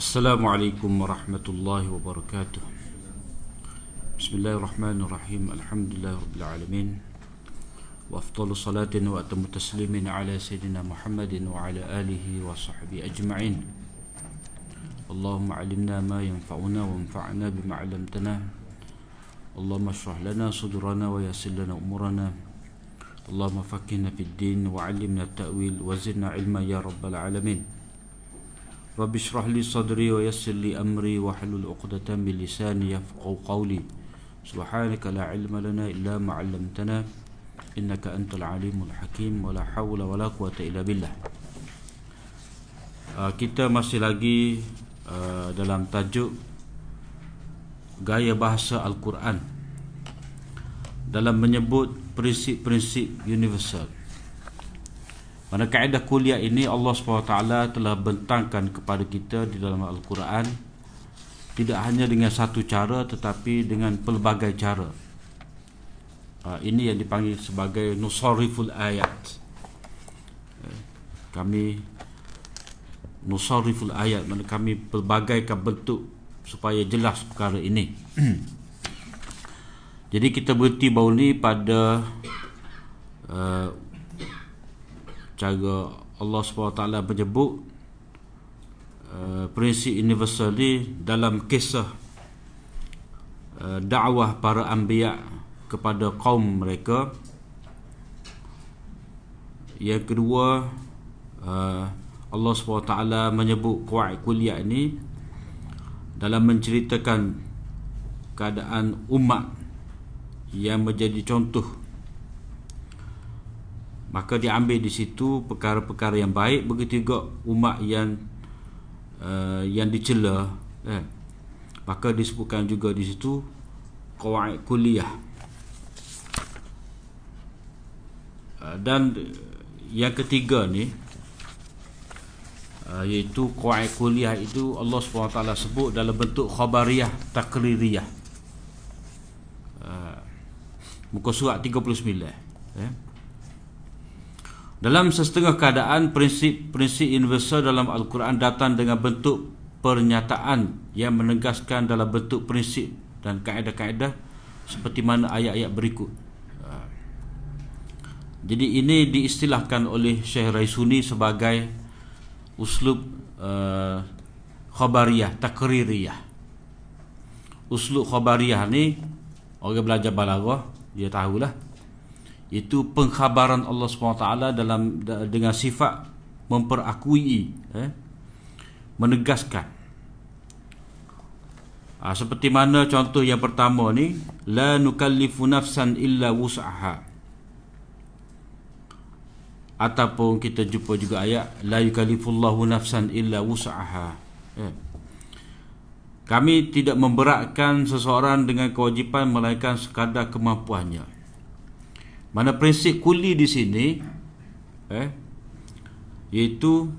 السلام 0.00 0.40
عليكم 0.40 0.88
ورحمة 1.04 1.44
الله 1.44 1.92
وبركاته. 1.92 2.64
بسم 4.16 4.32
الله 4.40 4.52
الرحمن 4.56 5.04
الرحيم. 5.04 5.52
الحمد 5.52 5.88
لله 5.92 6.12
رب 6.16 6.34
العالمين. 6.40 6.88
وأفضل 8.08 8.48
صلاة 8.56 8.94
وأتم 8.96 9.52
تسليم 9.52 9.92
على 10.08 10.40
سيدنا 10.40 10.80
محمد 10.88 11.44
وعلى 11.52 11.84
آله 12.00 12.24
وصحبه 12.48 13.12
أجمعين. 13.12 13.60
اللهم 15.12 15.48
علمنا 15.52 16.00
ما 16.00 16.24
ينفعنا 16.24 16.80
وانفعنا 16.80 17.46
بما 17.60 17.74
علمتنا. 17.84 18.34
اللهم 19.60 19.86
اشرح 19.88 20.16
لنا 20.24 20.48
صدرنا 20.48 21.12
ويسر 21.12 21.60
لنا 21.60 21.76
أمورنا. 21.76 22.32
اللهم 23.28 23.68
فقهنا 23.68 24.16
في 24.16 24.24
الدين 24.24 24.64
وعلمنا 24.64 25.22
التأويل 25.28 25.84
وزدنا 25.84 26.32
علما 26.32 26.64
يا 26.64 26.80
رب 26.80 27.04
العالمين. 27.04 27.79
Rabbi 28.98 29.18
shrah 29.22 29.46
li 29.46 29.62
sadri 29.62 30.10
wa 30.10 30.18
yassir 30.18 30.54
li 30.54 30.74
amri 30.74 31.14
wa 31.22 31.30
hlul 31.30 31.70
uqdatan 31.70 32.26
min 32.26 32.34
lisani 32.42 32.90
yafqahu 32.90 33.38
qawli. 33.46 33.78
Subhanaka 34.42 35.14
la 35.14 35.30
ilma 35.30 35.62
lana 35.62 35.86
illa 35.86 36.18
ma 36.18 36.42
'allamtana 36.42 37.06
innaka 37.78 38.16
antal 38.18 38.42
alimul 38.42 38.90
hakim 38.90 39.46
wa 39.46 39.54
la 39.54 39.62
hawla 39.62 40.10
wa 40.10 40.18
la 40.18 40.26
quwata 40.26 40.66
illa 40.66 40.82
billah. 40.82 41.12
Ah, 43.14 43.30
kita 43.30 43.70
masih 43.70 44.02
lagi 44.02 44.58
ah, 45.06 45.54
dalam 45.54 45.86
tajuk 45.86 46.34
gaya 48.02 48.32
bahasa 48.34 48.82
Al-Quran 48.82 49.38
dalam 51.10 51.36
menyebut 51.36 51.92
prinsip-prinsip 52.16 53.22
universal 53.28 53.99
pada 55.50 55.66
kaedah 55.66 56.06
kuliah 56.06 56.38
ini 56.38 56.62
Allah 56.62 56.94
SWT 56.94 57.74
telah 57.74 57.98
bentangkan 57.98 58.70
kepada 58.70 59.02
kita 59.02 59.50
di 59.50 59.58
dalam 59.58 59.82
Al-Quran 59.82 60.46
Tidak 61.58 61.74
hanya 61.74 62.06
dengan 62.06 62.30
satu 62.30 62.62
cara 62.62 63.02
tetapi 63.02 63.66
dengan 63.66 63.98
pelbagai 63.98 64.54
cara. 64.54 64.86
Uh, 66.46 66.58
Ini 66.62 66.94
yang 66.94 66.98
dipanggil 67.02 67.34
sebagai 67.34 67.98
Nusariful 67.98 68.70
Ayat. 68.70 69.10
Uh, 70.62 70.80
Kami 71.34 71.82
Nusariful 73.26 73.90
Ayat 73.90 74.30
Mana 74.30 74.46
kami 74.46 74.78
pelbagaikan 74.78 75.58
bentuk 75.58 76.06
Supaya 76.46 76.78
jelas 76.86 77.26
perkara 77.26 77.58
ini. 77.58 77.90
Jadi 80.14 80.26
kita 80.30 80.54
berhenti 80.54 80.90
baru 80.90 81.10
ni 81.14 81.34
pada 81.34 82.02
uh, 83.30 83.89
Cara 85.40 85.88
Allah 86.20 86.42
SWT 86.44 87.00
menyebut 87.00 87.64
uh, 89.08 89.48
Prinsip 89.56 89.96
universal 89.96 90.52
ni 90.52 90.84
Dalam 91.00 91.48
kisah 91.48 91.88
uh, 93.56 93.80
Dakwah 93.80 94.36
para 94.36 94.68
anbiya 94.68 95.16
Kepada 95.64 96.12
kaum 96.20 96.60
mereka. 96.60 97.16
Yang 99.80 100.12
kedua 100.12 100.68
uh, 101.40 101.84
Allah 102.28 102.52
SWT 102.52 102.92
menyebut 103.32 103.88
Kuat 103.88 104.20
kuliah 104.20 104.60
ini 104.60 104.92
Dalam 106.20 106.44
menceritakan 106.52 107.20
Keadaan 108.36 109.08
umat 109.08 109.56
Yang 110.52 110.80
menjadi 110.84 111.20
contoh 111.24 111.79
Maka 114.10 114.42
diambil 114.42 114.82
di 114.82 114.90
situ 114.90 115.46
perkara-perkara 115.46 116.18
yang 116.18 116.34
baik 116.34 116.66
begitu 116.66 117.06
juga 117.06 117.30
umat 117.46 117.78
yang 117.78 118.18
uh, 119.22 119.62
yang 119.62 119.86
dicela 119.86 120.50
eh. 120.82 121.04
Maka 121.86 122.10
disebutkan 122.10 122.66
juga 122.66 122.90
di 122.90 123.06
situ 123.06 123.38
qawaid 124.18 124.66
kuliah. 124.66 125.06
Uh, 128.58 128.76
dan 128.82 129.14
yang 129.94 130.14
ketiga 130.14 130.66
ni 130.66 130.90
uh, 132.90 133.06
iaitu 133.06 133.46
qawaid 133.54 133.94
kuliah 133.94 134.34
itu 134.34 134.74
Allah 134.74 134.98
SWT 134.98 135.38
sebut 135.54 135.94
dalam 135.94 136.18
bentuk 136.18 136.50
khabariyah 136.50 137.10
takririyah. 137.30 138.06
Uh, 139.86 140.18
muka 141.14 141.30
surat 141.30 141.62
39 141.62 142.26
eh. 142.74 142.90
Dalam 144.80 145.12
setengah 145.12 145.60
keadaan 145.60 146.16
prinsip-prinsip 146.16 147.04
universal 147.04 147.60
dalam 147.60 147.92
Al-Quran 147.92 148.40
datang 148.40 148.80
dengan 148.80 148.96
bentuk 148.96 149.52
pernyataan 149.84 150.92
yang 150.96 151.20
menegaskan 151.20 151.84
dalam 151.84 152.08
bentuk 152.08 152.48
prinsip 152.48 152.88
dan 153.20 153.44
kaedah-kaedah 153.44 154.16
seperti 154.64 155.04
mana 155.04 155.28
ayat-ayat 155.36 155.68
berikut. 155.68 156.08
Ha. 156.64 156.72
Jadi 158.40 158.80
ini 158.80 159.04
diistilahkan 159.12 159.84
oleh 159.84 160.24
Syekh 160.24 160.48
Raisuni 160.48 161.04
sebagai 161.04 161.68
uslub 162.56 163.04
uh, 163.36 164.00
khabariyah, 164.72 165.36
takririyah. 165.36 166.16
Uslub 167.68 168.08
khabariyah 168.08 168.64
ni 168.64 168.96
orang 169.60 169.84
belajar 169.84 170.08
balaghah 170.08 170.64
dia 170.96 171.12
tahulah 171.12 171.52
itu 172.50 172.90
pengkhabaran 172.90 173.62
Allah 173.62 173.86
SWT 173.86 174.26
dalam 174.58 175.06
dengan 175.30 175.54
sifat 175.54 176.10
memperakui 176.50 177.54
eh, 177.78 177.90
menegaskan. 178.98 179.66
Ha, 182.02 182.10
seperti 182.16 182.50
mana 182.50 182.90
contoh 182.90 183.22
yang 183.22 183.38
pertama 183.38 183.94
ni 183.94 184.18
la 184.50 184.82
nukallifu 184.82 185.46
nafsan 185.46 185.94
illa 185.94 186.34
wus'aha. 186.34 187.06
Ataupun 189.80 190.42
kita 190.42 190.66
jumpa 190.66 190.98
juga 190.98 191.22
ayat 191.22 191.62
la 191.64 191.78
yukallifullahu 191.80 192.66
nafsan 192.66 193.14
illa 193.14 193.40
wus'aha. 193.40 194.28
Eh. 194.58 194.74
kami 196.26 196.74
tidak 196.74 196.98
memberatkan 196.98 197.86
seseorang 197.86 198.50
dengan 198.50 198.74
kewajipan 198.74 199.30
melainkan 199.30 199.78
sekadar 199.78 200.26
kemampuannya 200.26 201.19
mana 202.30 202.54
prinsip 202.54 203.02
kuli 203.02 203.34
di 203.34 203.46
sini 203.46 203.86
eh 204.90 205.08
iaitu 206.30 206.90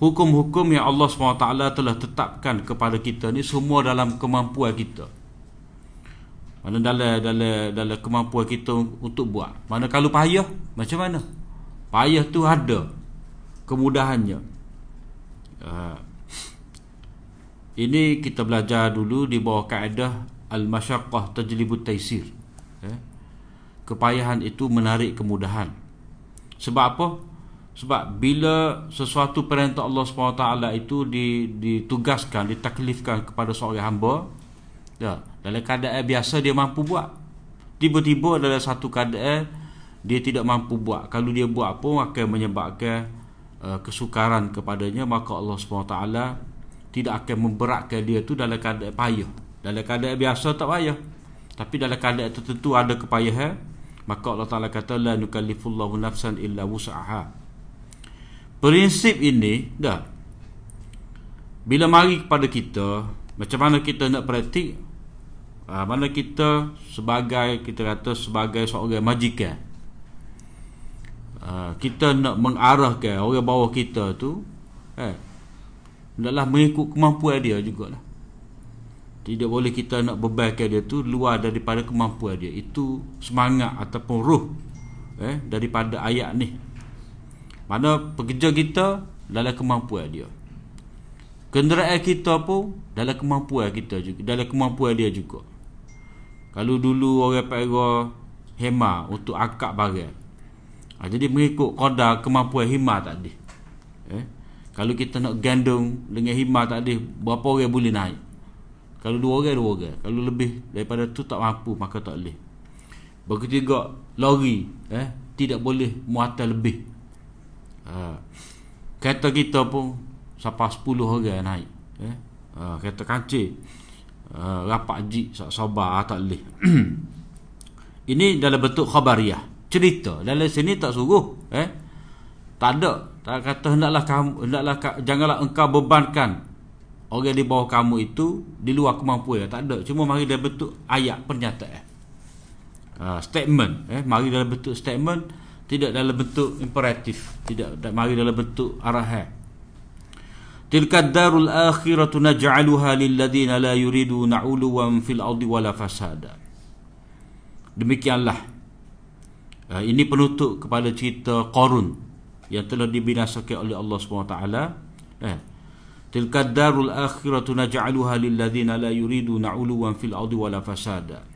hukum-hukum 0.00 0.68
yang 0.68 0.84
Allah 0.84 1.08
SWT 1.08 1.44
telah 1.72 1.96
tetapkan 1.96 2.60
kepada 2.60 3.00
kita 3.00 3.32
ni 3.32 3.40
semua 3.40 3.80
dalam 3.80 4.20
kemampuan 4.20 4.76
kita. 4.76 5.08
Mana 6.64 6.80
dalam 6.80 7.20
dalam 7.20 7.76
dalam 7.76 7.98
kemampuan 8.00 8.48
kita 8.48 8.72
untuk 9.00 9.28
buat. 9.28 9.52
Mana 9.68 9.88
kalau 9.88 10.08
payah 10.08 10.48
macam 10.76 10.98
mana? 11.00 11.20
Payah 11.92 12.24
tu 12.28 12.44
ada 12.44 12.88
kemudahannya. 13.68 14.40
Uh, 15.64 15.96
ini 17.80 18.20
kita 18.20 18.44
belajar 18.44 18.92
dulu 18.92 19.24
di 19.24 19.40
bawah 19.40 19.64
kaedah 19.64 20.24
al-masyaqqah 20.52 21.32
tajlibut 21.36 21.84
taisir. 21.84 22.28
Kepayahan 23.84 24.40
itu 24.40 24.68
menarik 24.72 25.12
kemudahan. 25.16 25.68
Sebab 26.56 26.84
apa? 26.96 27.08
Sebab 27.74 28.22
bila 28.22 28.86
sesuatu 28.88 29.50
perintah 29.50 29.82
Allah 29.82 30.06
SWT 30.06 30.44
itu 30.78 31.04
ditugaskan, 31.58 32.48
ditaklifkan 32.48 33.26
kepada 33.26 33.50
seorang 33.50 33.82
hamba, 33.82 34.30
ya, 35.02 35.20
dalam 35.42 35.60
keadaan 35.60 36.06
biasa 36.06 36.38
dia 36.38 36.54
mampu 36.54 36.86
buat. 36.86 37.10
Tiba-tiba 37.82 38.38
dalam 38.38 38.62
satu 38.62 38.86
keadaan 38.88 39.50
dia 40.06 40.22
tidak 40.22 40.46
mampu 40.46 40.78
buat. 40.78 41.10
Kalau 41.10 41.34
dia 41.34 41.50
buat 41.50 41.82
pun 41.82 41.98
akan 41.98 42.26
menyebabkan 42.30 43.10
uh, 43.58 43.82
kesukaran 43.82 44.54
kepadanya, 44.54 45.02
maka 45.02 45.34
Allah 45.34 45.56
SWT 45.58 45.96
tidak 46.94 47.26
akan 47.26 47.36
memberatkan 47.50 48.06
dia 48.06 48.22
tu 48.22 48.38
dalam 48.38 48.56
keadaan 48.62 48.94
payah. 48.94 49.30
Dalam 49.66 49.82
keadaan 49.82 50.14
biasa 50.14 50.54
tak 50.54 50.68
payah. 50.70 50.96
Tapi 51.58 51.74
dalam 51.74 51.98
keadaan 51.98 52.30
tertentu 52.30 52.78
ada 52.78 52.94
kepayahan, 52.94 53.58
maka 54.04 54.26
Allah 54.32 54.48
Taala 54.48 54.68
kata 54.68 55.00
la 55.00 55.16
nukallifullahu 55.16 55.96
nafsan 55.96 56.36
illa 56.40 56.68
wus'aha. 56.68 57.32
Prinsip 58.60 59.20
ini 59.20 59.68
dah. 59.76 60.04
Bila 61.64 61.88
mari 61.88 62.24
kepada 62.24 62.46
kita 62.48 62.88
macam 63.34 63.58
mana 63.60 63.80
kita 63.80 64.08
nak 64.12 64.28
praktik? 64.28 64.76
Ha, 65.64 65.88
mana 65.88 66.12
kita 66.12 66.76
sebagai 66.92 67.64
kita 67.64 67.80
kata 67.80 68.12
sebagai 68.12 68.68
seorang 68.68 69.00
majikan. 69.00 69.56
Ha, 71.40 71.76
kita 71.80 72.12
nak 72.12 72.36
mengarahkan 72.36 73.20
orang 73.20 73.44
bawah 73.44 73.72
kita 73.72 74.16
tu 74.16 74.44
eh 74.96 75.14
hendaklah 76.14 76.46
mengikut 76.46 76.86
kemampuan 76.94 77.42
dia 77.42 77.58
jugalah 77.58 77.98
tidak 79.24 79.48
boleh 79.48 79.72
kita 79.72 80.04
nak 80.04 80.20
bebankan 80.20 80.68
dia 80.68 80.84
tu 80.84 81.00
luar 81.00 81.40
daripada 81.40 81.80
kemampuan 81.80 82.36
dia. 82.36 82.52
Itu 82.52 83.00
semangat 83.24 83.72
ataupun 83.80 84.18
ruh 84.20 84.44
eh, 85.18 85.40
daripada 85.48 86.04
ayat 86.04 86.36
ni. 86.36 86.52
Mana 87.64 88.12
pekerja 88.12 88.52
kita 88.52 89.08
dalam 89.28 89.54
kemampuan 89.56 90.12
dia. 90.12 90.28
kenderaan 91.54 92.02
kita 92.02 92.42
pun 92.42 92.74
dalam 92.98 93.14
kemampuan 93.14 93.70
kita 93.70 94.02
juga 94.02 94.26
dalam 94.26 94.50
kemampuan 94.50 94.98
dia 94.98 95.06
juga 95.14 95.46
kalau 96.50 96.82
dulu 96.82 97.22
orang 97.30 97.46
pera 97.46 98.10
hema 98.58 99.06
untuk 99.06 99.38
akak 99.38 99.70
barang 99.78 100.10
ha, 100.98 101.06
jadi 101.06 101.30
mengikut 101.30 101.78
kodar 101.78 102.26
kemampuan 102.26 102.66
hima 102.66 102.98
tadi 102.98 103.30
eh? 104.10 104.26
kalau 104.74 104.98
kita 104.98 105.22
nak 105.22 105.38
gandung 105.38 106.02
dengan 106.10 106.34
hima 106.34 106.66
tadi 106.66 106.98
berapa 106.98 107.46
orang 107.46 107.70
boleh 107.70 107.94
naik 107.94 108.18
kalau 109.04 109.20
dua 109.20 109.44
orang 109.44 109.56
dua 109.60 109.70
orang. 109.76 109.96
Kalau 110.00 110.20
lebih 110.24 110.50
daripada 110.72 111.04
tu 111.12 111.28
tak 111.28 111.36
mampu 111.36 111.76
maka 111.76 112.00
tak 112.00 112.16
boleh. 112.16 112.36
Juga 113.52 113.92
lori 114.16 114.64
eh? 114.88 115.06
tidak 115.36 115.60
boleh 115.60 115.92
muatan 116.08 116.56
lebih. 116.56 116.76
Ha. 117.84 118.16
kereta 118.96 119.28
kita 119.28 119.68
pun 119.68 119.92
sampai 120.40 120.72
10 120.72 121.04
orang 121.04 121.44
naik 121.44 121.68
eh. 122.00 122.16
Uh, 122.56 122.80
kereta 122.80 123.04
kancing 123.04 123.52
uh, 124.32 124.64
rapat 124.64 125.04
jik 125.12 125.36
sabar 125.52 126.00
tak 126.08 126.24
boleh. 126.24 126.40
Ini 128.12 128.40
dalam 128.40 128.56
bentuk 128.56 128.88
khabariyah 128.88 129.68
cerita. 129.68 130.24
Dalam 130.24 130.48
sini 130.48 130.80
tak 130.80 130.96
suruh 130.96 131.52
eh. 131.52 131.68
Tak 132.56 132.80
ada. 132.80 133.04
Tak 133.20 133.44
kata 133.44 133.76
hendaklah 133.76 134.04
kamu 134.08 134.48
hendaklah 134.48 134.76
janganlah 135.04 135.38
engkau 135.44 135.68
bebankan 135.68 136.53
orang 137.14 137.38
di 137.38 137.46
bawah 137.46 137.70
kamu 137.70 138.10
itu 138.10 138.42
di 138.58 138.74
luar 138.74 138.98
kemampuan 138.98 139.46
tak 139.46 139.70
ada 139.70 139.86
cuma 139.86 140.02
mari 140.02 140.26
dalam 140.26 140.50
bentuk 140.50 140.74
ayat 140.90 141.22
pernyataan 141.22 141.82
uh, 142.98 143.20
statement 143.22 143.86
eh 143.86 144.02
mari 144.02 144.34
dalam 144.34 144.50
bentuk 144.50 144.74
statement 144.74 145.30
tidak 145.70 145.94
dalam 145.94 146.12
bentuk 146.12 146.58
imperatif 146.58 147.38
tidak 147.46 147.78
mari 147.94 148.18
dalam 148.18 148.34
bentuk 148.34 148.82
arahan 148.82 149.44
Tilka 150.74 151.06
darul 151.06 151.46
akhiratu 151.46 152.18
naj'aluha 152.18 152.98
lilladheena 152.98 153.62
la 153.62 153.78
yuriduna 153.78 154.42
'uluwan 154.42 155.06
fil 155.06 155.22
ardi 155.22 155.46
wala 155.46 155.70
fasada. 155.70 156.34
Demikianlah. 157.78 158.42
Uh, 159.70 159.78
ini 159.86 160.02
penutup 160.02 160.58
kepada 160.58 160.90
cerita 160.90 161.46
Qarun 161.54 161.94
yang 162.50 162.66
telah 162.66 162.90
dibinasakan 162.90 163.70
oleh 163.70 163.78
Allah 163.78 163.98
SWT. 164.02 164.34
Eh. 165.22 165.38
Tilka 166.14 166.46
darul 166.46 166.94
akhiratu 166.94 167.58
naj'aluha 167.58 168.14
lilladheena 168.22 168.78
la 168.78 168.94
yuriduna 168.94 169.50
'uluwan 169.50 169.98
fil 169.98 170.14
ardi 170.14 170.38
wala 170.38 170.62
fasada. 170.62 171.26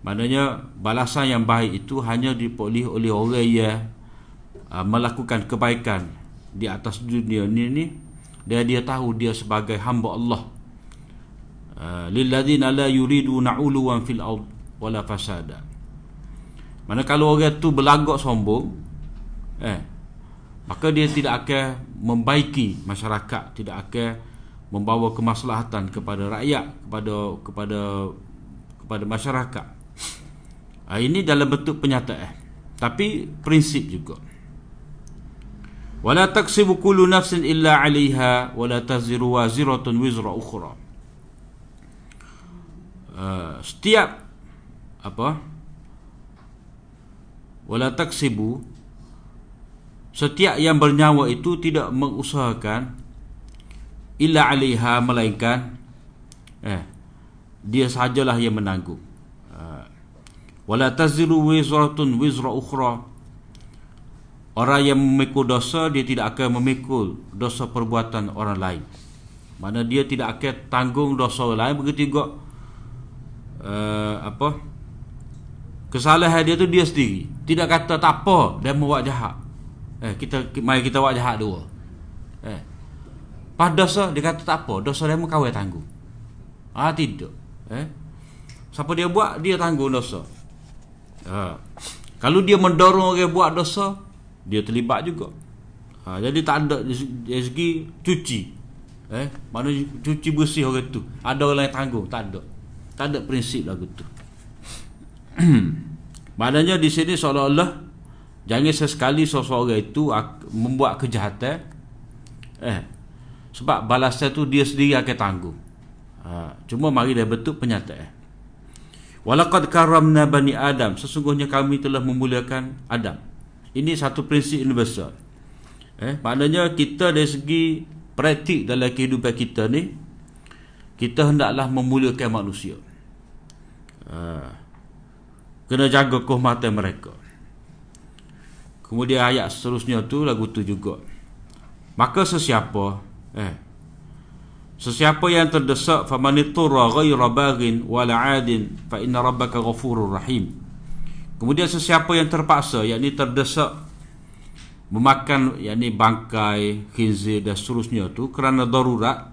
Maknanya 0.00 0.64
balasan 0.80 1.28
yang 1.28 1.44
baik 1.44 1.84
itu 1.84 2.00
hanya 2.00 2.32
diperoleh 2.32 2.88
oleh 2.88 3.12
orang 3.12 3.44
yang 3.44 3.78
uh, 4.72 4.80
melakukan 4.86 5.44
kebaikan 5.44 6.08
di 6.56 6.64
atas 6.64 7.04
dunia 7.04 7.44
ni 7.44 7.68
ni 7.68 7.84
dia 8.48 8.64
dia 8.64 8.80
tahu 8.80 9.12
dia 9.12 9.36
sebagai 9.36 9.76
hamba 9.76 10.16
Allah 10.16 10.40
uh, 11.76 12.06
lilladzina 12.08 12.72
la 12.72 12.88
yuridu 12.88 13.36
na'uluwan 13.42 14.06
fil 14.08 14.22
ard 14.22 14.46
wala 14.80 15.04
fasada 15.04 15.60
mana 16.86 17.02
kalau 17.02 17.34
orang 17.36 17.58
tu 17.60 17.74
berlagak 17.74 18.16
sombong 18.16 18.72
eh 19.60 19.95
maka 20.66 20.90
dia 20.90 21.06
tidak 21.06 21.46
akan 21.46 21.78
membaiki 22.02 22.82
masyarakat 22.82 23.54
tidak 23.54 23.86
akan 23.86 24.18
membawa 24.70 25.14
kemaslahatan 25.14 25.94
kepada 25.94 26.26
rakyat 26.26 26.74
kepada 26.86 27.16
kepada 27.42 27.80
kepada 28.86 29.04
masyarakat. 29.06 29.66
Uh, 30.86 31.02
ini 31.02 31.26
dalam 31.26 31.50
bentuk 31.50 31.82
penyataan. 31.82 32.38
Tapi 32.78 33.26
prinsip 33.42 33.90
juga. 33.90 34.14
Wala 36.06 36.30
taksibu 36.30 36.78
kullu 36.78 37.08
nafsin 37.10 37.42
illa 37.42 37.82
'alayha 37.82 38.54
wala 38.54 38.78
taziru 38.86 39.34
waziratun 39.34 39.98
wizra 39.98 40.30
ukhra. 40.30 40.78
Uh, 43.16 43.58
setiap 43.66 44.22
apa? 45.02 45.42
Wala 47.66 47.90
taksibu 47.90 48.62
setiap 50.16 50.56
yang 50.56 50.80
bernyawa 50.80 51.28
itu 51.28 51.60
tidak 51.60 51.92
mengusahakan 51.92 52.96
illa 54.16 54.48
'alayha 54.48 55.04
melainkan 55.04 55.76
eh 56.64 56.80
dia 57.60 57.84
sajalah 57.84 58.40
yang 58.40 58.56
menanggung. 58.56 58.96
Uh, 59.52 59.84
wala 60.64 60.88
taziru 60.96 61.44
wizratun 61.52 62.16
wizra 62.16 62.48
ukhra. 62.48 63.04
Orang 64.56 64.88
yang 64.88 64.96
memikul 64.96 65.44
dosa 65.44 65.92
Dia 65.92 66.00
tidak 66.00 66.32
akan 66.32 66.56
memikul 66.56 67.20
Dosa 67.28 67.68
perbuatan 67.68 68.32
orang 68.32 68.56
lain. 68.56 68.82
Mana 69.60 69.84
dia 69.84 70.00
tidak 70.08 70.40
akan 70.40 70.54
tanggung 70.72 71.12
dosa 71.12 71.44
orang 71.44 71.60
lain 71.60 71.74
Begitu 71.84 72.08
juga 72.08 72.32
uh, 73.60 74.16
Apa 74.24 74.56
Kesalahan 75.92 76.40
dia 76.40 76.56
tu 76.56 76.64
dia 76.64 76.88
sendiri. 76.88 77.28
Tidak 77.44 77.68
kata 77.68 78.00
tak 78.00 78.24
apa 78.24 78.64
Dia 78.64 78.72
mau 78.72 78.96
buat 78.96 79.04
jahat 79.04 79.45
eh, 80.06 80.14
kita, 80.14 80.54
Mari 80.62 80.86
kita 80.86 81.02
buat 81.02 81.14
jahat 81.18 81.42
dua. 81.42 81.66
Eh. 82.46 82.60
Pada 83.56 83.74
dosa 83.74 84.12
dia 84.12 84.20
kata 84.20 84.44
tak 84.44 84.68
apa 84.68 84.84
Dosa 84.84 85.08
dia 85.08 85.16
mau 85.16 85.26
kawai 85.26 85.48
tanggung 85.48 85.82
Ah 86.76 86.92
tidak. 86.92 87.32
Eh. 87.72 87.88
Siapa 88.70 88.92
dia 88.92 89.08
buat 89.08 89.40
Dia 89.40 89.56
tanggung 89.56 89.90
dosa. 89.90 90.22
Uh. 91.26 91.56
Kalau 92.16 92.44
dia 92.44 92.56
mendorong 92.56 93.16
orang 93.16 93.32
buat 93.32 93.50
dosa 93.56 93.96
dia 94.46 94.62
terlibat 94.62 95.02
juga. 95.02 95.28
Ha, 96.06 96.22
jadi 96.22 96.38
tak 96.46 96.70
ada 96.70 96.86
dari 96.86 97.42
segi 97.42 97.82
cuci. 98.06 98.40
Eh 99.10 99.26
mana 99.50 99.74
cuci 100.06 100.28
bersih 100.30 100.70
orang 100.70 100.86
tu. 100.94 101.02
Ada 101.26 101.42
orang 101.42 101.66
yang 101.66 101.74
tanggung 101.74 102.06
tak 102.06 102.30
ada. 102.30 102.40
Tak 102.94 103.10
ada 103.10 103.18
prinsip 103.26 103.66
lagu 103.66 103.84
tu. 103.98 104.06
Maknanya 106.40 106.78
di 106.78 106.88
sini 106.88 107.18
seolah-olah 107.18 107.85
jangan 108.46 108.72
sesekali 108.72 109.26
seseorang 109.26 109.82
itu 109.82 110.10
membuat 110.54 111.02
kejahatan 111.02 111.62
eh 112.62 112.82
sebab 113.52 113.84
balasan 113.90 114.32
tu 114.32 114.48
dia 114.48 114.64
sendiri 114.64 114.96
akan 114.96 115.16
tanggung 115.16 115.58
ha, 116.22 116.54
cuma 116.70 116.88
mari 116.88 117.12
dia 117.12 117.28
betul 117.28 117.58
penyataan 117.58 118.08
walaqad 119.26 119.68
karamna 119.68 120.24
bani 120.24 120.54
adam 120.54 120.94
sesungguhnya 120.94 121.50
kami 121.50 121.82
telah 121.82 122.00
memuliakan 122.00 122.78
adam 122.86 123.18
ini 123.76 123.92
satu 123.92 124.24
prinsip 124.24 124.64
universal. 124.64 125.12
Eh, 126.00 126.16
maknanya 126.24 126.72
kita 126.72 127.12
dari 127.12 127.28
segi 127.28 127.84
praktik 128.16 128.64
dalam 128.64 128.88
kehidupan 128.88 129.36
kita 129.36 129.68
ni 129.68 129.92
kita 130.96 131.28
hendaklah 131.28 131.68
memuliakan 131.68 132.32
manusia. 132.32 132.80
Uh, 134.08 134.48
kena 135.68 135.92
jaga 135.92 136.24
kehormatan 136.24 136.72
mereka. 136.72 137.12
Kemudian 138.86 139.22
ayat 139.22 139.50
seterusnya 139.50 140.06
tu 140.06 140.22
lagu 140.22 140.46
tu 140.50 140.62
juga. 140.62 140.98
Maka 141.98 142.22
sesiapa 142.22 143.02
eh 143.34 143.66
Sesiapa 144.76 145.32
yang 145.32 145.48
terdesak 145.48 146.04
famanitura 146.04 146.92
ghayra 146.92 147.32
baghin 147.32 147.88
wala 147.88 148.36
adin 148.36 148.76
fa 148.92 149.00
inna 149.00 149.24
rabbaka 149.24 149.56
ghafurur 149.56 150.20
rahim. 150.20 150.52
Kemudian 151.40 151.64
sesiapa 151.64 152.12
yang 152.12 152.28
terpaksa 152.28 152.84
yakni 152.84 153.16
terdesak 153.16 153.72
memakan 154.92 155.56
yakni 155.56 155.88
bangkai, 155.96 156.92
khinzir 156.92 157.40
dan 157.40 157.56
seterusnya 157.56 158.12
tu 158.12 158.28
kerana 158.28 158.68
darurat 158.68 159.32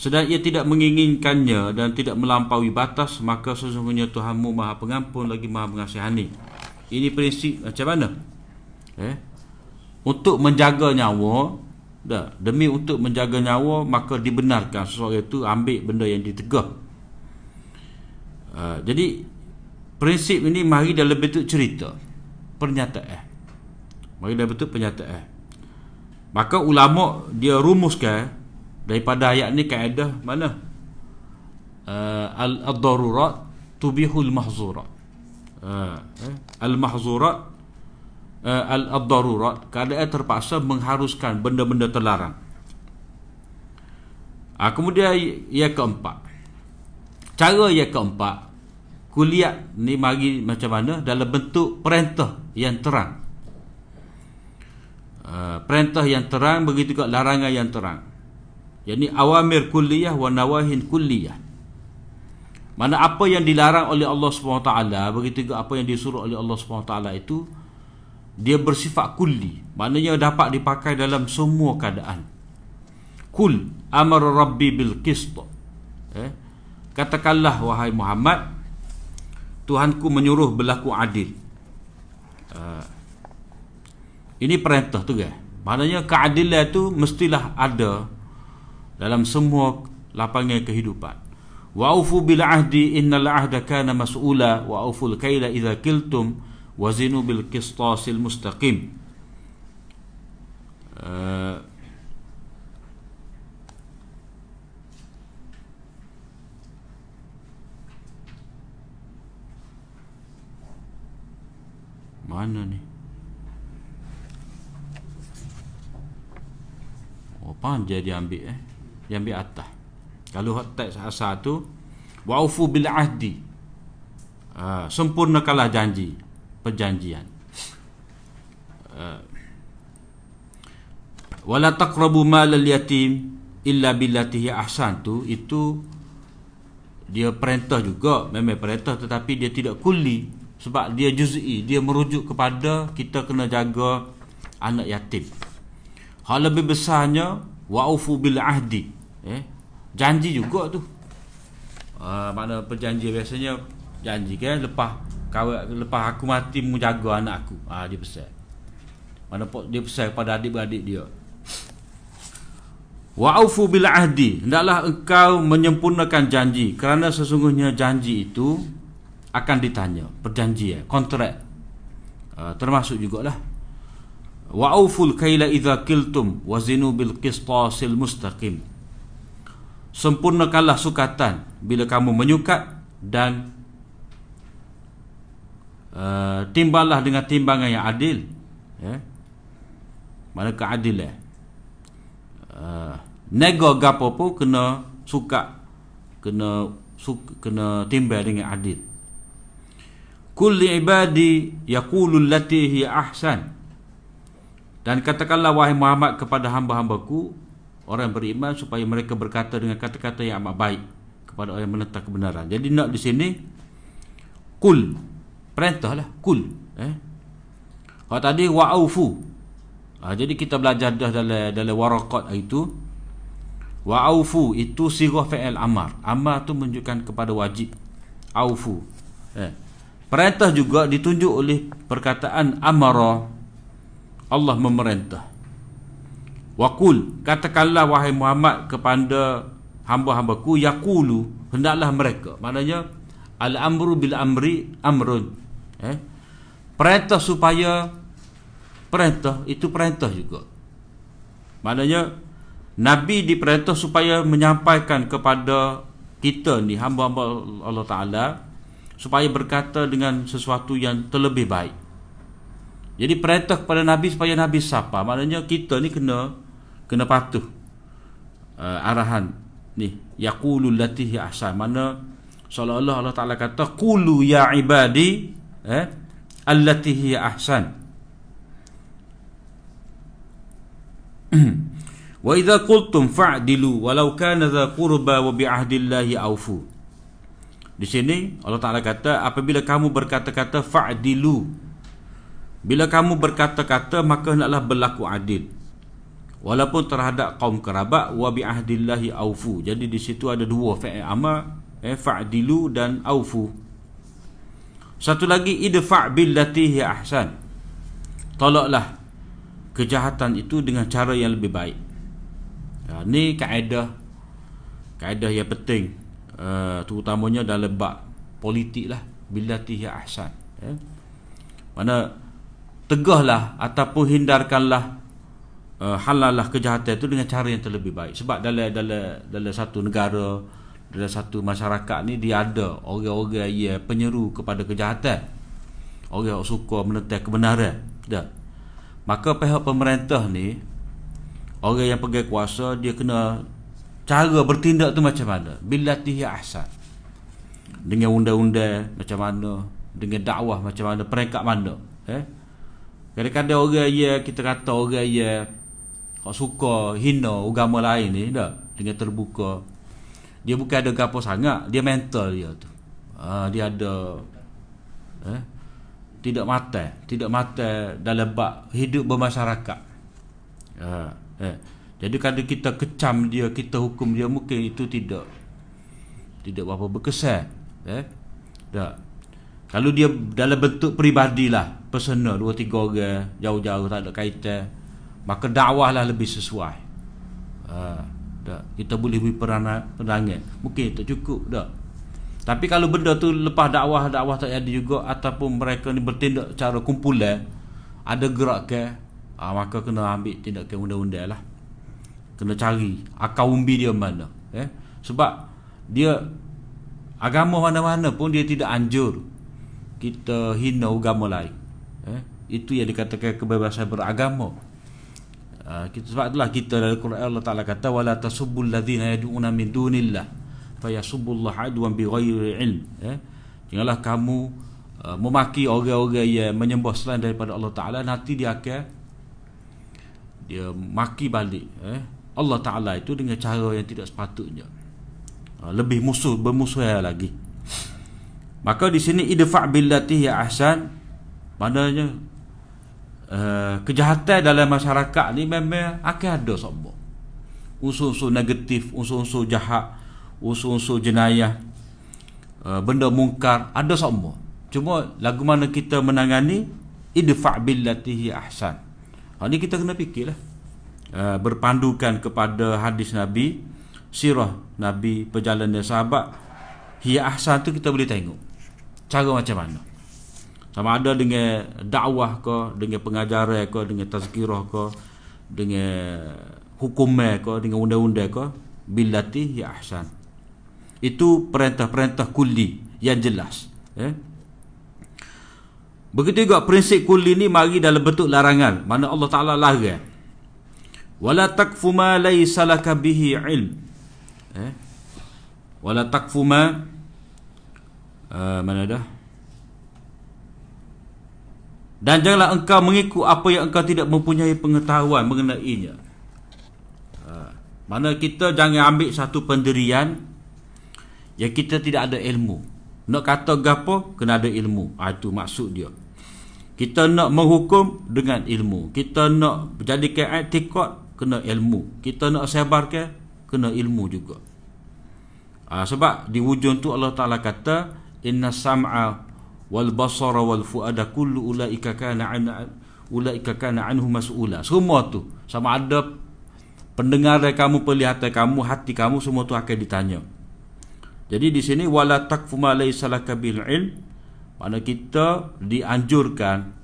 sedang 0.00 0.24
ia 0.24 0.40
tidak 0.40 0.64
menginginkannya 0.64 1.76
dan 1.76 1.92
tidak 1.92 2.16
melampaui 2.16 2.72
batas 2.72 3.20
maka 3.20 3.52
sesungguhnya 3.52 4.08
Tuhanmu 4.08 4.54
Maha 4.56 4.80
Pengampun 4.80 5.28
lagi 5.28 5.44
Maha 5.44 5.68
Mengasihani. 5.68 6.32
Ini 6.88 7.12
prinsip 7.12 7.60
macam 7.68 7.84
mana? 7.84 8.08
Eh? 8.98 9.16
Untuk 10.02 10.42
menjaga 10.42 10.90
nyawa 10.90 11.54
dah 12.02 12.32
demi 12.38 12.70
untuk 12.70 13.02
menjaga 13.02 13.42
nyawa 13.42 13.84
maka 13.84 14.16
dibenarkan 14.16 14.86
seseorang 14.86 15.22
itu 15.22 15.44
ambil 15.44 15.78
benda 15.84 16.06
yang 16.08 16.22
ditegah. 16.24 16.66
Uh, 18.54 18.80
jadi 18.82 19.22
prinsip 19.98 20.40
ini 20.46 20.62
mari 20.62 20.94
dalam 20.94 21.18
bentuk 21.18 21.44
cerita 21.44 21.90
pernyataan 22.56 23.22
mari 24.22 24.34
dalam 24.38 24.50
bentuk 24.54 24.70
pernyataan 24.70 25.26
maka 26.30 26.62
ulama 26.62 27.26
dia 27.34 27.58
rumuskan 27.58 28.30
daripada 28.86 29.34
ayat 29.34 29.52
ni 29.52 29.66
kaedah 29.66 30.22
mana 30.22 30.54
uh, 31.84 32.26
al-darurat 32.38 33.42
tubihul 33.82 34.30
mahzurat 34.30 34.86
uh, 35.66 35.98
eh? 36.24 36.34
al-mahzurat 36.62 37.57
uh, 38.44 38.64
al-darurat 38.92 39.66
keadaan 39.72 40.08
terpaksa 40.10 40.62
mengharuskan 40.62 41.40
benda-benda 41.42 41.90
terlarang. 41.90 42.34
Uh, 44.58 44.70
kemudian 44.74 45.14
yang 45.50 45.72
keempat. 45.74 46.26
Cara 47.38 47.70
yang 47.70 47.90
keempat 47.94 48.50
kuliah 49.14 49.66
ni 49.78 49.94
mari 49.94 50.42
macam 50.42 50.70
mana? 50.74 51.02
Dalam 51.02 51.26
bentuk 51.30 51.82
perintah 51.82 52.38
yang 52.58 52.78
terang. 52.82 53.22
Uh, 55.28 55.60
perintah 55.68 56.02
yang 56.08 56.26
terang 56.26 56.66
begitu 56.66 56.96
juga 56.96 57.06
larangan 57.06 57.52
yang 57.52 57.68
terang. 57.70 58.00
Yakni 58.88 59.12
awamir 59.12 59.68
kulliyah 59.68 60.16
wa 60.16 60.32
nawahin 60.32 60.88
kulliyah 60.88 61.48
mana 62.78 63.02
apa 63.02 63.26
yang 63.26 63.42
dilarang 63.42 63.90
oleh 63.90 64.06
Allah 64.06 64.30
SWT 64.30 64.70
begitu 65.10 65.50
juga 65.50 65.66
apa 65.66 65.74
yang 65.74 65.86
disuruh 65.90 66.30
oleh 66.30 66.38
Allah 66.38 66.54
SWT 66.54 66.94
itu 67.18 67.42
dia 68.38 68.54
bersifat 68.54 69.18
kulli. 69.18 69.58
Maknanya 69.74 70.14
dapat 70.30 70.54
dipakai 70.54 70.94
dalam 70.94 71.26
semua 71.26 71.74
keadaan. 71.74 72.22
Kul 73.34 73.66
amar 73.90 74.22
rabbi 74.22 74.70
bil 74.70 75.02
qist. 75.02 75.34
Eh? 76.14 76.30
katakanlah 76.98 77.62
wahai 77.62 77.94
Muhammad 77.94 78.58
Tuhanku 79.68 80.08
menyuruh 80.08 80.56
berlaku 80.56 80.90
adil. 80.96 81.36
Uh, 82.56 82.80
ini 84.40 84.56
perintah 84.56 85.04
tu 85.04 85.12
kan? 85.12 85.36
Maknanya 85.60 86.08
keadilan 86.08 86.72
itu 86.72 86.88
mestilah 86.88 87.52
ada 87.52 88.08
dalam 88.96 89.28
semua 89.28 89.84
lapangan 90.16 90.64
kehidupan. 90.64 91.20
Wa'ufu 91.76 92.24
bil 92.24 92.40
ahdi 92.40 92.96
innal 92.96 93.28
ahda 93.28 93.60
kana 93.60 93.92
mas'ula. 93.92 94.64
Wa'uful 94.64 95.20
kaila 95.20 95.52
idza 95.52 95.76
kiltum 95.84 96.40
wazinu 96.78 97.26
bil 97.26 97.42
qistasil 97.50 98.16
mustaqim 98.16 98.94
mana 112.28 112.62
ni 112.62 112.78
oh 117.42 117.56
panjang 117.58 118.04
dia 118.04 118.14
ambil 118.20 118.46
eh? 118.46 118.58
Dia 119.08 119.16
ambil 119.16 119.40
atas. 119.40 119.68
Kalau 120.28 120.60
teks 120.76 121.00
asal 121.00 121.40
tu 121.40 121.64
wa'ufu 122.28 122.68
bil 122.68 122.84
ahdi. 122.84 123.40
Uh, 124.52 124.84
sempurnakanlah 124.92 125.72
janji 125.72 126.27
perjanjian. 126.68 127.24
Uh, 128.92 129.20
wala 131.48 131.72
taqrabu 131.72 132.28
malal 132.28 132.60
yatim 132.60 133.40
illa 133.64 133.96
billati 133.96 134.52
ahsan. 134.52 135.00
Tu 135.00 135.24
itu 135.32 135.80
dia 137.08 137.32
perintah 137.32 137.80
juga 137.80 138.28
memang 138.28 138.60
perintah 138.60 139.00
tetapi 139.00 139.40
dia 139.40 139.48
tidak 139.48 139.80
kuli. 139.80 140.28
Sebab 140.58 140.98
dia 140.98 141.14
juz'i 141.14 141.62
dia 141.62 141.78
merujuk 141.80 142.28
kepada 142.34 142.90
kita 142.92 143.24
kena 143.24 143.48
jaga 143.48 144.10
anak 144.60 144.86
yatim. 144.90 145.24
Hal 146.26 146.44
lebih 146.44 146.68
besarnya 146.68 147.40
wa'ufu 147.70 148.20
bil 148.20 148.36
ahdi. 148.36 148.90
Eh 149.24 149.42
janji 149.94 150.36
juga 150.36 150.68
tu. 150.68 150.82
Uh, 151.98 152.30
mana 152.30 152.62
perjanjian 152.62 153.10
biasanya 153.10 153.58
janji 154.06 154.38
kan 154.38 154.62
lepas 154.62 155.07
kau 155.28 155.52
lepas 155.52 156.14
aku 156.14 156.24
mati 156.24 156.64
mu 156.64 156.80
jaga 156.80 157.20
anak 157.20 157.44
aku. 157.44 157.56
Ah 157.68 157.84
dia 157.84 158.00
pesan. 158.00 158.28
Mana 159.28 159.44
pun 159.44 159.68
dia 159.68 159.84
pesan 159.84 160.12
kepada 160.12 160.40
adik-beradik 160.40 160.82
dia. 160.84 161.04
Wa'ufu 163.18 163.66
bil 163.66 163.84
ahdi. 163.84 164.46
Hendaklah 164.46 164.86
engkau 164.86 165.42
menyempurnakan 165.42 166.30
janji 166.30 166.78
kerana 166.78 167.10
sesungguhnya 167.10 167.74
janji 167.74 168.30
itu 168.30 168.56
akan 169.34 169.56
ditanya, 169.60 170.06
perjanjian, 170.22 170.86
kontrak. 170.86 171.44
Uh, 172.38 172.54
termasuk 172.54 173.02
jugalah 173.02 173.34
Wa'uful 174.48 175.12
kaila 175.12 175.44
idza 175.44 175.84
kiltum 175.84 176.40
wazinu 176.48 176.96
bil 176.96 177.20
qistasil 177.20 177.92
mustaqim. 177.92 178.64
Sempurnakanlah 179.92 180.80
sukatan 180.80 181.44
bila 181.60 181.84
kamu 181.84 182.16
menyukat 182.16 182.80
dan 183.04 183.52
uh, 185.98 186.46
timbanglah 186.54 187.02
dengan 187.02 187.26
timbangan 187.26 187.66
yang 187.66 187.82
adil 187.82 188.30
ya. 188.78 189.02
Mana 190.30 190.54
keadilan 190.54 191.18
uh, 192.54 192.94
nego 193.34 193.74
gapo 193.82 194.14
pun 194.14 194.38
kena 194.38 194.86
suka 195.02 195.58
kena 196.22 196.70
suka, 196.98 197.34
kena 197.42 197.86
timbang 197.90 198.22
dengan 198.22 198.54
adil. 198.54 198.78
Kulli 200.38 200.78
ibadi 200.78 201.50
yaqulu 201.66 202.22
allati 202.22 202.60
hi 202.78 202.80
ahsan. 202.86 203.58
Dan 204.86 205.02
katakanlah 205.02 205.50
wahai 205.50 205.74
Muhammad 205.74 206.16
kepada 206.16 206.46
hamba-hambaku 206.48 207.34
orang 207.90 208.14
beriman 208.14 208.54
supaya 208.54 208.86
mereka 208.86 209.18
berkata 209.18 209.58
dengan 209.58 209.76
kata-kata 209.76 210.22
yang 210.22 210.38
amat 210.40 210.54
baik 210.54 210.82
kepada 211.26 211.52
orang 211.52 211.64
yang 211.66 211.74
menentang 211.74 212.04
kebenaran. 212.06 212.44
Jadi 212.46 212.66
nak 212.70 212.88
di 212.94 212.98
sini 213.00 213.28
kul 214.62 215.07
perintah 215.58 215.98
lah 215.98 216.06
kul 216.22 216.46
eh. 216.78 216.94
Kalau 218.06 218.22
tadi 218.22 218.46
wa'ufu 218.46 219.06
ha, 219.98 220.14
jadi 220.14 220.38
kita 220.38 220.54
belajar 220.62 220.94
dah 220.94 221.10
dalam 221.10 221.50
dalam 221.50 221.74
waraqat 221.74 222.30
itu. 222.38 222.86
Wa'ufu 223.82 224.54
itu 224.54 224.92
sirah 224.92 225.26
fi'il 225.26 225.58
amar. 225.58 225.98
Amar 226.06 226.44
tu 226.46 226.52
menunjukkan 226.54 227.08
kepada 227.10 227.34
wajib. 227.34 227.74
Aufu 228.30 228.86
eh. 229.34 229.50
Perintah 230.06 230.54
juga 230.54 230.86
ditunjuk 230.86 231.32
oleh 231.32 231.66
perkataan 231.90 232.62
amara. 232.62 233.26
Allah 234.30 234.56
memerintah. 234.56 235.26
Wakul 236.54 237.24
katakanlah 237.26 237.88
wahai 237.88 238.14
Muhammad 238.14 238.70
kepada 238.70 239.50
hamba-hambaku 239.88 240.60
yaqulu 240.60 241.28
hendaklah 241.50 241.90
mereka. 241.92 242.30
Maknanya 242.40 242.88
al-amru 243.40 243.96
bil 243.96 244.14
amri 244.14 244.68
amrun 244.84 245.47
eh? 245.82 245.96
perintah 246.78 247.18
supaya 247.18 247.90
perintah 248.88 249.42
itu 249.44 249.66
perintah 249.68 250.08
juga. 250.08 250.46
Maknanya 251.66 252.14
Nabi 252.78 253.26
diperintah 253.26 253.74
supaya 253.74 254.22
menyampaikan 254.22 255.10
kepada 255.10 255.82
kita 256.22 256.62
ni 256.62 256.78
hamba-hamba 256.78 257.22
Allah 257.66 257.86
Ta'ala 257.86 258.26
supaya 258.94 259.26
berkata 259.30 259.86
dengan 259.86 260.26
sesuatu 260.26 260.78
yang 260.78 261.10
terlebih 261.10 261.46
baik. 261.46 261.74
Jadi 262.98 263.14
perintah 263.18 263.62
kepada 263.62 263.86
Nabi 263.86 264.10
supaya 264.10 264.34
Nabi 264.34 264.58
sapa. 264.58 265.06
Maknanya 265.06 265.46
kita 265.46 265.78
ni 265.78 265.90
kena 265.90 266.34
kena 266.90 267.06
patuh 267.06 267.46
uh, 268.58 268.78
arahan 268.82 269.34
ni. 269.78 269.98
Yaqulul 270.18 270.74
latihi 270.74 271.14
ahsan. 271.14 271.54
Mana 271.54 271.94
seolah-olah 272.50 272.94
Allah 272.98 273.14
Ta'ala 273.14 273.38
kata 273.38 273.78
qulu 273.78 274.26
ya 274.26 274.50
ibadi 274.50 275.30
eh? 275.68 275.84
Allati 276.48 276.96
hiya 276.96 277.28
ahsan. 277.28 277.76
Wa 282.26 282.32
idza 282.34 282.64
qultum 282.64 283.12
fa'dilu 283.12 283.84
walau 283.84 284.16
kana 284.16 284.48
dha 284.48 284.72
qurba 284.72 285.20
wa 285.20 285.30
bi 285.30 285.44
ahdillahi 285.44 286.16
aufu 286.16 286.78
di 287.78 287.86
sini 287.86 288.42
Allah 288.42 288.58
Taala 288.58 288.82
kata 288.82 289.22
apabila 289.22 289.62
kamu 289.62 289.94
berkata-kata 289.94 290.66
fa'dilu 290.66 291.46
bila 292.66 292.90
kamu 292.90 293.22
berkata-kata 293.22 294.02
maka 294.02 294.34
hendaklah 294.34 294.58
berlaku 294.58 295.06
adil. 295.06 295.46
Walaupun 296.42 296.90
terhadap 296.90 297.38
kaum 297.38 297.62
kerabat 297.62 298.14
wa 298.14 298.30
bi 298.34 298.42
ahdillahi 298.42 299.14
aufu 299.14 299.62
jadi 299.62 299.86
di 299.86 299.98
situ 299.98 300.26
ada 300.30 300.46
dua 300.46 300.74
fa'il 300.78 301.02
amar 301.02 301.58
eh 301.82 301.98
fa'dilu 301.98 302.70
dan 302.70 303.02
aufu 303.06 303.50
satu 304.98 305.30
lagi 305.30 305.54
idfa' 305.70 306.10
billati 306.10 306.74
hi 306.74 306.80
ahsan. 306.82 307.30
Tolaklah 308.34 308.98
kejahatan 309.74 310.34
itu 310.34 310.58
dengan 310.58 310.90
cara 310.90 311.14
yang 311.14 311.38
lebih 311.38 311.54
baik. 311.54 311.78
Ya, 312.90 313.06
ni 313.06 313.38
kaedah 313.38 313.86
kaedah 314.98 315.30
yang 315.30 315.46
penting 315.46 315.94
uh, 316.34 316.82
terutamanya 316.82 317.46
dalam 317.46 317.78
bab 317.78 318.02
politik 318.42 318.90
lah 318.90 318.98
billati 319.30 319.78
hi 319.78 319.86
ahsan. 319.86 320.30
Ya. 320.58 320.74
Mana 321.78 322.10
tegahlah 322.90 323.54
ataupun 323.62 324.04
hindarkanlah 324.10 324.98
uh, 325.78 325.94
halallah 325.94 326.50
kejahatan 326.50 326.98
itu 326.98 327.06
dengan 327.06 327.30
cara 327.30 327.46
yang 327.46 327.62
terlebih 327.62 327.94
baik. 327.94 328.18
Sebab 328.18 328.42
dalam 328.42 328.74
dalam 328.74 329.22
dalam 329.30 329.52
satu 329.54 329.78
negara 329.78 330.57
dalam 330.88 331.10
satu 331.10 331.44
masyarakat 331.44 331.98
ni 332.08 332.16
dia 332.16 332.40
ada 332.40 332.80
orang-orang 332.80 333.52
yang 333.52 333.80
penyeru 333.84 334.32
kepada 334.32 334.64
kejahatan. 334.64 335.20
Orang 336.08 336.40
yang 336.40 336.44
suka 336.44 336.80
menentang 336.80 337.20
kebenaran. 337.20 337.84
Dah. 338.08 338.24
Maka 339.04 339.36
pihak 339.36 339.64
pemerintah 339.64 340.24
ni 340.28 340.56
orang 341.60 341.96
yang 341.96 342.00
pegang 342.00 342.28
kuasa 342.28 342.76
dia 342.80 342.96
kena 342.96 343.44
cara 344.08 344.40
bertindak 344.40 344.96
tu 344.96 345.04
macam 345.04 345.28
mana? 345.28 345.60
Billatihi 345.60 346.24
ahsan. 346.24 346.64
Dengan 347.84 348.16
undang-undang 348.16 348.96
macam 348.96 349.18
mana? 349.20 349.52
Dengan 349.92 350.24
dakwah 350.24 350.58
macam 350.64 350.84
mana? 350.88 351.02
Peringkat 351.04 351.42
mana? 351.44 351.76
Eh? 352.08 352.24
Kadang-kadang 353.12 353.60
orang 353.60 353.92
yang 353.92 354.20
kita 354.24 354.40
kata 354.40 354.72
orang 354.72 355.04
yang 355.04 355.44
suka 356.32 356.96
hina 356.96 357.44
agama 357.44 357.84
lain 357.84 358.08
ni 358.08 358.32
dah. 358.32 358.56
Dengan 358.72 358.96
terbuka 358.96 359.60
dia 360.48 360.56
bukan 360.56 360.80
ada 360.80 360.96
gapo 360.96 361.20
sangat. 361.20 361.68
Dia 361.68 361.84
mental 361.84 362.32
dia 362.32 362.48
tu. 362.56 362.72
Ha, 363.20 363.52
dia 363.52 363.68
ada 363.68 364.16
eh, 365.28 365.42
tidak 366.24 366.48
mata 366.48 366.88
tidak 367.04 367.28
mata 367.28 367.92
dalam 368.00 368.32
bab 368.32 368.72
hidup 368.72 369.04
bermasyarakat. 369.04 369.80
Ha, 370.80 370.88
eh. 371.44 371.56
jadi 372.00 372.16
kalau 372.16 372.42
kita 372.48 372.80
kecam 372.80 373.28
dia 373.28 373.52
kita 373.52 373.76
hukum 373.76 374.16
dia 374.16 374.24
mungkin 374.24 374.72
itu 374.72 374.88
tidak 374.88 375.28
tidak 376.46 376.64
berapa 376.64 376.86
berkesan 376.96 377.44
eh. 377.84 378.08
Tak. 378.72 378.94
Kalau 379.68 379.92
dia 379.92 380.08
dalam 380.08 380.56
bentuk 380.56 380.96
peribadilah 380.96 381.92
personal 381.92 382.40
dua 382.40 382.56
tiga 382.56 382.88
orang 382.88 383.36
jauh-jauh 383.36 383.84
tak 383.84 384.00
ada 384.00 384.10
kaitan 384.16 384.62
maka 385.28 385.44
dakwahlah 385.44 386.08
lebih 386.08 386.24
sesuai. 386.24 386.76
Ha, 387.68 388.00
tak 388.48 388.64
kita 388.80 388.96
boleh 388.96 389.20
beri 389.20 389.36
perangan 389.36 389.92
mungkin 390.64 390.96
tak 390.96 391.04
cukup 391.04 391.44
tak 391.52 391.68
tapi 392.48 392.64
kalau 392.64 392.88
benda 392.88 393.12
tu 393.20 393.28
lepas 393.28 393.68
dakwah 393.68 394.08
dakwah 394.08 394.40
tak 394.40 394.48
jadi 394.48 394.80
juga 394.80 395.04
ataupun 395.04 395.60
mereka 395.60 395.92
ni 395.92 396.00
bertindak 396.00 396.56
cara 396.56 396.80
kumpulan 396.80 397.44
ada 398.08 398.24
gerak 398.24 398.72
ke 398.72 398.88
ha, 399.36 399.52
maka 399.52 399.84
kena 399.84 400.16
ambil 400.16 400.32
tindakan 400.40 400.76
undang-undang 400.80 401.28
lah. 401.28 401.40
Kena 402.40 402.56
cari 402.56 403.04
akar 403.20 403.44
umbi 403.44 403.84
dia 403.84 403.92
mana 403.92 404.32
eh? 404.56 404.64
Sebab 405.04 405.44
dia 405.92 406.24
agama 407.20 407.60
mana-mana 407.68 408.16
pun 408.16 408.32
dia 408.32 408.48
tidak 408.48 408.72
anjur 408.72 409.20
kita 410.00 410.54
hina 410.56 410.86
agama 410.86 411.26
lain 411.26 411.50
eh? 412.06 412.22
itu 412.46 412.78
yang 412.78 412.86
dikatakan 412.86 413.34
kebebasan 413.34 413.90
beragama 413.90 414.54
kita, 415.68 416.06
sebab 416.16 416.24
itulah 416.32 416.48
kita 416.48 416.74
dalam 416.80 416.96
Quran 416.96 417.20
Allah 417.20 417.44
Ta'ala 417.44 417.60
kata 417.60 417.92
wala 417.92 418.16
tasubbul 418.16 418.72
ladhina 418.72 419.12
yadu'una 419.12 419.52
min 419.52 419.68
dunillah 419.68 420.24
fayasubbullah 420.80 421.68
adwan 421.68 421.92
bighairi 421.92 422.56
ilm 422.56 422.80
eh? 423.04 423.16
janganlah 423.68 424.00
kamu 424.00 424.48
uh, 425.04 425.16
memaki 425.20 425.68
orang-orang 425.68 426.24
yang 426.24 426.56
menyembah 426.56 426.96
selain 426.96 427.20
daripada 427.20 427.52
Allah 427.52 427.72
Ta'ala 427.76 427.98
nanti 428.00 428.32
dia 428.32 428.56
akan 428.56 428.82
dia 430.48 430.72
maki 430.72 431.28
balik 431.28 431.68
eh? 431.84 432.00
Allah 432.32 432.58
Ta'ala 432.64 432.96
itu 432.96 433.12
dengan 433.12 433.36
cara 433.36 433.68
yang 433.76 433.84
tidak 433.84 434.08
sepatutnya 434.08 434.64
uh, 435.60 435.72
lebih 435.74 436.00
musuh 436.00 436.32
bermusuh 436.40 436.80
lagi 437.04 437.28
Maka 438.58 438.90
di 438.90 438.98
sini 438.98 439.22
idfa' 439.30 439.70
billati 439.70 440.26
ya 440.26 440.42
ahsan 440.42 440.90
maknanya 441.62 442.27
uh, 443.28 443.80
kejahatan 443.84 444.44
dalam 444.44 444.66
masyarakat 444.68 445.26
ni 445.36 445.44
memang 445.44 446.00
akan 446.02 446.30
ada 446.42 446.54
semua. 446.56 446.94
Unsur-unsur 447.78 448.34
negatif, 448.34 448.90
unsur-unsur 448.90 449.46
jahat, 449.46 449.94
unsur-unsur 450.42 450.98
jenayah, 450.98 451.60
uh, 452.66 452.82
benda 452.82 453.06
mungkar 453.08 453.70
ada 453.70 453.94
semua. 453.94 454.34
Cuma 454.68 455.14
lagu 455.22 455.46
mana 455.46 455.70
kita 455.70 456.02
menangani 456.02 456.68
idfa' 457.14 457.56
billati 457.62 458.28
ya 458.28 458.44
ahsan. 458.44 458.76
Ha 459.38 459.46
ni 459.46 459.56
kita 459.62 459.78
kena 459.78 459.94
fikirlah. 459.94 460.36
Uh, 461.08 461.40
berpandukan 461.40 462.20
kepada 462.20 462.76
hadis 462.84 463.16
Nabi, 463.16 463.64
sirah 464.12 464.60
Nabi, 464.76 465.24
perjalanan 465.24 465.80
sahabat, 465.80 466.36
hiya 467.00 467.32
ahsan 467.32 467.64
tu 467.64 467.72
kita 467.72 467.88
boleh 467.88 468.04
tengok 468.04 468.36
cara 469.08 469.32
macam 469.32 469.56
mana 469.56 469.87
sama 470.78 470.94
ada 470.94 471.10
dengan 471.10 471.66
dakwah 471.82 472.38
ke 472.38 472.78
dengan 472.78 473.02
pengajaran 473.02 473.66
ke 473.66 473.80
dengan 473.82 474.06
tazkirah 474.06 474.62
ke 474.70 474.84
dengan 475.50 475.90
hukum 476.78 477.18
ke 477.18 477.52
dengan 477.66 477.82
undang-undang 477.82 478.30
ke 478.30 478.44
billati 478.86 479.58
ya 479.58 479.74
ahsan. 479.74 480.06
Itu 481.02 481.50
perintah-perintah 481.50 482.30
kulli 482.30 482.78
yang 483.02 483.18
jelas 483.18 483.66
eh? 483.98 484.14
begitu 486.14 486.46
juga 486.46 486.62
prinsip 486.62 487.06
kulli 487.06 487.34
ni 487.34 487.50
mari 487.50 487.82
dalam 487.82 487.98
bentuk 487.98 488.30
larangan. 488.30 488.86
Mana 488.86 489.10
Allah 489.10 489.26
Ta'ala 489.26 489.54
larang. 489.58 489.98
Wala 491.18 491.50
takfu 491.50 491.90
ma 491.90 492.22
laysa 492.22 492.62
laka 492.62 492.94
bihi 492.94 493.34
ilm. 493.34 493.74
Eh? 494.54 494.72
wala 495.82 496.06
takfu 496.06 496.46
ma 496.46 496.86
uh, 498.30 498.60
mana 498.62 498.82
dah 498.86 499.17
dan 501.98 502.22
janganlah 502.22 502.54
engkau 502.54 502.78
mengikut 502.78 503.26
apa 503.26 503.46
yang 503.50 503.62
engkau 503.70 503.82
tidak 503.82 504.06
mempunyai 504.06 504.54
pengetahuan 504.54 505.26
mengenainya. 505.26 505.98
Uh, 507.26 507.50
mana 507.90 508.14
kita 508.14 508.54
jangan 508.54 508.94
ambil 508.94 509.10
satu 509.10 509.42
pendirian 509.42 510.22
yang 511.34 511.50
kita 511.50 511.82
tidak 511.82 512.10
ada 512.10 512.18
ilmu. 512.22 512.62
Nak 513.08 513.22
kata 513.24 513.58
gapo 513.58 514.14
kena 514.14 514.38
ada 514.38 514.46
ilmu. 514.46 514.94
Ah, 514.94 515.10
itu 515.10 515.34
maksud 515.34 515.74
dia. 515.74 515.90
Kita 516.78 517.10
nak 517.10 517.34
menghukum 517.34 518.06
dengan 518.06 518.46
ilmu. 518.46 518.94
Kita 518.94 519.26
nak 519.26 519.82
jadikan 519.82 520.38
etikot 520.38 521.18
kena 521.18 521.42
ilmu. 521.42 521.98
Kita 522.04 522.30
nak 522.30 522.46
sebarkan 522.46 523.10
kena 523.50 523.74
ilmu 523.74 524.04
juga. 524.06 524.38
Ah, 525.66 525.82
sebab 525.82 526.30
di 526.30 526.38
hujung 526.38 526.78
tu 526.78 526.94
Allah 526.94 527.10
Ta'ala 527.10 527.42
kata 527.42 527.96
inna 528.22 528.54
sam'a 528.54 529.27
wal 529.68 529.92
basara 529.92 530.40
wal 530.40 530.64
fuada 530.64 531.08
kullu 531.12 531.52
ulaika 531.52 531.96
kana 531.96 532.32
an 532.32 532.48
ulaika 533.12 533.56
kana 533.56 533.88
anhu 533.88 534.08
mas'ula. 534.08 534.64
Semua 534.64 535.08
tu. 535.08 535.28
Sama 535.48 535.76
ada 535.76 536.04
pendengar 536.96 537.40
kamu 537.40 537.84
penglihatan 537.84 538.32
kamu 538.32 538.64
hati 538.64 538.92
kamu 538.92 539.20
semua 539.20 539.44
tu 539.44 539.56
akan 539.56 539.76
ditanya. 539.76 540.20
Jadi 541.28 541.52
di 541.52 541.60
sini 541.60 541.84
wala 541.84 542.24
takfu 542.24 542.56
ma 542.56 542.72
laysa 542.72 543.08
laka 543.08 543.36
bil 543.36 543.60
ilm. 543.60 544.04
Mana 544.58 544.82
kita 544.82 545.54
dianjurkan 545.62 546.74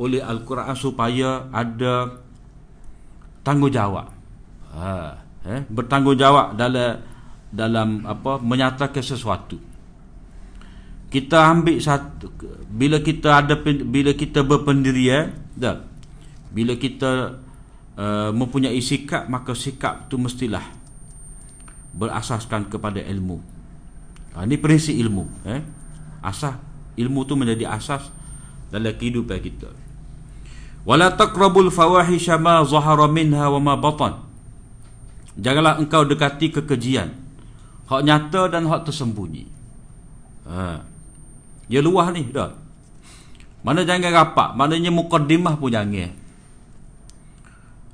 oleh 0.00 0.24
al-Quran 0.24 0.72
supaya 0.72 1.52
ada 1.52 2.16
tanggungjawab. 3.44 4.08
Ha 4.72 4.94
eh? 5.44 5.60
Bertanggungjawab 5.68 6.56
dalam 6.56 7.04
dalam 7.50 8.06
apa 8.06 8.38
menyatakan 8.38 9.02
sesuatu 9.02 9.58
kita 11.10 11.50
ambil 11.50 11.76
satu 11.82 12.30
bila 12.70 13.02
kita 13.02 13.42
ada 13.42 13.58
bila 13.66 14.14
kita 14.14 14.46
berpendirian 14.46 15.34
dah. 15.58 15.82
Bila 16.54 16.78
kita 16.78 17.42
uh, 17.98 18.30
mempunyai 18.30 18.78
sikap 18.78 19.26
maka 19.26 19.54
sikap 19.58 20.06
tu 20.06 20.22
mestilah 20.22 20.62
berasaskan 21.90 22.70
kepada 22.70 23.02
ilmu. 23.02 23.42
Ha, 24.38 24.46
ini 24.46 24.54
prinsip 24.54 24.94
ilmu 24.94 25.26
eh. 25.50 25.62
Asas 26.22 26.54
ilmu 26.94 27.26
tu 27.26 27.34
menjadi 27.34 27.66
asas 27.66 28.06
dalam 28.70 28.94
kehidupan 28.94 29.42
kita. 29.42 29.70
Wala 30.86 31.10
taqrabul 31.10 31.74
fawahisha 31.74 32.38
ma 32.38 32.62
zahara 32.62 33.10
minha 33.10 33.50
wa 33.50 33.58
ma 33.58 33.74
batan. 33.74 34.22
Janganlah 35.34 35.82
engkau 35.82 36.06
dekati 36.06 36.54
kekejian. 36.54 37.18
Hak 37.90 38.02
nyata 38.06 38.46
dan 38.46 38.70
hak 38.70 38.86
tersembunyi. 38.86 39.50
Ha 40.46 40.86
dia 41.70 41.78
luah 41.78 42.10
ni 42.10 42.26
dah. 42.26 42.50
Mana 43.62 43.86
jangan 43.86 44.10
rapat, 44.10 44.58
maknanya 44.58 44.90
mukadimah 44.90 45.54
pun 45.54 45.70
jangan. 45.70 46.10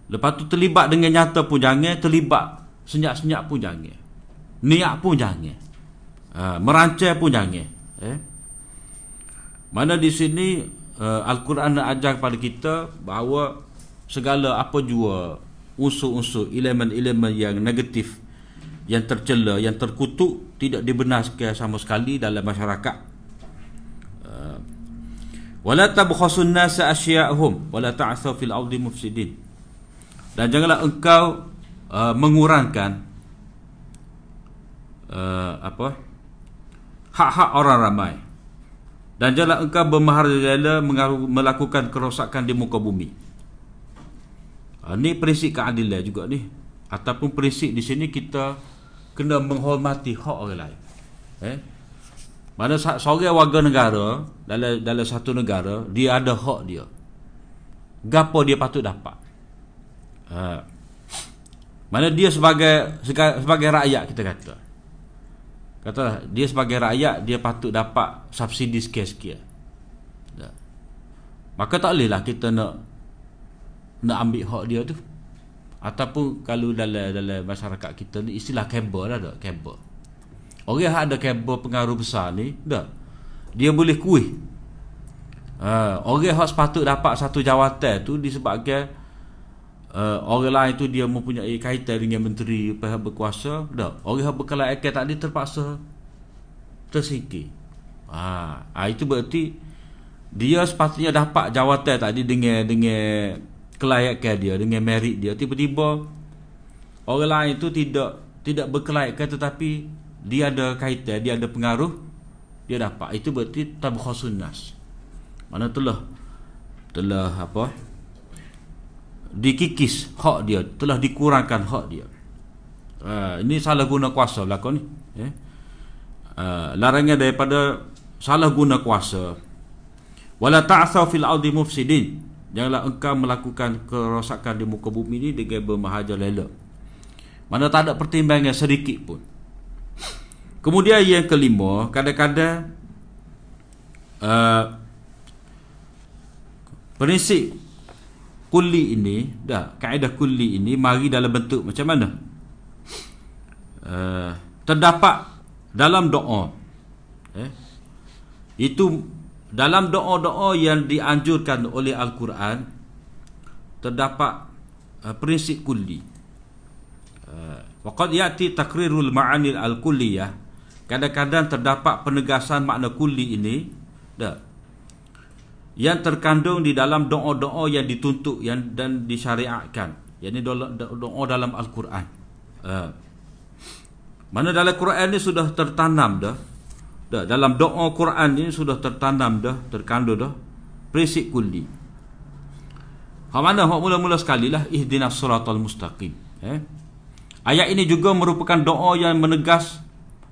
Lepas 0.09 0.31
tu 0.41 0.49
terlibat 0.49 0.89
dengan 0.89 1.13
nyata 1.13 1.45
pun 1.45 1.61
jangan, 1.61 2.01
terlibat 2.01 2.65
senyap-senyap 2.89 3.45
pun 3.45 3.61
jangan. 3.61 3.99
Niat 4.65 4.95
pun 5.05 5.13
jangan. 5.13 5.59
Ha, 6.33 6.57
merancang 6.57 7.21
pun 7.21 7.29
jangan. 7.29 7.69
Eh? 8.01 8.17
Mana 9.77 10.01
di 10.01 10.09
sini 10.09 10.65
uh, 10.97 11.29
Al-Quran 11.29 11.77
nak 11.77 11.99
ajar 11.99 12.17
kepada 12.17 12.37
kita 12.41 12.75
bahawa 13.05 13.61
segala 14.09 14.57
apa 14.57 14.81
jua 14.81 15.37
unsur-unsur 15.77 16.49
elemen-elemen 16.55 17.35
yang 17.37 17.61
negatif 17.61 18.17
yang 18.87 19.03
tercela, 19.03 19.59
yang 19.59 19.75
terkutuk 19.75 20.57
tidak 20.63 20.87
dibenarkan 20.87 21.53
sama 21.53 21.77
sekali 21.77 22.23
dalam 22.23 22.47
masyarakat 22.47 23.16
wala 25.67 25.91
tabkhasun 25.91 26.55
nasa 26.55 26.87
asya'ahum 26.95 27.75
wala 27.75 27.91
ta'thaw 27.91 28.39
fil 28.39 28.55
ardi 28.55 28.79
mufsidin. 28.79 29.35
Dan 30.39 30.47
janganlah 30.55 30.87
engkau 30.87 31.51
uh, 31.91 32.15
mengurangkan 32.15 33.03
uh, 35.11 35.59
apa? 35.59 35.99
Hak-hak 37.11 37.51
orang 37.59 37.79
ramai. 37.83 38.15
Dan 39.19 39.35
janganlah 39.35 39.67
engkau 39.67 39.83
bermaharjala 39.91 40.85
melakukan 41.27 41.91
kerosakan 41.91 42.47
di 42.47 42.55
muka 42.55 42.79
bumi. 42.79 43.11
Uh, 44.87 44.95
ni 44.95 45.19
prinsip 45.19 45.51
keadilan 45.51 46.07
juga 46.07 46.31
ni. 46.31 46.47
Ataupun 46.87 47.35
prinsip 47.35 47.75
di 47.75 47.83
sini 47.83 48.07
kita 48.07 48.55
kena 49.19 49.43
menghormati 49.43 50.15
hak 50.15 50.37
orang 50.37 50.59
lain. 50.63 50.79
Eh 51.43 51.76
mana 52.57 52.81
seorang 52.81 53.37
warga 53.37 53.61
negara 53.61 54.07
dalam 54.49 54.81
dalam 54.81 55.05
satu 55.05 55.37
negara 55.37 55.85
dia 55.93 56.17
ada 56.17 56.33
hak 56.33 56.61
dia. 56.65 56.85
Gapo 58.07 58.41
dia 58.43 58.57
patut 58.57 58.81
dapat. 58.81 59.17
Ha. 60.33 60.65
Mana 61.93 62.09
dia 62.11 62.33
sebagai 62.33 63.01
sebagai 63.07 63.69
rakyat 63.71 64.03
kita 64.09 64.23
kata. 64.25 64.55
Kata 65.87 66.25
dia 66.33 66.47
sebagai 66.49 66.81
rakyat 66.83 67.23
dia 67.23 67.39
patut 67.39 67.71
dapat 67.71 68.27
subsidi 68.33 68.81
sikit-sikit. 68.83 69.47
Maka 71.57 71.81
tak 71.81 71.97
bolehlah 71.97 72.21
kita 72.21 72.53
nak 72.53 72.73
nak 74.05 74.19
ambil 74.29 74.45
hak 74.45 74.65
dia 74.69 74.81
tu. 74.85 74.97
Ataupun 75.81 76.45
kalau 76.45 76.73
dalam 76.77 77.13
dalam 77.17 77.49
masyarakat 77.49 77.91
kita 77.97 78.21
ni 78.21 78.37
istilah 78.37 78.69
kabel 78.69 79.05
lah 79.09 79.19
tak 79.21 79.37
kabel. 79.41 79.77
Orang 80.67 80.83
yang 80.83 80.99
ada 80.99 81.15
kabel 81.15 81.63
pengaruh 81.63 81.95
besar 81.95 82.35
ni 82.35 82.59
dah 82.67 82.91
dia 83.55 83.71
boleh 83.71 83.97
kuih. 83.97 84.35
Ha, 85.57 86.03
orang 86.05 86.35
yang 86.35 86.37
sepatut 86.45 86.85
dapat 86.85 87.17
satu 87.17 87.41
jawatan 87.41 88.05
tu 88.05 88.21
disebabkan 88.21 88.93
uh, 89.97 90.21
orang 90.29 90.53
lain 90.53 90.73
tu 90.77 90.85
dia 90.85 91.09
mempunyai 91.09 91.57
kaitan 91.57 91.97
dengan 91.97 92.29
menteri 92.29 92.77
pihak 92.77 93.01
berkuasa 93.01 93.65
dah 93.73 93.97
orang 94.05 94.29
yang 94.29 94.37
berkelaikan 94.37 94.93
tadi 94.93 95.15
terpaksa 95.17 95.81
tersingkir. 96.93 97.49
Ha, 98.11 98.61
ha, 98.75 98.81
itu 98.91 99.09
berarti 99.09 99.57
dia 100.35 100.61
sepatutnya 100.67 101.15
dapat 101.15 101.55
jawatan 101.55 101.97
tadi 101.97 102.21
dengan 102.27 102.67
dengan 102.69 103.41
kelayakan 103.81 104.35
dia 104.37 104.55
dengan 104.61 104.81
merit 104.85 105.17
dia 105.21 105.33
tiba-tiba 105.33 106.05
orang 107.09 107.31
lain 107.31 107.53
itu 107.57 107.69
tidak 107.73 108.21
tidak 108.45 108.67
berkelayakan 108.69 109.27
tetapi 109.37 109.71
dia 110.27 110.51
ada 110.51 110.75
kaitan 110.75 111.23
dia 111.23 111.39
ada 111.39 111.47
pengaruh 111.47 111.95
dia 112.67 112.83
dapat 112.83 113.23
itu 113.23 113.31
berarti 113.31 113.79
tabkhasun 113.79 114.43
nas 114.43 114.75
mana 115.47 115.71
telah 115.71 116.03
telah 116.91 117.31
apa 117.31 117.71
dikikis 119.31 120.19
hak 120.19 120.39
dia 120.51 120.67
telah 120.67 120.99
dikurangkan 120.99 121.63
hak 121.63 121.85
dia 121.87 122.07
uh, 123.07 123.39
ini 123.39 123.63
salah 123.63 123.87
guna 123.87 124.11
kuasa 124.11 124.43
belakang 124.43 124.77
ni 124.77 124.83
eh? 125.23 125.33
uh, 126.35 126.75
larangan 126.75 127.15
daripada 127.15 127.87
salah 128.19 128.51
guna 128.51 128.83
kuasa 128.83 129.39
wala 130.43 130.67
ta'thaw 130.67 131.07
fil 131.07 131.23
ardi 131.23 131.55
mufsidin 131.55 132.27
Janganlah 132.57 132.89
engkau 132.89 133.13
melakukan 133.13 133.85
kerosakan 133.85 134.57
di 134.57 134.65
muka 134.65 134.89
bumi 134.89 135.21
ini 135.21 135.31
dengan 135.37 135.61
bermahaja 135.61 136.17
lela. 136.17 136.49
Mana 137.53 137.69
tak 137.69 137.85
ada 137.85 137.93
pertimbangan 138.01 138.57
sedikit 138.57 138.97
pun. 139.05 139.21
Kemudian 140.67 140.99
yang 141.07 141.31
kelima, 141.31 141.95
kadang-kadang 141.95 142.75
uh, 144.19 144.75
prinsip 146.99 147.55
kuli 148.51 148.99
ini, 148.99 149.31
dah 149.47 149.79
kaedah 149.79 150.19
kuli 150.19 150.59
ini 150.59 150.75
mari 150.75 151.07
dalam 151.07 151.31
bentuk 151.31 151.63
macam 151.63 151.87
mana? 151.87 152.09
Uh, 153.87 154.35
terdapat 154.67 155.39
dalam 155.71 156.11
doa. 156.11 156.51
Eh? 157.39 157.51
Itu 158.59 159.07
dalam 159.55 159.95
doa-doa 159.95 160.59
yang 160.59 160.91
dianjurkan 160.91 161.71
oleh 161.71 161.95
Al-Quran 161.95 162.67
terdapat 163.79 164.51
uh, 165.07 165.15
prinsip 165.15 165.63
kulli. 165.63 166.03
Uh, 167.23 167.63
waqad 167.87 168.11
ya'ti 168.11 168.51
takrirul 168.51 169.15
ma'anil 169.15 169.55
al-kulliyah. 169.55 170.46
Kadang-kadang 170.87 171.51
terdapat 171.51 172.07
penegasan 172.07 172.63
makna 172.63 172.95
kulli 172.95 173.35
ini 173.35 173.67
dah. 174.15 174.39
Yang 175.77 175.99
terkandung 176.09 176.65
di 176.65 176.73
dalam 176.73 177.11
doa-doa 177.11 177.69
yang 177.69 177.85
dituntut 177.85 178.41
yang 178.41 178.73
dan 178.73 179.05
disyariatkan. 179.05 180.23
Yakni 180.25 180.41
doa, 180.41 181.27
dalam 181.29 181.53
al-Quran. 181.53 182.05
Uh, 182.65 182.89
mana 184.33 184.51
dalam 184.55 184.73
Quran 184.79 185.13
ini 185.13 185.19
sudah 185.21 185.53
tertanam 185.53 186.23
dah. 186.23 186.37
Dah 187.07 187.23
dalam 187.23 187.55
doa 187.55 187.95
Quran 187.95 188.35
ni 188.35 188.51
sudah 188.51 188.83
tertanam 188.83 189.39
dah 189.39 189.55
terkandung 189.71 190.19
dah. 190.19 190.33
Prinsip 190.91 191.29
kulli. 191.31 191.63
Hak 193.31 193.43
mana 193.45 193.69
hak 193.69 193.79
mula-mula 193.79 194.17
sekali 194.17 194.49
lah 194.49 194.65
ihdinas 194.73 195.19
siratal 195.19 195.61
mustaqim. 195.61 196.15
Eh? 196.41 196.59
Ayat 197.47 197.69
ini 197.71 197.85
juga 197.85 198.11
merupakan 198.17 198.59
doa 198.59 198.97
yang 198.99 199.21
menegas 199.21 199.86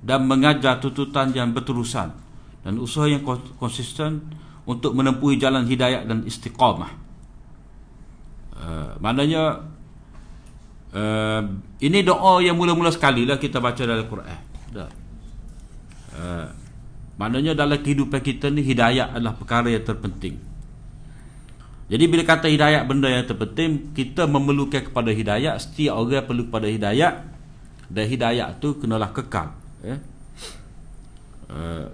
dan 0.05 0.29
mengajar 0.29 0.79
tuntutan 0.85 1.33
yang 1.33 1.57
berterusan 1.57 2.13
dan 2.61 2.75
usaha 2.77 3.09
yang 3.09 3.25
konsisten 3.57 4.21
untuk 4.69 4.93
menempuhi 4.93 5.41
jalan 5.41 5.65
hidayah 5.65 6.05
dan 6.05 6.29
istiqamah 6.29 6.93
uh, 8.61 9.01
maknanya 9.01 9.65
uh, 10.93 11.43
ini 11.81 12.05
doa 12.05 12.45
yang 12.45 12.61
mula-mula 12.61 12.93
sekali 12.93 13.25
lah 13.25 13.41
kita 13.41 13.65
baca 13.65 13.81
dalam 13.81 14.05
Quran 14.05 14.39
dah 14.77 14.91
uh, 16.15 16.49
Maknanya 17.15 17.55
dalam 17.55 17.79
kehidupan 17.79 18.19
kita 18.19 18.51
ni 18.51 18.67
hidayah 18.67 19.15
adalah 19.15 19.39
perkara 19.39 19.71
yang 19.71 19.87
terpenting. 19.87 20.35
Jadi 21.87 22.05
bila 22.11 22.27
kata 22.27 22.51
hidayah 22.51 22.83
benda 22.83 23.07
yang 23.07 23.23
terpenting, 23.23 23.95
kita 23.95 24.27
memerlukan 24.27 24.91
kepada 24.91 25.15
hidayah, 25.15 25.55
setiap 25.63 25.95
orang 25.95 26.27
perlu 26.27 26.51
kepada 26.51 26.67
hidayah 26.67 27.23
dan 27.87 28.05
hidayah 28.09 28.49
tu 28.59 28.83
kenalah 28.83 29.15
kekal. 29.15 29.55
Eh? 29.85 30.01
Uh, 31.53 31.87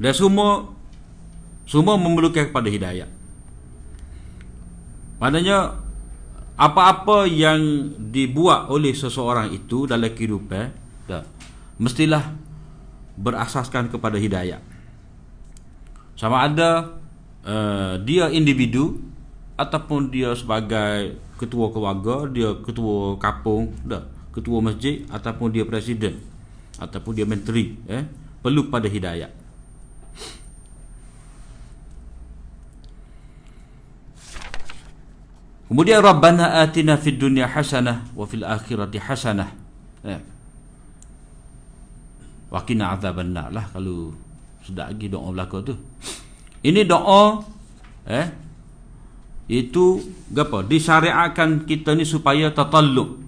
dan 0.00 0.12
semua 0.16 0.72
semua 1.68 2.00
memerlukan 2.00 2.48
kepada 2.48 2.72
hidayah. 2.72 3.08
Maknanya 5.20 5.76
apa-apa 6.56 7.28
yang 7.28 7.92
dibuat 8.10 8.72
oleh 8.72 8.96
seseorang 8.96 9.52
itu 9.52 9.84
dalam 9.84 10.10
kehidupan, 10.10 10.72
dah, 11.06 11.22
mestilah 11.76 12.24
berasaskan 13.18 13.90
kepada 13.90 14.16
hidayah 14.18 14.62
sama 16.18 16.50
ada 16.50 16.98
uh, 17.46 17.94
dia 18.02 18.26
individu 18.34 18.98
ataupun 19.54 20.10
dia 20.10 20.34
sebagai 20.34 21.14
ketua 21.38 21.70
keluarga 21.70 22.26
dia 22.26 22.58
ketua 22.58 23.14
kampung 23.22 23.70
dah 23.86 24.02
ketua 24.38 24.62
masjid 24.62 25.02
ataupun 25.10 25.50
dia 25.50 25.66
presiden 25.66 26.22
ataupun 26.78 27.12
dia 27.18 27.26
menteri 27.26 27.74
eh 27.90 28.06
perlu 28.38 28.70
pada 28.70 28.86
hidayah 28.86 29.34
Kemudian 35.68 36.00
Rabbana 36.00 36.64
atina 36.64 36.96
fid 36.96 37.20
dunya 37.20 37.44
hasanah 37.44 38.08
wa 38.16 38.24
fil 38.24 38.40
akhirati 38.40 38.96
hasanah. 38.96 39.52
Eh. 40.00 40.16
Wakina 42.48 42.96
azaban 42.96 43.36
nar 43.36 43.52
lah 43.52 43.68
kalau 43.68 44.16
sudah 44.64 44.88
lagi 44.88 45.12
doa 45.12 45.28
belaka 45.28 45.60
tu. 45.60 45.76
Ini 46.64 46.88
doa 46.88 47.44
eh 48.08 48.32
itu 49.52 50.00
apa? 50.32 50.64
Disyariatkan 50.64 51.68
kita 51.68 51.92
ni 51.92 52.08
supaya 52.08 52.48
tatalluk. 52.48 53.27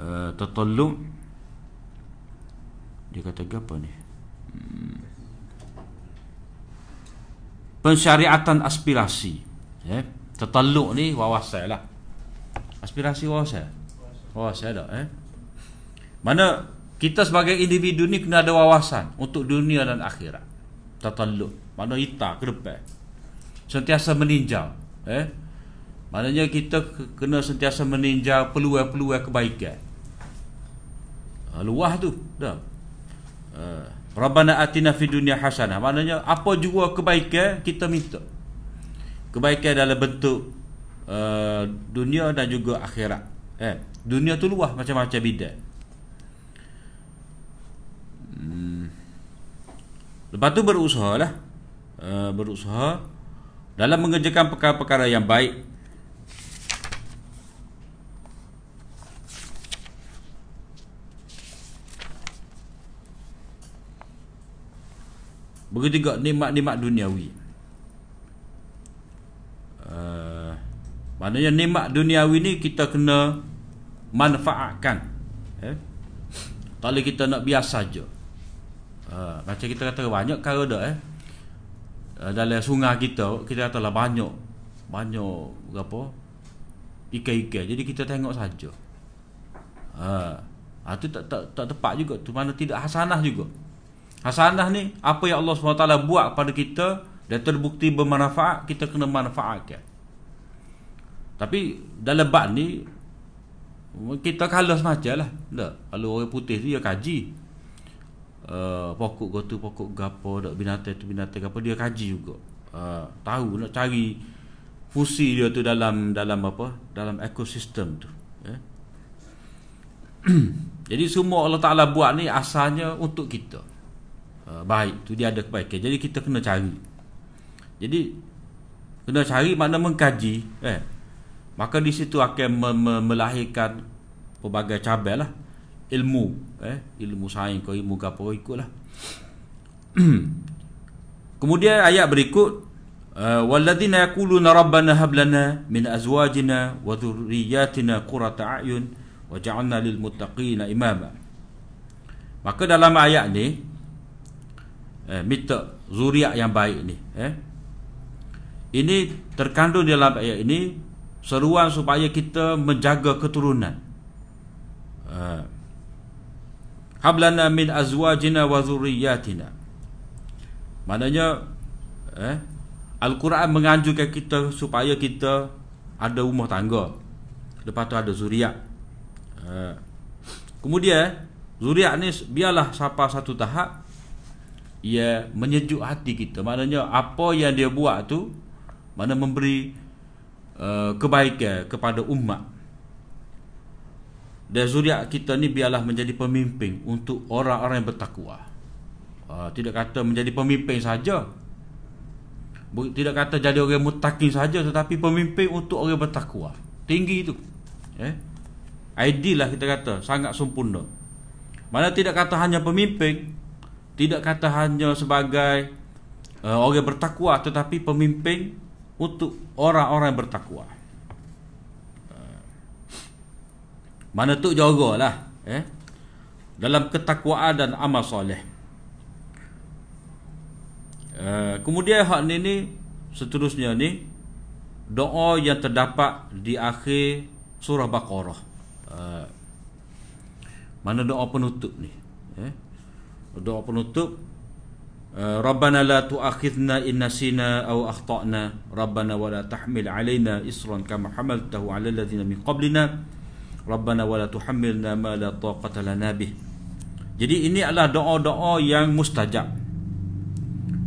Uh, 0.00 0.32
tatalluk 0.32 0.96
dia 3.10 3.20
kata 3.26 3.42
apa 3.42 3.74
ni? 3.76 3.90
Hmm. 4.54 4.96
Pensyariatan 7.82 8.62
aspirasi. 8.62 9.42
Eh, 9.90 10.04
tatalluk 10.38 10.94
ni 10.94 11.10
wawasan 11.12 11.68
lah. 11.68 11.82
Aspirasi 12.80 13.26
wawasan. 13.26 13.66
Wawasan 14.32 14.78
dah 14.78 14.88
eh. 14.94 15.06
Mana 16.22 16.70
kita 17.02 17.26
sebagai 17.26 17.56
individu 17.56 18.06
ni 18.06 18.22
kena 18.22 18.46
ada 18.46 18.54
wawasan 18.54 19.16
untuk 19.18 19.48
dunia 19.48 19.82
dan 19.82 20.04
akhirat. 20.04 20.44
Tatalluk, 21.00 21.50
mana 21.74 21.96
ita 21.96 22.36
ke 22.38 22.44
depan. 22.46 22.78
Sentiasa 23.66 24.12
meninjau, 24.12 24.70
eh? 25.08 25.24
Maknanya 26.12 26.46
kita 26.52 26.84
kena 27.16 27.40
sentiasa 27.40 27.88
meninjau 27.88 28.52
peluang-peluang 28.52 29.24
kebaikan. 29.30 29.89
Ha, 31.50 31.62
luah 31.66 31.98
tu, 31.98 32.14
dah. 32.38 32.56
Uh, 33.50 33.84
Rabbana 34.14 34.58
atina 34.58 34.90
fid 34.90 35.10
dunya 35.14 35.38
hasanah. 35.38 35.78
Maknanya 35.78 36.26
apa 36.26 36.58
juga 36.58 36.90
kebaikan 36.94 37.62
kita 37.62 37.86
minta. 37.86 38.18
Kebaikan 39.30 39.78
dalam 39.78 39.94
bentuk 39.94 40.50
uh, 41.06 41.62
dunia 41.94 42.34
dan 42.34 42.50
juga 42.50 42.82
akhirat. 42.82 43.22
Eh, 43.62 43.78
dunia 44.02 44.34
tu 44.34 44.50
luah 44.50 44.74
macam-macam 44.74 45.20
bidang. 45.22 45.58
Hmm. 48.34 48.90
Lepas 50.30 50.50
tu 50.54 50.62
berusaha 50.62 51.18
lah 51.18 51.34
uh, 52.00 52.30
Berusaha 52.32 53.02
Dalam 53.74 53.98
mengerjakan 54.00 54.48
perkara-perkara 54.48 55.10
yang 55.10 55.26
baik 55.26 55.69
Begitu 65.70 66.02
juga 66.02 66.18
nikmat-nikmat 66.18 66.82
duniawi 66.82 67.30
uh, 69.86 70.52
Maknanya 71.20 71.50
nikmat 71.52 71.84
duniawi 71.92 72.36
ni 72.40 72.52
kita 72.56 72.88
kena 72.88 73.36
manfaatkan. 74.10 75.04
Eh? 75.60 75.76
Tak 76.80 76.88
boleh 76.96 77.04
kita 77.04 77.28
nak 77.28 77.44
biasa 77.44 77.84
saja. 77.84 78.00
Ha, 79.12 79.44
macam 79.44 79.66
kita 79.68 79.92
kata 79.92 80.08
banyak 80.08 80.38
kara 80.40 80.64
dah 80.64 80.82
eh. 80.88 80.96
Uh, 82.16 82.32
dalam 82.32 82.56
sungai 82.64 82.96
kita 82.96 83.44
kita 83.44 83.68
katalah 83.68 83.92
banyak 83.92 84.32
banyak 84.92 85.46
apa 85.72 86.00
ikan-ikan 87.14 87.64
jadi 87.64 87.82
kita 87.86 88.02
tengok 88.04 88.34
saja 88.36 88.68
ha 89.96 90.36
ha 90.84 90.90
tu 91.00 91.08
tak 91.08 91.24
tak 91.32 91.48
tak 91.56 91.64
tepat 91.70 91.96
juga 91.96 92.14
tu 92.20 92.34
mana 92.34 92.52
tidak 92.52 92.76
hasanah 92.84 93.24
juga 93.24 93.48
hasanah 94.20 94.68
ni 94.68 94.92
apa 95.00 95.24
yang 95.28 95.40
Allah 95.44 95.56
SWT 95.56 95.84
buat 96.04 96.36
kepada 96.36 96.52
kita 96.52 96.86
dan 97.30 97.38
terbukti 97.40 97.88
bermanfaat 97.94 98.68
kita 98.68 98.90
kena 98.90 99.06
manfaatkan. 99.06 99.80
Tapi 101.40 101.80
dalam 101.96 102.28
bab 102.28 102.52
ni 102.52 102.84
kita 104.20 104.44
kalah 104.44 104.76
semacam 104.76 105.24
lah. 105.24 105.30
Tak 105.30 105.72
kalau 105.88 106.20
orang 106.20 106.28
putih 106.28 106.60
tu 106.60 106.68
dia 106.68 106.82
kaji. 106.82 107.32
Uh, 108.50 108.90
pokok 108.98 109.30
gotu 109.30 109.62
pokok 109.62 109.94
gapo 109.94 110.42
dak 110.42 110.58
binatang 110.58 110.98
tu 110.98 111.06
binatang 111.06 111.46
gapo 111.46 111.62
dia 111.62 111.78
kaji 111.78 112.06
juga. 112.18 112.34
Uh, 112.74 113.06
tahu 113.22 113.62
nak 113.62 113.70
cari 113.70 114.18
fusi 114.90 115.38
dia 115.38 115.48
tu 115.54 115.62
dalam 115.62 116.10
dalam 116.10 116.42
apa 116.42 116.74
dalam 116.90 117.22
ekosistem 117.22 117.94
tu 118.02 118.10
ya. 118.42 118.56
jadi 120.90 121.04
semua 121.06 121.46
Allah 121.46 121.62
Taala 121.62 121.94
buat 121.94 122.18
ni 122.18 122.26
asalnya 122.26 122.98
untuk 122.98 123.30
kita 123.30 123.69
uh, 124.48 124.62
baik 124.64 125.04
tu 125.04 125.12
dia 125.18 125.28
ada 125.28 125.42
kebaikan. 125.44 125.80
Jadi 125.80 125.96
kita 126.00 126.24
kena 126.24 126.40
cari. 126.40 126.72
Jadi 127.80 128.00
kena 129.08 129.24
cari 129.24 129.56
makna 129.56 129.76
mengkaji 129.76 130.34
eh. 130.64 130.80
Maka 131.58 131.76
di 131.82 131.92
situ 131.92 132.22
akan 132.22 132.50
me- 132.56 132.76
me- 132.76 133.04
melahirkan 133.12 133.84
pelbagai 134.40 134.80
cabang 134.80 135.26
lah. 135.26 135.30
Ilmu 135.90 136.24
eh. 136.62 136.78
Ilmu 137.02 137.26
sains 137.26 137.60
ke 137.60 137.74
ilmu 137.74 137.98
apa 137.98 138.22
ikutlah. 138.32 138.68
Kemudian 141.40 141.80
ayat 141.80 142.06
berikut 142.12 142.68
uh, 143.16 143.42
walladzina 143.48 144.06
yaquluna 144.06 144.52
rabbana 144.52 144.92
hab 144.92 145.16
lana 145.16 145.64
min 145.72 145.88
azwajina 145.88 146.78
wa 146.84 146.94
dhurriyyatina 146.94 148.04
qurrata 148.04 148.60
a'yun 148.60 148.92
waj'alna 149.32 149.80
lil 149.80 149.96
muttaqina 149.96 150.68
imama. 150.68 151.10
Maka 152.44 152.62
dalam 152.68 152.92
ayat 152.96 153.32
ni 153.32 153.69
eh 155.10 155.22
minta 155.26 155.74
zuriat 155.90 156.38
yang 156.38 156.54
baik 156.54 156.78
ni 156.86 156.96
eh. 157.18 157.34
Ini 158.70 159.10
terkandung 159.34 159.82
dalam 159.82 160.14
ayat 160.14 160.46
ini 160.46 160.78
seruan 161.26 161.66
supaya 161.74 162.06
kita 162.06 162.54
menjaga 162.54 163.18
keturunan. 163.18 163.74
Uh, 165.10 165.42
hablana 167.00 167.48
min 167.48 167.72
azwajina 167.72 168.44
wa 168.44 168.60
dhurriyyatina 168.60 169.48
maknanya 170.84 171.40
eh 172.16 172.36
al-Quran 173.00 173.48
menganjurkan 173.56 174.12
kita 174.12 174.52
supaya 174.52 174.92
kita 175.00 175.48
ada 175.96 176.20
rumah 176.20 176.48
tangga 176.48 176.92
lepas 177.64 177.84
tu 177.88 177.96
ada 177.96 178.12
zuriat. 178.12 178.56
Eh. 179.40 179.74
kemudian 180.60 181.24
zuriat 181.60 181.96
ni 181.96 182.12
biarlah 182.12 182.72
sampai 182.76 183.08
satu 183.08 183.32
tahap 183.32 183.80
ia 184.80 185.28
menyejuk 185.36 185.84
hati 185.84 186.16
kita 186.16 186.40
maknanya 186.40 186.88
apa 186.88 187.36
yang 187.36 187.52
dia 187.52 187.68
buat 187.68 188.08
tu 188.08 188.32
mana 188.96 189.12
memberi 189.12 189.76
uh, 190.56 190.96
kebaikan 190.96 191.68
kepada 191.68 192.00
umat 192.00 192.50
dan 194.50 194.66
zuriat 194.66 195.06
kita 195.06 195.38
ni 195.38 195.46
biarlah 195.46 195.78
menjadi 195.86 196.10
pemimpin 196.10 196.82
untuk 196.82 197.22
orang-orang 197.30 197.80
yang 197.80 197.88
bertakwa. 197.94 198.42
Uh, 199.30 199.46
tidak 199.54 199.78
kata 199.78 200.02
menjadi 200.02 200.34
pemimpin 200.34 200.82
saja. 200.82 201.30
Tidak 202.74 203.14
kata 203.14 203.38
jadi 203.38 203.62
orang 203.62 203.78
mutakin 203.78 204.30
saja 204.30 204.58
tetapi 204.66 204.98
pemimpin 204.98 205.46
untuk 205.54 205.78
orang 205.78 206.02
bertakwa. 206.02 206.50
Tinggi 206.90 207.22
itu. 207.22 207.34
Eh? 208.02 208.14
Ideal 208.98 209.46
lah 209.46 209.48
kita 209.54 209.64
kata, 209.70 209.92
sangat 210.02 210.34
sempurna. 210.34 210.82
Mana 211.70 211.94
tidak 211.94 212.18
kata 212.18 212.34
hanya 212.34 212.58
pemimpin, 212.58 213.30
tidak 213.94 214.20
kata 214.22 214.48
hanya 214.50 214.92
sebagai 214.94 215.72
uh, 216.42 216.58
orang 216.60 216.86
bertakwa 216.86 217.38
tetapi 217.40 217.82
pemimpin 217.82 218.54
untuk 219.00 219.38
orang-orang 219.56 220.12
bertakwa. 220.12 220.66
Mana 224.10 224.34
tu 224.34 224.50
jagalah 224.50 225.30
eh 225.46 225.62
dalam 226.60 226.92
ketakwaan 226.92 227.56
dan 227.56 227.70
amal 227.78 228.04
soleh. 228.04 228.42
Uh, 231.16 231.56
kemudian 231.64 232.04
hak 232.04 232.20
ni 232.26 232.36
ni 232.36 232.54
seterusnya 233.14 233.72
ni 233.76 234.04
doa 234.90 235.38
yang 235.40 235.62
terdapat 235.62 236.28
di 236.34 236.58
akhir 236.58 237.28
surah 237.62 237.88
Baqarah. 237.88 238.40
Uh, 238.90 239.24
mana 240.82 241.06
doa 241.06 241.28
penutup 241.30 241.70
ni? 241.78 241.92
Eh? 242.40 242.52
Doa 243.40 243.64
penutup 243.64 244.20
uh, 245.16 245.40
Rabbana 245.40 245.80
la 245.80 246.04
tu'akhidna 246.04 246.84
in 246.84 247.00
nasina 247.00 247.64
aw 247.64 247.88
akhtana 247.88 248.52
Rabbana 248.70 249.16
wa 249.16 249.32
la 249.32 249.42
tahmil 249.48 249.88
alaina 249.88 250.44
isran 250.44 250.84
kama 250.84 251.10
hamaltahu 251.16 251.72
ala 251.72 251.88
alladhina 251.88 252.22
min 252.22 252.44
qablina 252.44 253.00
Rabbana 253.68 254.08
wala 254.08 254.26
tuhammilna 254.28 254.96
ma 254.96 255.14
la 255.16 255.30
taqata 255.30 255.84
lana 255.84 256.10
bih. 256.16 256.32
Jadi 257.20 257.52
ini 257.52 257.60
adalah 257.60 257.92
doa-doa 257.92 258.56
yang 258.64 258.96
mustajab. 258.96 259.44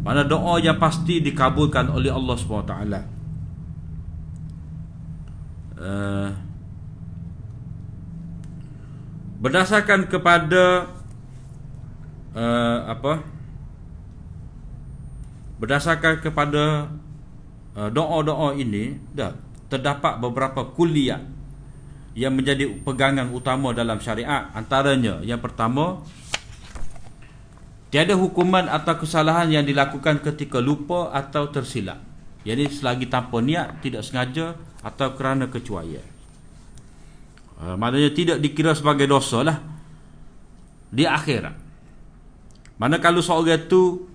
Mana 0.01 0.25
doa 0.25 0.57
yang 0.59 0.81
pasti 0.81 1.21
dikabulkan 1.21 1.93
oleh 1.93 2.09
Allah 2.09 2.35
SWT. 2.35 2.73
Uh, 5.83 6.29
berdasarkan 9.39 10.07
kepada 10.09 10.89
uh, 12.33 12.77
apa? 12.89 13.23
Berdasarkan 15.61 16.19
kepada 16.19 16.91
uh, 17.77 17.89
doa-doa 17.89 18.57
ini 18.57 18.99
dah 19.13 19.31
terdapat 19.71 20.19
beberapa 20.19 20.67
kuliah 20.75 21.21
yang 22.13 22.35
menjadi 22.37 22.69
pegangan 22.83 23.31
utama 23.33 23.73
dalam 23.73 23.97
syariat. 23.97 24.53
Antaranya 24.53 25.23
yang 25.25 25.41
pertama 25.41 26.05
tiada 27.89 28.13
hukuman 28.13 28.69
atau 28.69 28.97
kesalahan 29.01 29.49
yang 29.49 29.65
dilakukan 29.65 30.21
ketika 30.21 30.61
lupa 30.61 31.09
atau 31.13 31.49
tersilap. 31.49 32.01
Jadi 32.43 32.67
selagi 32.67 33.07
tanpa 33.07 33.39
niat 33.39 33.79
tidak 33.79 34.03
sengaja 34.03 34.59
atau 34.83 35.15
kerana 35.15 35.47
kecuaian. 35.47 36.03
Uh, 37.63 37.79
maknanya 37.79 38.11
tidak 38.11 38.37
dikira 38.43 38.75
sebagai 38.75 39.07
dosa 39.07 39.47
lah. 39.47 39.57
Di 40.93 41.07
akhirat 41.07 41.62
mana 42.77 42.97
kalau 42.97 43.21
seorang 43.21 43.69
itu 43.69 44.07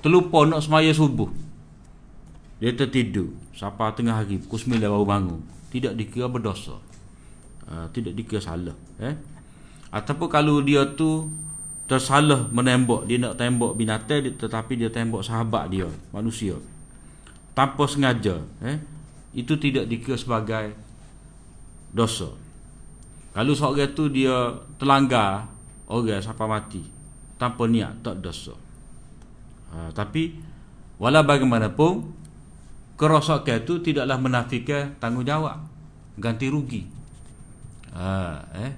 terlupa 0.00 0.46
nak 0.46 0.64
semaya 0.64 0.90
subuh 0.92 1.28
dia 2.56 2.72
tertidur 2.72 3.36
sampai 3.52 3.92
tengah 3.92 4.16
hari 4.16 4.40
pukul 4.40 4.80
9 4.80 4.80
baru 4.80 5.04
bangun. 5.04 5.40
Tidak 5.68 5.92
dikira 5.92 6.24
berdosa. 6.28 6.80
Uh, 7.66 7.90
tidak 7.90 8.14
dikira 8.16 8.38
salah 8.38 8.78
eh? 9.02 9.18
Ataupun 9.90 10.30
kalau 10.30 10.62
dia 10.62 10.86
tu 10.94 11.26
tersalah 11.90 12.46
menembak 12.54 13.10
dia 13.10 13.18
nak 13.18 13.34
tembak 13.34 13.74
binatang 13.74 14.38
tetapi 14.38 14.78
dia 14.78 14.86
tembak 14.86 15.26
sahabat 15.26 15.70
dia 15.70 15.90
manusia 16.14 16.54
tanpa 17.58 17.90
sengaja 17.90 18.38
eh? 18.62 18.78
Itu 19.34 19.58
tidak 19.58 19.90
dikira 19.90 20.14
sebagai 20.16 20.78
dosa. 21.90 22.30
Kalau 23.34 23.52
seorang 23.52 23.92
tu 23.92 24.08
dia 24.08 24.62
terlanggar 24.80 25.50
orang 25.90 26.22
sampai 26.22 26.46
mati 26.46 26.82
tanpa 27.36 27.68
niat 27.68 28.00
tak 28.00 28.20
dosa. 28.20 28.56
Ha, 29.72 29.92
tapi 29.92 30.36
walau 30.96 31.22
bagaimanapun 31.24 32.12
kerosakan 32.96 33.64
itu 33.64 33.80
tidaklah 33.84 34.16
menafikan 34.16 34.96
tanggungjawab. 34.96 35.60
Ganti 36.16 36.48
rugi. 36.48 36.82
Ha, 37.92 38.40
eh? 38.56 38.72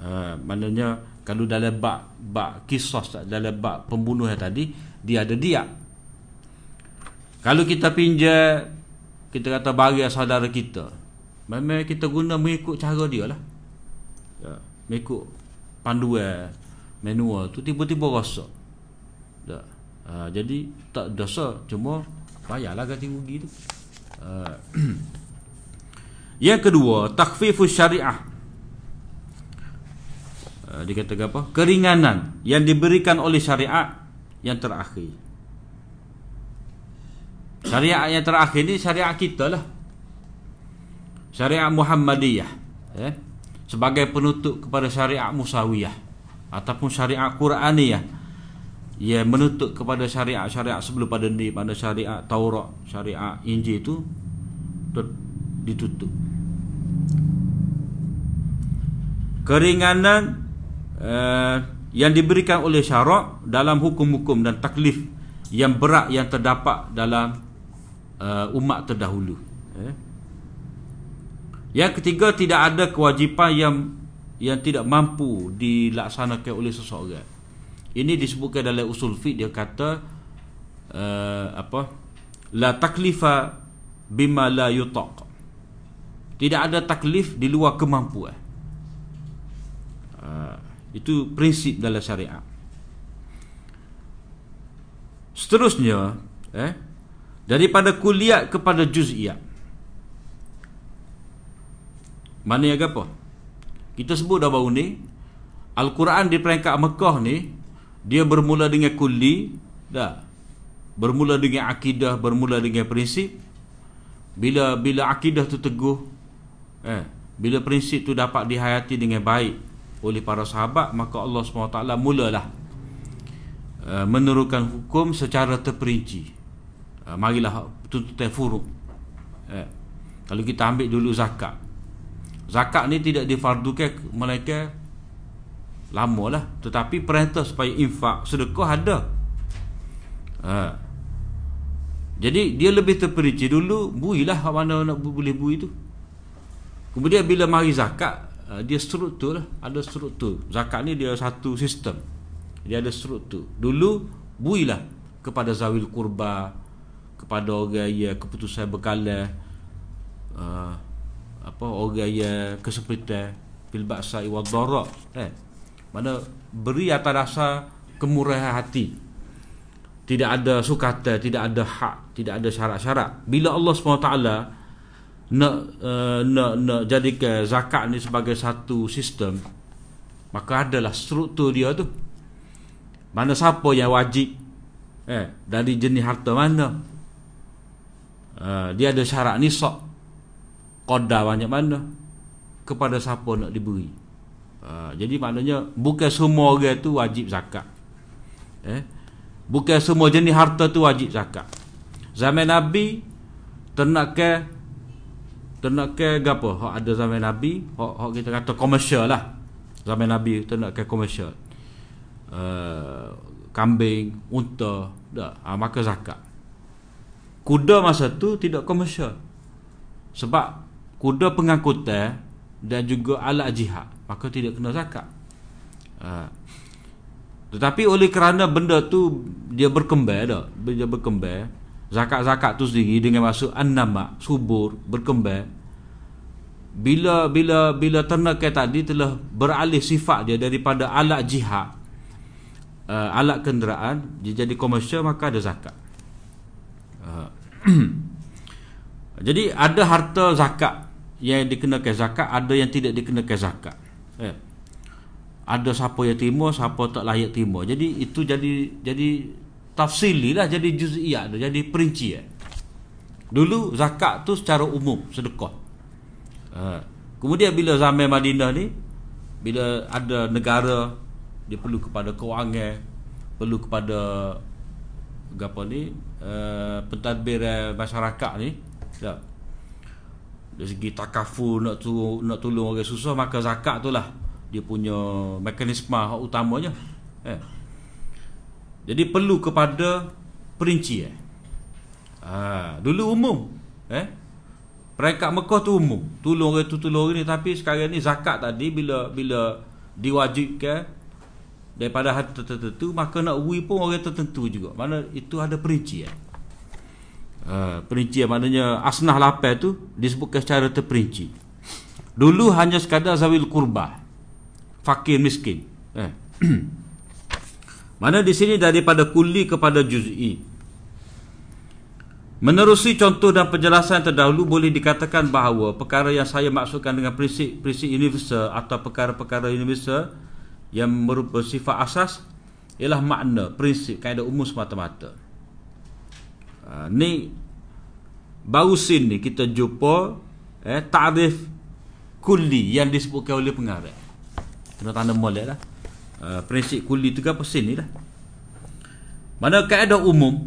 Ha, 0.00 0.36
maknanya 0.36 1.00
kalau 1.24 1.48
dalam 1.48 1.78
bab 1.78 2.12
bab 2.20 2.66
kisah 2.68 3.24
dalam 3.24 3.56
bab 3.62 3.88
pembunuhan 3.88 4.36
tadi 4.36 4.72
dia 5.00 5.24
ada 5.24 5.34
dia. 5.36 5.64
Kalau 7.42 7.66
kita 7.66 7.90
pinjam 7.96 8.70
kita 9.32 9.48
kata 9.48 9.72
bagi 9.72 10.04
saudara 10.12 10.46
kita 10.52 10.92
memang 11.48 11.88
kita 11.88 12.06
guna 12.06 12.36
mengikut 12.36 12.76
cara 12.76 13.08
dia 13.08 13.24
lah. 13.30 13.40
Ya, 14.42 14.58
mengikut 14.90 15.26
panduan 15.80 16.50
manual 17.02 17.50
tu 17.50 17.60
tiba-tiba 17.60 18.06
rosak 18.08 18.48
tak. 19.46 19.66
Ha, 20.02 20.30
jadi 20.30 20.66
tak 20.90 21.14
dosa 21.14 21.62
cuma 21.66 22.02
bayarlah 22.46 22.86
ganti 22.86 23.06
rugi 23.06 23.42
tu 23.42 23.48
ha. 24.22 24.58
Yang 26.42 26.60
kedua, 26.66 27.14
takhfifus 27.14 27.70
syariah. 27.70 28.18
Dia 30.82 30.94
kata 30.98 31.14
apa? 31.30 31.54
Keringanan 31.54 32.42
yang 32.42 32.66
diberikan 32.66 33.22
oleh 33.22 33.38
syariat 33.38 33.94
yang 34.42 34.58
terakhir. 34.58 35.14
Syariat 37.62 38.10
yang 38.10 38.26
terakhir 38.26 38.62
ni 38.66 38.74
syariat 38.74 39.14
kita 39.14 39.54
lah. 39.54 39.62
Syariat 41.30 41.70
Muhammadiyah. 41.70 42.50
Eh? 42.98 43.14
Sebagai 43.70 44.10
penutup 44.10 44.66
kepada 44.66 44.90
syariat 44.90 45.30
Musawiyah. 45.30 45.94
Ataupun 46.52 46.92
syariat 46.92 47.32
Quraniyah. 47.34 48.04
Ia 49.02 49.24
menutup 49.24 49.74
kepada 49.74 50.04
syariat-syariat 50.06 50.78
sebelum 50.78 51.08
pada 51.08 51.26
ni. 51.26 51.48
Pada 51.50 51.72
syariat 51.72 52.22
Taurat, 52.28 52.70
syariat 52.86 53.40
Injil 53.42 53.80
itu 53.80 54.04
ditutup. 55.64 56.12
Keringanan 59.42 60.46
uh, 61.02 61.56
yang 61.90 62.14
diberikan 62.14 62.62
oleh 62.62 62.84
syarak 62.84 63.42
dalam 63.42 63.82
hukum-hukum 63.82 64.46
dan 64.46 64.62
taklif 64.62 65.02
yang 65.52 65.76
berat 65.76 66.08
yang 66.08 66.30
terdapat 66.30 66.94
dalam 66.94 67.42
uh, 68.22 68.48
umat 68.56 68.88
terdahulu. 68.88 69.36
Eh? 69.76 69.94
Yang 71.72 72.00
ketiga 72.00 72.32
tidak 72.32 72.60
ada 72.72 72.84
kewajipan 72.88 73.50
yang 73.52 73.74
yang 74.42 74.58
tidak 74.58 74.82
mampu 74.82 75.54
dilaksanakan 75.54 76.52
oleh 76.58 76.74
seseorang. 76.74 77.26
Ini 77.94 78.18
disebutkan 78.18 78.66
dalam 78.66 78.90
usul 78.90 79.14
fiqh 79.14 79.38
dia 79.38 79.54
kata 79.54 80.02
uh, 80.90 81.46
apa? 81.54 81.94
La 82.58 82.74
taklifa 82.74 83.62
bima 84.10 84.50
la 84.50 84.66
yutaq. 84.74 85.22
Tidak 86.42 86.58
ada 86.58 86.82
taklif 86.82 87.38
di 87.38 87.46
luar 87.46 87.78
kemampuan. 87.78 88.34
Uh, 90.18 90.58
itu 90.90 91.30
prinsip 91.38 91.78
dalam 91.78 92.02
syariat. 92.02 92.42
Seterusnya, 95.38 96.18
eh, 96.50 96.74
daripada 97.46 97.94
kuliah 97.94 98.50
kepada 98.50 98.84
juz'iyah. 98.84 99.38
Mana 102.42 102.74
yang 102.74 102.82
apa? 102.82 103.21
Kita 103.98 104.16
sebut 104.16 104.40
dah 104.40 104.48
baru 104.48 104.72
ni, 104.72 104.96
Al-Quran 105.76 106.32
di 106.32 106.40
peringkat 106.40 106.74
Mekah 106.76 107.16
ni, 107.20 107.52
dia 108.02 108.24
bermula 108.24 108.66
dengan 108.68 108.92
kuli, 108.96 109.52
dah. 109.92 110.24
Bermula 110.92 111.40
dengan 111.40 111.72
akidah, 111.72 112.20
bermula 112.20 112.60
dengan 112.60 112.84
prinsip. 112.84 113.32
Bila 114.36 114.76
bila 114.76 115.08
akidah 115.12 115.44
tu 115.48 115.56
teguh, 115.56 116.04
eh, 116.84 117.04
bila 117.36 117.64
prinsip 117.64 118.04
tu 118.04 118.12
dapat 118.12 118.48
dihayati 118.48 119.00
dengan 119.00 119.24
baik 119.24 119.56
oleh 120.04 120.20
para 120.20 120.44
sahabat, 120.44 120.92
maka 120.92 121.16
Allah 121.20 121.42
SWT 121.46 121.78
mulalah 121.96 122.44
uh, 123.86 124.06
menurunkan 124.06 124.66
hukum 124.66 125.14
secara 125.14 125.58
terperinci. 125.58 126.30
Uh, 127.06 127.14
marilah 127.18 127.70
tuntutan 127.86 128.30
furuk. 128.30 128.66
Eh, 129.50 129.68
kalau 130.26 130.42
kita 130.42 130.62
ambil 130.70 130.86
dulu 130.90 131.10
zakat. 131.14 131.54
Zakat 132.50 132.90
ni 132.90 132.98
tidak 132.98 133.24
difardukan 133.26 134.14
melainkan 134.14 134.72
lama 135.92 136.24
lah. 136.32 136.44
Tetapi 136.64 137.04
perintah 137.04 137.44
supaya 137.44 137.70
infak 137.70 138.26
sedekah 138.26 138.68
ada. 138.68 138.98
Ha. 140.42 140.74
jadi 142.18 142.58
dia 142.58 142.74
lebih 142.74 142.98
terperinci 142.98 143.46
dulu 143.46 143.94
builah 143.94 144.42
mana 144.50 144.82
nak 144.82 144.98
boleh 144.98 145.30
bui 145.30 145.54
tu. 145.54 145.70
Kemudian 146.98 147.22
bila 147.22 147.46
mari 147.46 147.70
zakat 147.70 148.26
ha, 148.50 148.58
dia 148.60 148.76
struktur 148.82 149.38
lah. 149.38 149.46
Ada 149.62 149.80
struktur. 149.86 150.42
Zakat 150.50 150.82
ni 150.82 150.98
dia 150.98 151.14
satu 151.14 151.54
sistem. 151.54 152.02
Dia 152.66 152.82
ada 152.82 152.90
struktur. 152.90 153.46
Dulu 153.58 154.06
builah 154.38 154.82
kepada 155.22 155.54
zawil 155.54 155.86
kurba 155.86 156.58
kepada 157.14 157.54
orang 157.54 157.86
yang 157.86 158.18
keputusan 158.18 158.66
berkala 158.66 159.30
uh, 160.34 160.74
apa 161.42 161.66
orang 161.66 162.06
yang 162.06 162.62
kesepitan 162.62 163.34
fil 163.74 163.82
ba'sa 163.82 164.22
wa 164.30 164.40
dharra 164.46 164.86
eh. 165.18 165.30
Mana 165.92 166.22
beri 166.54 166.88
atas 166.88 167.12
dasar 167.12 167.52
kemurahan 167.98 168.56
hati. 168.56 168.94
Tidak 170.02 170.28
ada 170.28 170.60
sukata 170.62 171.18
tidak 171.18 171.52
ada 171.52 171.62
hak 171.66 172.14
tidak 172.14 172.38
ada 172.38 172.48
syarat-syarat. 172.48 173.10
Bila 173.26 173.54
Allah 173.54 173.72
SWT 173.74 174.08
nak 175.32 175.54
uh, 175.80 176.20
nak 176.20 176.52
nak 176.60 176.82
jadikan 176.84 177.48
zakat 177.48 177.88
ni 177.88 177.96
sebagai 177.96 178.36
satu 178.36 178.84
sistem 178.84 179.40
maka 180.32 180.68
adalah 180.68 180.92
struktur 180.92 181.52
dia 181.52 181.72
tu. 181.72 181.88
Mana 183.12 183.36
siapa 183.36 183.68
yang 183.76 183.92
wajib 183.92 184.32
eh 185.08 185.26
dari 185.48 185.76
jenis 185.76 186.04
harta 186.04 186.32
mana. 186.32 186.68
Uh, 188.42 188.70
dia 188.74 188.90
ada 188.90 189.04
syarat 189.04 189.36
nisab 189.38 189.91
qadar 190.86 191.26
banyak 191.26 191.50
mana? 191.50 191.78
Kepada 192.62 192.98
siapa 192.98 193.34
nak 193.38 193.50
diberi? 193.50 193.90
Ha, 194.62 194.94
jadi 194.94 195.18
maknanya 195.18 195.66
bukan 195.74 196.06
semua 196.06 196.54
orang 196.54 196.78
tu 196.78 196.94
wajib 196.94 197.26
zakat. 197.26 197.66
Eh? 198.62 198.86
Bukan 199.50 199.82
semua 199.82 200.06
jenis 200.06 200.30
harta 200.30 200.70
tu 200.70 200.86
wajib 200.86 201.10
zakat. 201.10 201.42
Zaman 202.14 202.46
nabi 202.46 203.02
ternak 203.74 204.14
ke 204.14 204.30
ternak 205.58 205.98
ke 205.98 206.22
gapo 206.22 206.54
hak 206.58 206.82
ada 206.82 206.92
zaman 206.94 207.22
nabi 207.22 207.62
hak 207.74 207.92
hak 207.98 208.10
kita 208.22 208.28
kata 208.30 208.52
komersial 208.54 209.10
lah. 209.10 209.34
Zaman 209.82 210.06
nabi 210.06 210.46
ternak 210.46 210.78
ke 210.78 210.86
komersial. 210.86 211.34
Uh, 212.30 213.10
kambing 213.50 214.14
unta 214.30 214.94
dah. 215.10 215.34
Ha, 215.42 215.58
maka 215.58 215.82
zakat. 215.82 216.22
Kuda 217.42 217.82
masa 217.82 218.06
tu 218.14 218.38
tidak 218.38 218.62
komersial. 218.62 219.18
Sebab 220.14 220.61
kuda 221.02 221.34
pengangkutan 221.34 222.22
dan 222.62 222.86
juga 222.86 223.18
alat 223.18 223.50
jihad 223.50 223.90
maka 224.06 224.30
tidak 224.30 224.54
kena 224.54 224.70
zakat. 224.70 225.06
Ha. 226.02 226.26
tetapi 227.54 227.86
oleh 227.86 228.10
kerana 228.10 228.50
benda 228.50 228.82
tu 228.82 229.22
dia 229.54 229.70
berkembang 229.70 230.26
dah 230.26 230.42
dia 230.66 230.82
berkembang 230.82 231.46
zakat-zakat 231.92 232.58
tu 232.58 232.64
sendiri 232.64 232.98
dengan 232.98 233.28
masuk 233.28 233.52
an-nama 233.52 234.16
subur 234.22 234.78
berkembang. 234.88 235.46
Bila 236.72 237.28
bila 237.28 237.76
bila 237.76 238.00
ternakan 238.08 238.48
tadi 238.48 238.80
telah 238.80 239.12
beralih 239.14 239.84
sifat 239.84 240.24
dia 240.24 240.40
daripada 240.40 240.88
alat 240.88 241.20
jihad 241.28 241.76
uh, 242.88 243.10
alat 243.12 243.44
kenderaan 243.44 244.24
dia 244.24 244.32
jadi 244.32 244.56
komersial 244.56 245.04
maka 245.04 245.28
ada 245.28 245.38
zakat. 245.44 245.76
Uh, 247.04 247.28
jadi 249.28 249.52
ada 249.52 249.82
harta 249.84 250.32
zakat 250.32 250.81
yang 251.22 251.46
dikenakan 251.46 251.94
zakat 251.94 252.26
ada 252.26 252.50
yang 252.52 252.66
tidak 252.66 252.98
dikenakan 252.98 253.38
zakat 253.38 253.78
eh. 254.18 254.34
ada 255.46 255.70
siapa 255.70 256.02
yang 256.02 256.18
terima 256.18 256.50
siapa 256.50 256.82
tak 256.90 257.06
layak 257.06 257.30
terima 257.30 257.62
jadi 257.62 257.86
itu 258.02 258.26
jadi 258.26 258.52
jadi 258.82 259.08
tafsili 259.78 260.34
lah 260.34 260.50
jadi 260.50 260.66
juz'iyah 260.74 261.30
jadi 261.30 261.60
perinci 261.70 262.18
eh. 262.18 262.26
dulu 263.30 263.72
zakat 263.78 264.26
tu 264.26 264.34
secara 264.34 264.66
umum 264.66 265.06
sedekah 265.14 265.54
eh. 266.58 266.80
kemudian 267.22 267.54
bila 267.54 267.78
zaman 267.78 268.10
Madinah 268.10 268.50
ni 268.50 268.66
bila 269.46 269.86
ada 269.94 270.26
negara 270.26 270.90
dia 271.46 271.58
perlu 271.58 271.78
kepada 271.78 272.10
kewangan 272.18 272.82
perlu 273.38 273.62
kepada 273.62 273.98
apa 275.32 275.60
ni 275.64 275.90
uh, 276.20 276.84
pentadbir 276.86 277.40
masyarakat 277.74 278.32
ni 278.38 278.54
ya 279.00 279.16
dari 280.52 280.68
segi 280.68 280.90
takafu 280.92 281.64
nak 281.64 281.80
tu 281.80 282.20
nak 282.20 282.38
tolong 282.38 282.76
orang 282.76 282.84
susah 282.84 283.16
maka 283.16 283.40
zakat 283.40 283.80
tu 283.80 283.88
lah 283.88 284.12
dia 284.52 284.60
punya 284.60 284.94
mekanisme 285.40 285.96
utamanya 286.20 286.68
eh. 287.24 287.40
jadi 288.84 289.08
perlu 289.08 289.40
kepada 289.40 290.12
perinci 290.60 291.08
eh. 291.08 291.14
ha, 292.20 292.76
dulu 292.84 293.16
umum 293.16 293.38
eh. 293.88 294.06
peringkat 295.00 295.30
Mekah 295.32 295.60
tu 295.64 295.72
umum 295.80 296.04
tolong 296.20 296.52
orang 296.52 296.68
tu 296.68 296.76
tolong 296.76 297.08
orang 297.08 297.24
ni 297.24 297.24
tapi 297.24 297.56
sekarang 297.56 297.88
ni 297.88 297.98
zakat 297.98 298.44
tadi 298.44 298.68
bila 298.68 299.08
bila 299.08 299.56
diwajibkan 299.96 300.84
daripada 301.72 302.12
harta 302.12 302.44
tertentu 302.44 302.92
maka 302.92 303.24
nak 303.24 303.40
uwi 303.40 303.64
pun 303.64 303.80
orang 303.80 304.04
tertentu 304.04 304.52
juga 304.52 304.76
mana 304.76 305.00
itu 305.16 305.40
ada 305.40 305.56
perinci 305.56 306.04
eh. 306.04 306.31
Uh, 307.42 307.82
perincian 307.90 308.30
maknanya 308.30 308.86
asnah 308.86 309.18
lapar 309.18 309.58
tu 309.58 309.74
disebutkan 309.98 310.38
secara 310.38 310.70
terperinci 310.70 311.26
dulu 312.14 312.54
hanya 312.54 312.78
sekadar 312.78 313.18
zawil 313.18 313.50
kurba 313.50 313.98
fakir 314.86 315.18
miskin 315.18 315.66
eh. 315.98 316.14
mana 318.02 318.22
di 318.22 318.30
sini 318.30 318.62
daripada 318.62 319.10
kuli 319.10 319.50
kepada 319.50 319.82
juz'i 319.82 320.52
Menerusi 322.42 322.98
contoh 322.98 323.30
dan 323.30 323.54
penjelasan 323.54 324.02
terdahulu 324.02 324.42
boleh 324.42 324.74
dikatakan 324.74 325.30
bahawa 325.30 325.78
perkara 325.78 326.10
yang 326.10 326.26
saya 326.26 326.50
maksudkan 326.50 326.90
dengan 326.90 327.14
prinsip-prinsip 327.14 327.86
universal 327.86 328.50
atau 328.50 328.82
perkara-perkara 328.82 329.46
universal 329.46 330.10
yang 330.74 330.90
bersifat 331.06 331.86
asas 331.86 332.18
ialah 332.82 332.98
makna, 332.98 333.54
prinsip, 333.54 334.02
kaedah 334.02 334.26
umum 334.26 334.42
semata-mata. 334.42 335.14
Ha, 336.62 336.86
ni 336.88 337.30
baru 338.42 338.74
sin 338.74 339.06
ni 339.10 339.22
kita 339.22 339.46
jumpa 339.46 340.18
eh, 340.66 340.82
ta'rif 340.82 341.36
kulli 342.22 342.78
yang 342.78 342.88
disebutkan 342.88 343.42
oleh 343.42 343.50
pengarah. 343.50 343.94
Kena 344.78 344.94
tanda 344.94 345.14
molek 345.14 345.46
lah. 345.50 345.58
Uh, 346.22 346.38
prinsip 346.46 346.86
kulli 346.86 347.10
tu 347.10 347.18
kan 347.18 347.34
sin 347.42 347.66
ni 347.66 347.74
lah. 347.74 347.86
Mana 349.42 349.66
kaedah 349.66 349.98
umum 349.98 350.46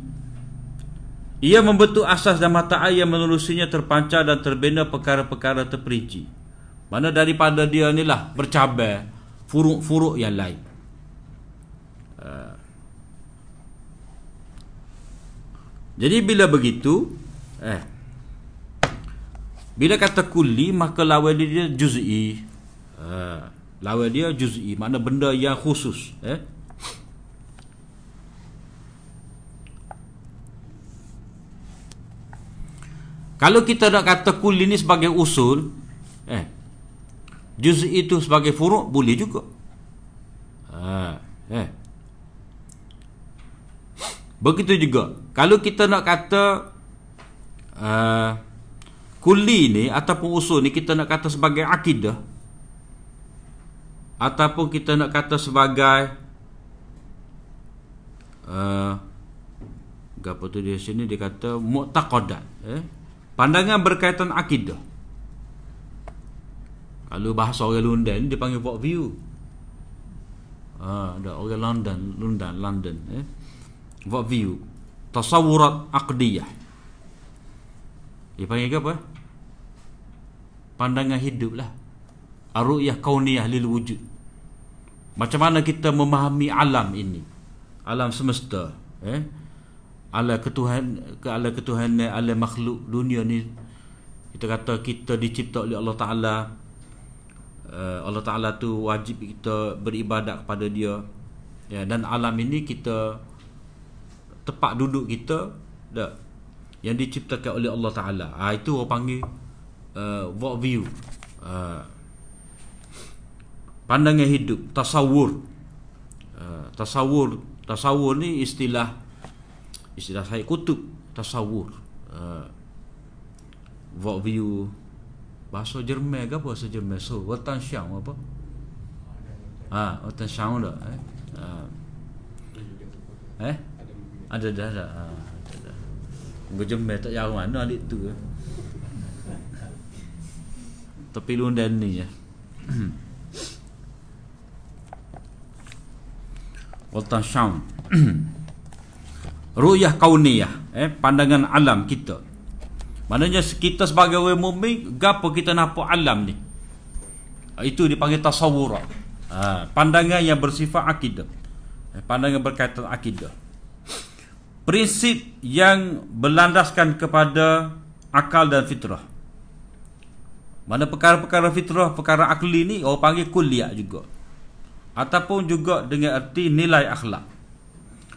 ia 1.43 1.59
membentuk 1.59 2.07
asas 2.07 2.39
dan 2.39 2.55
mata 2.55 2.80
air 2.88 3.03
yang 3.03 3.11
menerusinya 3.11 3.68
terpancar 3.68 4.24
dan 4.24 4.39
terbina 4.39 4.88
perkara-perkara 4.88 5.68
terperinci. 5.68 6.24
Mana 6.88 7.11
daripada 7.11 7.68
dia 7.68 7.91
ni 7.91 8.07
lah 8.07 8.32
bercabar 8.32 9.03
furuk-furuk 9.51 10.16
yang 10.16 10.34
lain. 10.34 10.57
Uh. 12.24 12.64
Jadi 15.95 16.17
bila 16.19 16.43
begitu, 16.51 17.15
eh, 17.63 17.79
bila 19.79 19.95
kata 19.95 20.27
kuli 20.27 20.75
maka 20.75 21.07
lawan 21.07 21.39
dia 21.39 21.71
juz'i. 21.71 22.43
Uh, 22.99 23.47
lawan 23.79 24.11
dia 24.11 24.31
juz'i, 24.35 24.75
mana 24.75 24.99
benda 24.99 25.31
yang 25.31 25.55
khusus. 25.55 26.11
Eh? 26.19 26.39
Kalau 33.35 33.67
kita 33.67 33.91
nak 33.91 34.07
kata 34.07 34.39
kul 34.39 34.55
ini 34.55 34.79
sebagai 34.79 35.11
usul, 35.11 35.71
eh, 36.27 36.47
juz 37.59 37.83
itu 37.83 38.19
sebagai 38.23 38.55
furuk 38.55 38.87
boleh 38.91 39.15
juga. 39.15 39.43
Ha, 40.71 41.19
eh. 41.51 41.67
Begitu 44.39 44.75
juga. 44.89 45.15
Kalau 45.31 45.59
kita 45.59 45.88
nak 45.88 46.03
kata 46.03 46.43
uh, 47.79 48.31
kulli 49.23 49.61
ni 49.73 49.83
ataupun 49.89 50.29
usul 50.38 50.61
ni 50.61 50.69
kita 50.69 50.93
nak 50.93 51.09
kata 51.09 51.33
sebagai 51.33 51.65
akidah 51.65 52.13
ataupun 54.15 54.71
kita 54.71 54.95
nak 54.95 55.11
kata 55.11 55.36
sebagai 55.36 56.13
uh, 58.47 58.93
apa 60.25 60.43
tu 60.49 60.57
dia 60.57 60.77
sini 60.81 61.05
dia 61.05 61.21
kata 61.21 61.61
mu'taqadat 61.61 62.43
eh 62.65 62.81
Pandangan 63.36 63.83
berkaitan 63.83 64.31
akidah. 64.31 64.79
Kalau 67.11 67.36
bahasa 67.36 67.67
orang 67.67 67.83
London 67.83 68.31
dia 68.31 68.39
panggil 68.39 68.63
view. 68.79 69.11
Ah, 70.79 71.19
ada 71.19 71.36
orang 71.36 71.59
London, 71.59 71.99
London, 72.15 72.53
London, 72.59 72.95
eh. 73.11 73.23
What 74.06 74.30
view? 74.30 74.62
Tasawurat 75.10 75.89
aqdiyah. 75.89 76.47
Panggil 78.36 78.78
apa? 78.78 78.93
Pandangan 80.76 81.20
hidup 81.20 81.56
lah. 81.56 81.72
Ar-ru'yah 82.56 82.99
kauniyah 82.99 83.47
lil 83.47 83.68
wujud. 83.68 83.99
Macam 85.16 85.39
mana 85.39 85.64
kita 85.64 85.95
memahami 85.95 86.51
alam 86.51 86.91
ini? 86.91 87.24
Alam 87.88 88.12
semesta, 88.12 88.76
eh? 88.99 89.24
ala 90.16 90.39
ketuhan 90.39 90.95
ke 91.20 91.28
ala 91.28 91.51
ketuhan 91.51 91.99
ala 91.99 92.32
makhluk 92.39 92.88
dunia 92.88 93.28
ni 93.28 93.43
kita 94.32 94.47
kata 94.47 94.80
kita 94.80 95.20
dicipta 95.20 95.68
oleh 95.68 95.76
Allah 95.76 95.95
Taala 95.99 96.36
uh, 97.68 97.99
Allah 98.08 98.24
Taala 98.24 98.56
tu 98.56 98.88
wajib 98.88 99.20
kita 99.20 99.76
beribadat 99.76 100.47
kepada 100.47 100.72
dia 100.72 101.03
ya 101.68 101.84
dan 101.84 102.08
alam 102.08 102.32
ini 102.39 102.64
kita 102.64 103.20
tepat 104.45 104.77
duduk 104.77 105.09
kita 105.09 105.51
dak 105.89 106.21
yang 106.85 106.93
diciptakan 106.93 107.57
oleh 107.57 107.69
Allah 107.73 107.91
Taala. 107.91 108.27
Ah 108.37 108.53
itu 108.53 108.77
orang 108.77 108.89
panggil 108.89 109.19
uh, 109.97 110.29
walk 110.37 110.61
view. 110.61 110.85
Uh, 111.41 111.81
pandangan 113.89 114.29
hidup 114.29 114.61
tasawur. 114.77 115.41
Uh, 116.37 116.69
tasawur 116.77 117.41
tasawur 117.65 118.13
ni 118.21 118.45
istilah 118.45 118.93
istilah 119.97 120.21
saya 120.21 120.45
kutub 120.45 120.77
tasawur. 121.17 121.73
Uh, 122.13 122.45
view 124.21 124.69
bahasa 125.49 125.81
Jerman 125.81 126.29
ke 126.29 126.37
apa 126.37 126.53
bahasa 126.53 126.69
Jerman? 126.69 127.01
So 127.01 127.25
watan 127.25 127.57
syam 127.57 127.89
apa? 127.97 128.13
Ha 129.73 130.05
watan 130.05 130.27
syam 130.29 130.61
dah 130.61 130.75
eh? 130.85 130.99
Uh, 131.33 131.65
eh 133.41 133.57
ada 134.30 134.47
dah 134.49 134.67
ada 134.73 134.86
ha 134.89 135.05
Gua 136.53 136.65
Jerman 136.65 137.01
tak 137.01 137.11
jauh 137.11 137.34
mana 137.36 137.65
adik 137.65 137.89
tu. 137.89 137.97
Tapi 141.09 141.32
London 141.39 141.71
ni 141.80 141.99
ya. 142.03 142.07
Watan 146.93 147.23
syam. 147.26 147.65
Ru'yah 149.55 149.95
kauniyah 149.95 150.76
eh 150.76 150.91
pandangan 150.91 151.47
alam 151.49 151.88
kita. 151.88 152.19
Maknanya 153.07 153.39
kita 153.41 153.88
sebagai 153.88 154.19
orang 154.19 154.41
mukmin 154.41 154.99
gapo 154.99 155.32
kita 155.32 155.55
nampak 155.55 155.88
alam 155.88 156.28
ni? 156.28 156.36
Itu 157.63 157.88
dipanggil 157.88 158.19
tasawur 158.19 158.76
ha, 159.32 159.63
pandangan 159.71 160.19
yang 160.19 160.41
bersifat 160.43 160.84
akidah. 160.84 161.23
Eh, 161.95 162.03
pandangan 162.03 162.43
berkaitan 162.43 162.84
akidah 162.91 163.44
prinsip 164.66 165.22
yang 165.45 166.03
berlandaskan 166.09 166.97
kepada 166.97 167.78
akal 168.09 168.49
dan 168.49 168.66
fitrah 168.66 169.01
mana 170.66 170.89
perkara-perkara 170.89 171.53
fitrah 171.53 171.93
perkara 171.93 172.34
akli 172.34 172.66
ni 172.66 172.78
orang 172.82 173.01
panggil 173.01 173.30
kuliah 173.30 173.70
juga 173.72 174.01
ataupun 174.97 175.45
juga 175.45 175.86
dengan 175.86 176.18
erti 176.18 176.49
nilai 176.49 176.89
akhlak 176.89 177.36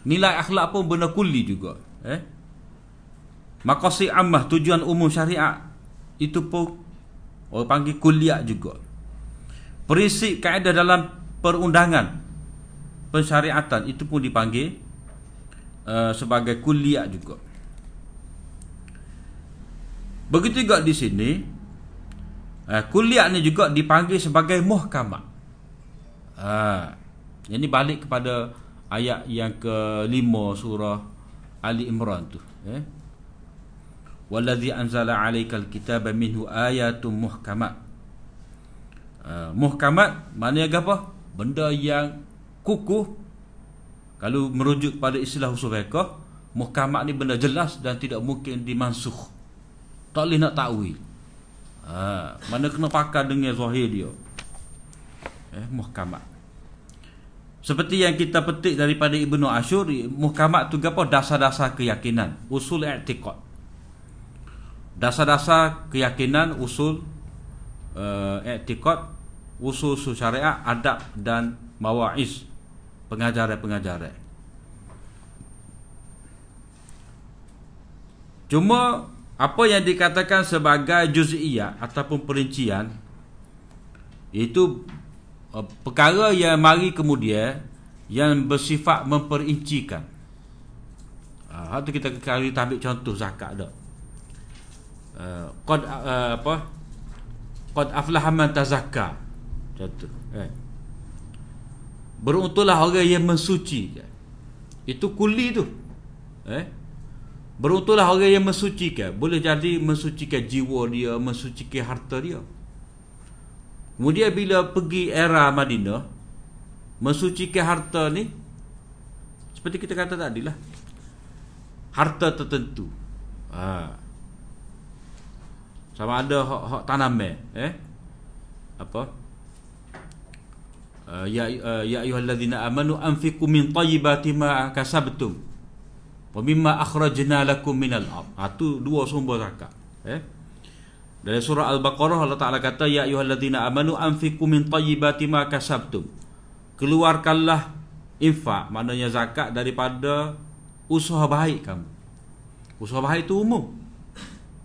Nilai 0.07 0.39
akhlak 0.39 0.71
pun 0.71 0.87
benda 0.87 1.11
kuli 1.11 1.43
juga. 1.43 1.75
Eh? 2.07 2.19
Makasih 3.67 4.15
ammah 4.15 4.47
tujuan 4.47 4.79
umum 4.79 5.11
syariat 5.11 5.59
itu 6.15 6.39
pun 6.47 6.79
orang 7.51 7.67
panggil 7.67 7.99
kuliah 7.99 8.39
juga. 8.39 8.79
Prinsip 9.83 10.39
kaedah 10.39 10.71
dalam 10.71 11.11
perundangan 11.43 12.23
pensyariatan 13.11 13.89
itu 13.89 14.07
pun 14.07 14.23
dipanggil 14.23 14.79
uh, 15.85 16.11
sebagai 16.15 16.63
kuliah 16.63 17.05
juga. 17.05 17.37
Begitu 20.29 20.65
juga 20.65 20.81
di 20.81 20.93
sini 20.93 21.29
uh, 22.67 22.83
kuliah 22.89 23.27
ni 23.27 23.43
juga 23.43 23.67
dipanggil 23.69 24.17
sebagai 24.17 24.63
muhkamah. 24.63 25.23
Uh, 26.39 26.87
ini 27.51 27.67
balik 27.67 28.07
kepada 28.07 28.53
ayat 28.89 29.29
yang 29.29 29.53
kelima 29.61 30.57
surah 30.57 30.97
Ali 31.61 31.91
Imran 31.91 32.25
tu 32.31 32.39
eh 32.65 32.81
wallazi 34.31 34.71
anzala 34.71 35.19
alaikal 35.19 35.67
kitaba 35.67 36.13
minhu 36.13 36.45
ayatun 36.47 37.13
muhkamat 37.27 37.73
uh, 39.25 39.51
muhkamat 39.53 40.31
maknanya 40.37 40.79
apa 40.79 40.95
benda 41.35 41.73
yang 41.73 42.21
kukuh 42.63 43.18
kalau 44.19 44.51
merujuk 44.51 44.99
pada 44.99 45.15
istilah 45.15 45.49
usul 45.49 45.71
fiqh 45.71 45.95
muhkamat 46.53 47.07
ni 47.07 47.15
benda 47.15 47.39
jelas 47.39 47.79
dan 47.79 47.95
tidak 47.95 48.19
mungkin 48.19 48.67
dimansuh. 48.67 49.15
Tak 50.11 50.27
boleh 50.27 50.39
nak 50.41 50.53
takwil. 50.57 50.97
Ha, 51.87 52.35
mana 52.51 52.67
kena 52.69 52.91
pakai 52.91 53.25
dengan 53.25 53.55
zahir 53.55 53.87
dia. 53.89 54.09
Eh 55.55 55.65
muhkamat 55.71 56.39
seperti 57.69 58.01
yang 58.01 58.17
kita 58.17 58.41
petik 58.41 58.81
daripada 58.81 59.13
Ibnu 59.13 59.45
Ashur, 59.45 59.85
muhkamat 60.09 60.73
tu 60.73 60.81
apa? 60.81 61.05
Dasar-dasar 61.05 61.77
keyakinan, 61.77 62.33
usul 62.49 62.81
i'tiqad. 62.81 63.37
Dasar-dasar 64.97 65.85
keyakinan, 65.93 66.57
usul 66.57 67.05
uh, 67.93 68.41
i'tiqad, 68.41 69.13
usul 69.61 70.01
syariat, 70.17 70.65
adab 70.65 70.97
dan 71.13 71.61
mawa'iz, 71.77 72.48
pengajaran-pengajaran. 73.09 74.15
Cuma 78.49 79.09
apa 79.35 79.63
yang 79.67 79.83
dikatakan 79.83 80.45
sebagai 80.45 81.09
juz'iyah 81.11 81.77
ataupun 81.81 82.23
perincian 82.23 82.93
itu 84.29 84.85
Uh, 85.49 85.65
perkara 85.81 86.29
yang 86.29 86.61
mari 86.61 86.93
kemudian 86.93 87.57
yang 88.05 88.45
bersifat 88.45 89.01
memperincikan. 89.09 90.05
Ha, 91.49 91.73
Ha 91.73 91.81
tu 91.81 91.89
kita 91.89 92.13
kali 92.21 92.53
ambil 92.53 92.77
contoh 92.77 93.17
zakat 93.17 93.57
dah. 93.57 93.71
Uh, 95.17 95.49
qad 95.65 95.81
uh, 95.89 96.37
apa? 96.37 96.69
Qad 97.73 97.89
aflaha 97.97 98.29
man 98.29 98.53
tazakka. 98.53 99.17
Contoh. 99.73 100.05
Eh. 100.37 100.49
Beruntunglah 102.19 102.83
orang 102.83 103.07
yang 103.07 103.23
mensucikan. 103.23 104.07
Itu 104.83 105.15
kuli 105.15 105.55
tu. 105.55 105.63
Eh? 106.49 106.65
Beruntunglah 107.59 108.11
orang 108.11 108.31
yang 108.31 108.45
mensucikan. 108.47 109.15
Boleh 109.15 109.39
jadi 109.39 109.79
mensucikan 109.79 110.43
jiwa 110.43 110.87
dia, 110.91 111.15
mensucikan 111.15 111.83
harta 111.83 112.19
dia. 112.19 112.39
Kemudian 113.99 114.31
bila 114.31 114.63
pergi 114.63 115.11
era 115.11 115.51
Madinah, 115.51 116.07
mensucikan 117.03 117.63
harta 117.67 118.07
ni 118.07 118.31
seperti 119.59 119.75
kita 119.75 119.91
kata 119.91 120.15
tadi 120.15 120.39
lah. 120.39 120.55
Harta 121.91 122.31
tertentu. 122.31 122.87
Ha. 123.51 123.91
Sama 125.99 126.23
ada 126.23 126.47
hak, 126.47 126.61
hak 126.63 126.83
tanam 126.87 127.19
eh. 127.19 127.75
Apa? 128.79 129.11
Uh, 131.09 131.25
ya 131.25 131.49
uh, 131.49 131.81
ya 131.81 132.05
ayyuhallazina 132.05 132.69
amanu 132.69 132.93
anfiqu 132.93 133.49
min 133.49 133.73
tayyibati 133.73 134.29
ma 134.29 134.69
kasabtum 134.69 135.41
wa 136.29 136.41
mimma 136.45 136.77
akhrajna 136.85 137.41
lakum 137.49 137.73
minal 137.73 138.05
ard. 138.13 138.29
Ha 138.37 138.45
tu 138.53 138.77
dua 138.77 139.09
sumber 139.09 139.41
zakat. 139.41 139.73
Eh? 140.05 140.21
Dari 141.25 141.41
surah 141.41 141.65
Al-Baqarah 141.73 142.21
Allah 142.21 142.37
Taala 142.37 142.61
kata 142.61 142.85
ya 142.85 143.09
ayyuhallazina 143.09 143.65
amanu 143.65 143.97
anfiqu 143.97 144.45
min 144.45 144.69
tayyibati 144.69 145.25
ma 145.25 145.49
kasabtum. 145.49 146.05
Keluarkanlah 146.77 147.73
infak 148.21 148.69
maknanya 148.69 149.09
zakat 149.09 149.49
daripada 149.49 150.37
usaha 150.85 151.25
baik 151.25 151.65
kamu. 151.65 151.89
Usaha 152.77 153.01
baik 153.01 153.25
itu 153.25 153.33
umum. 153.33 153.73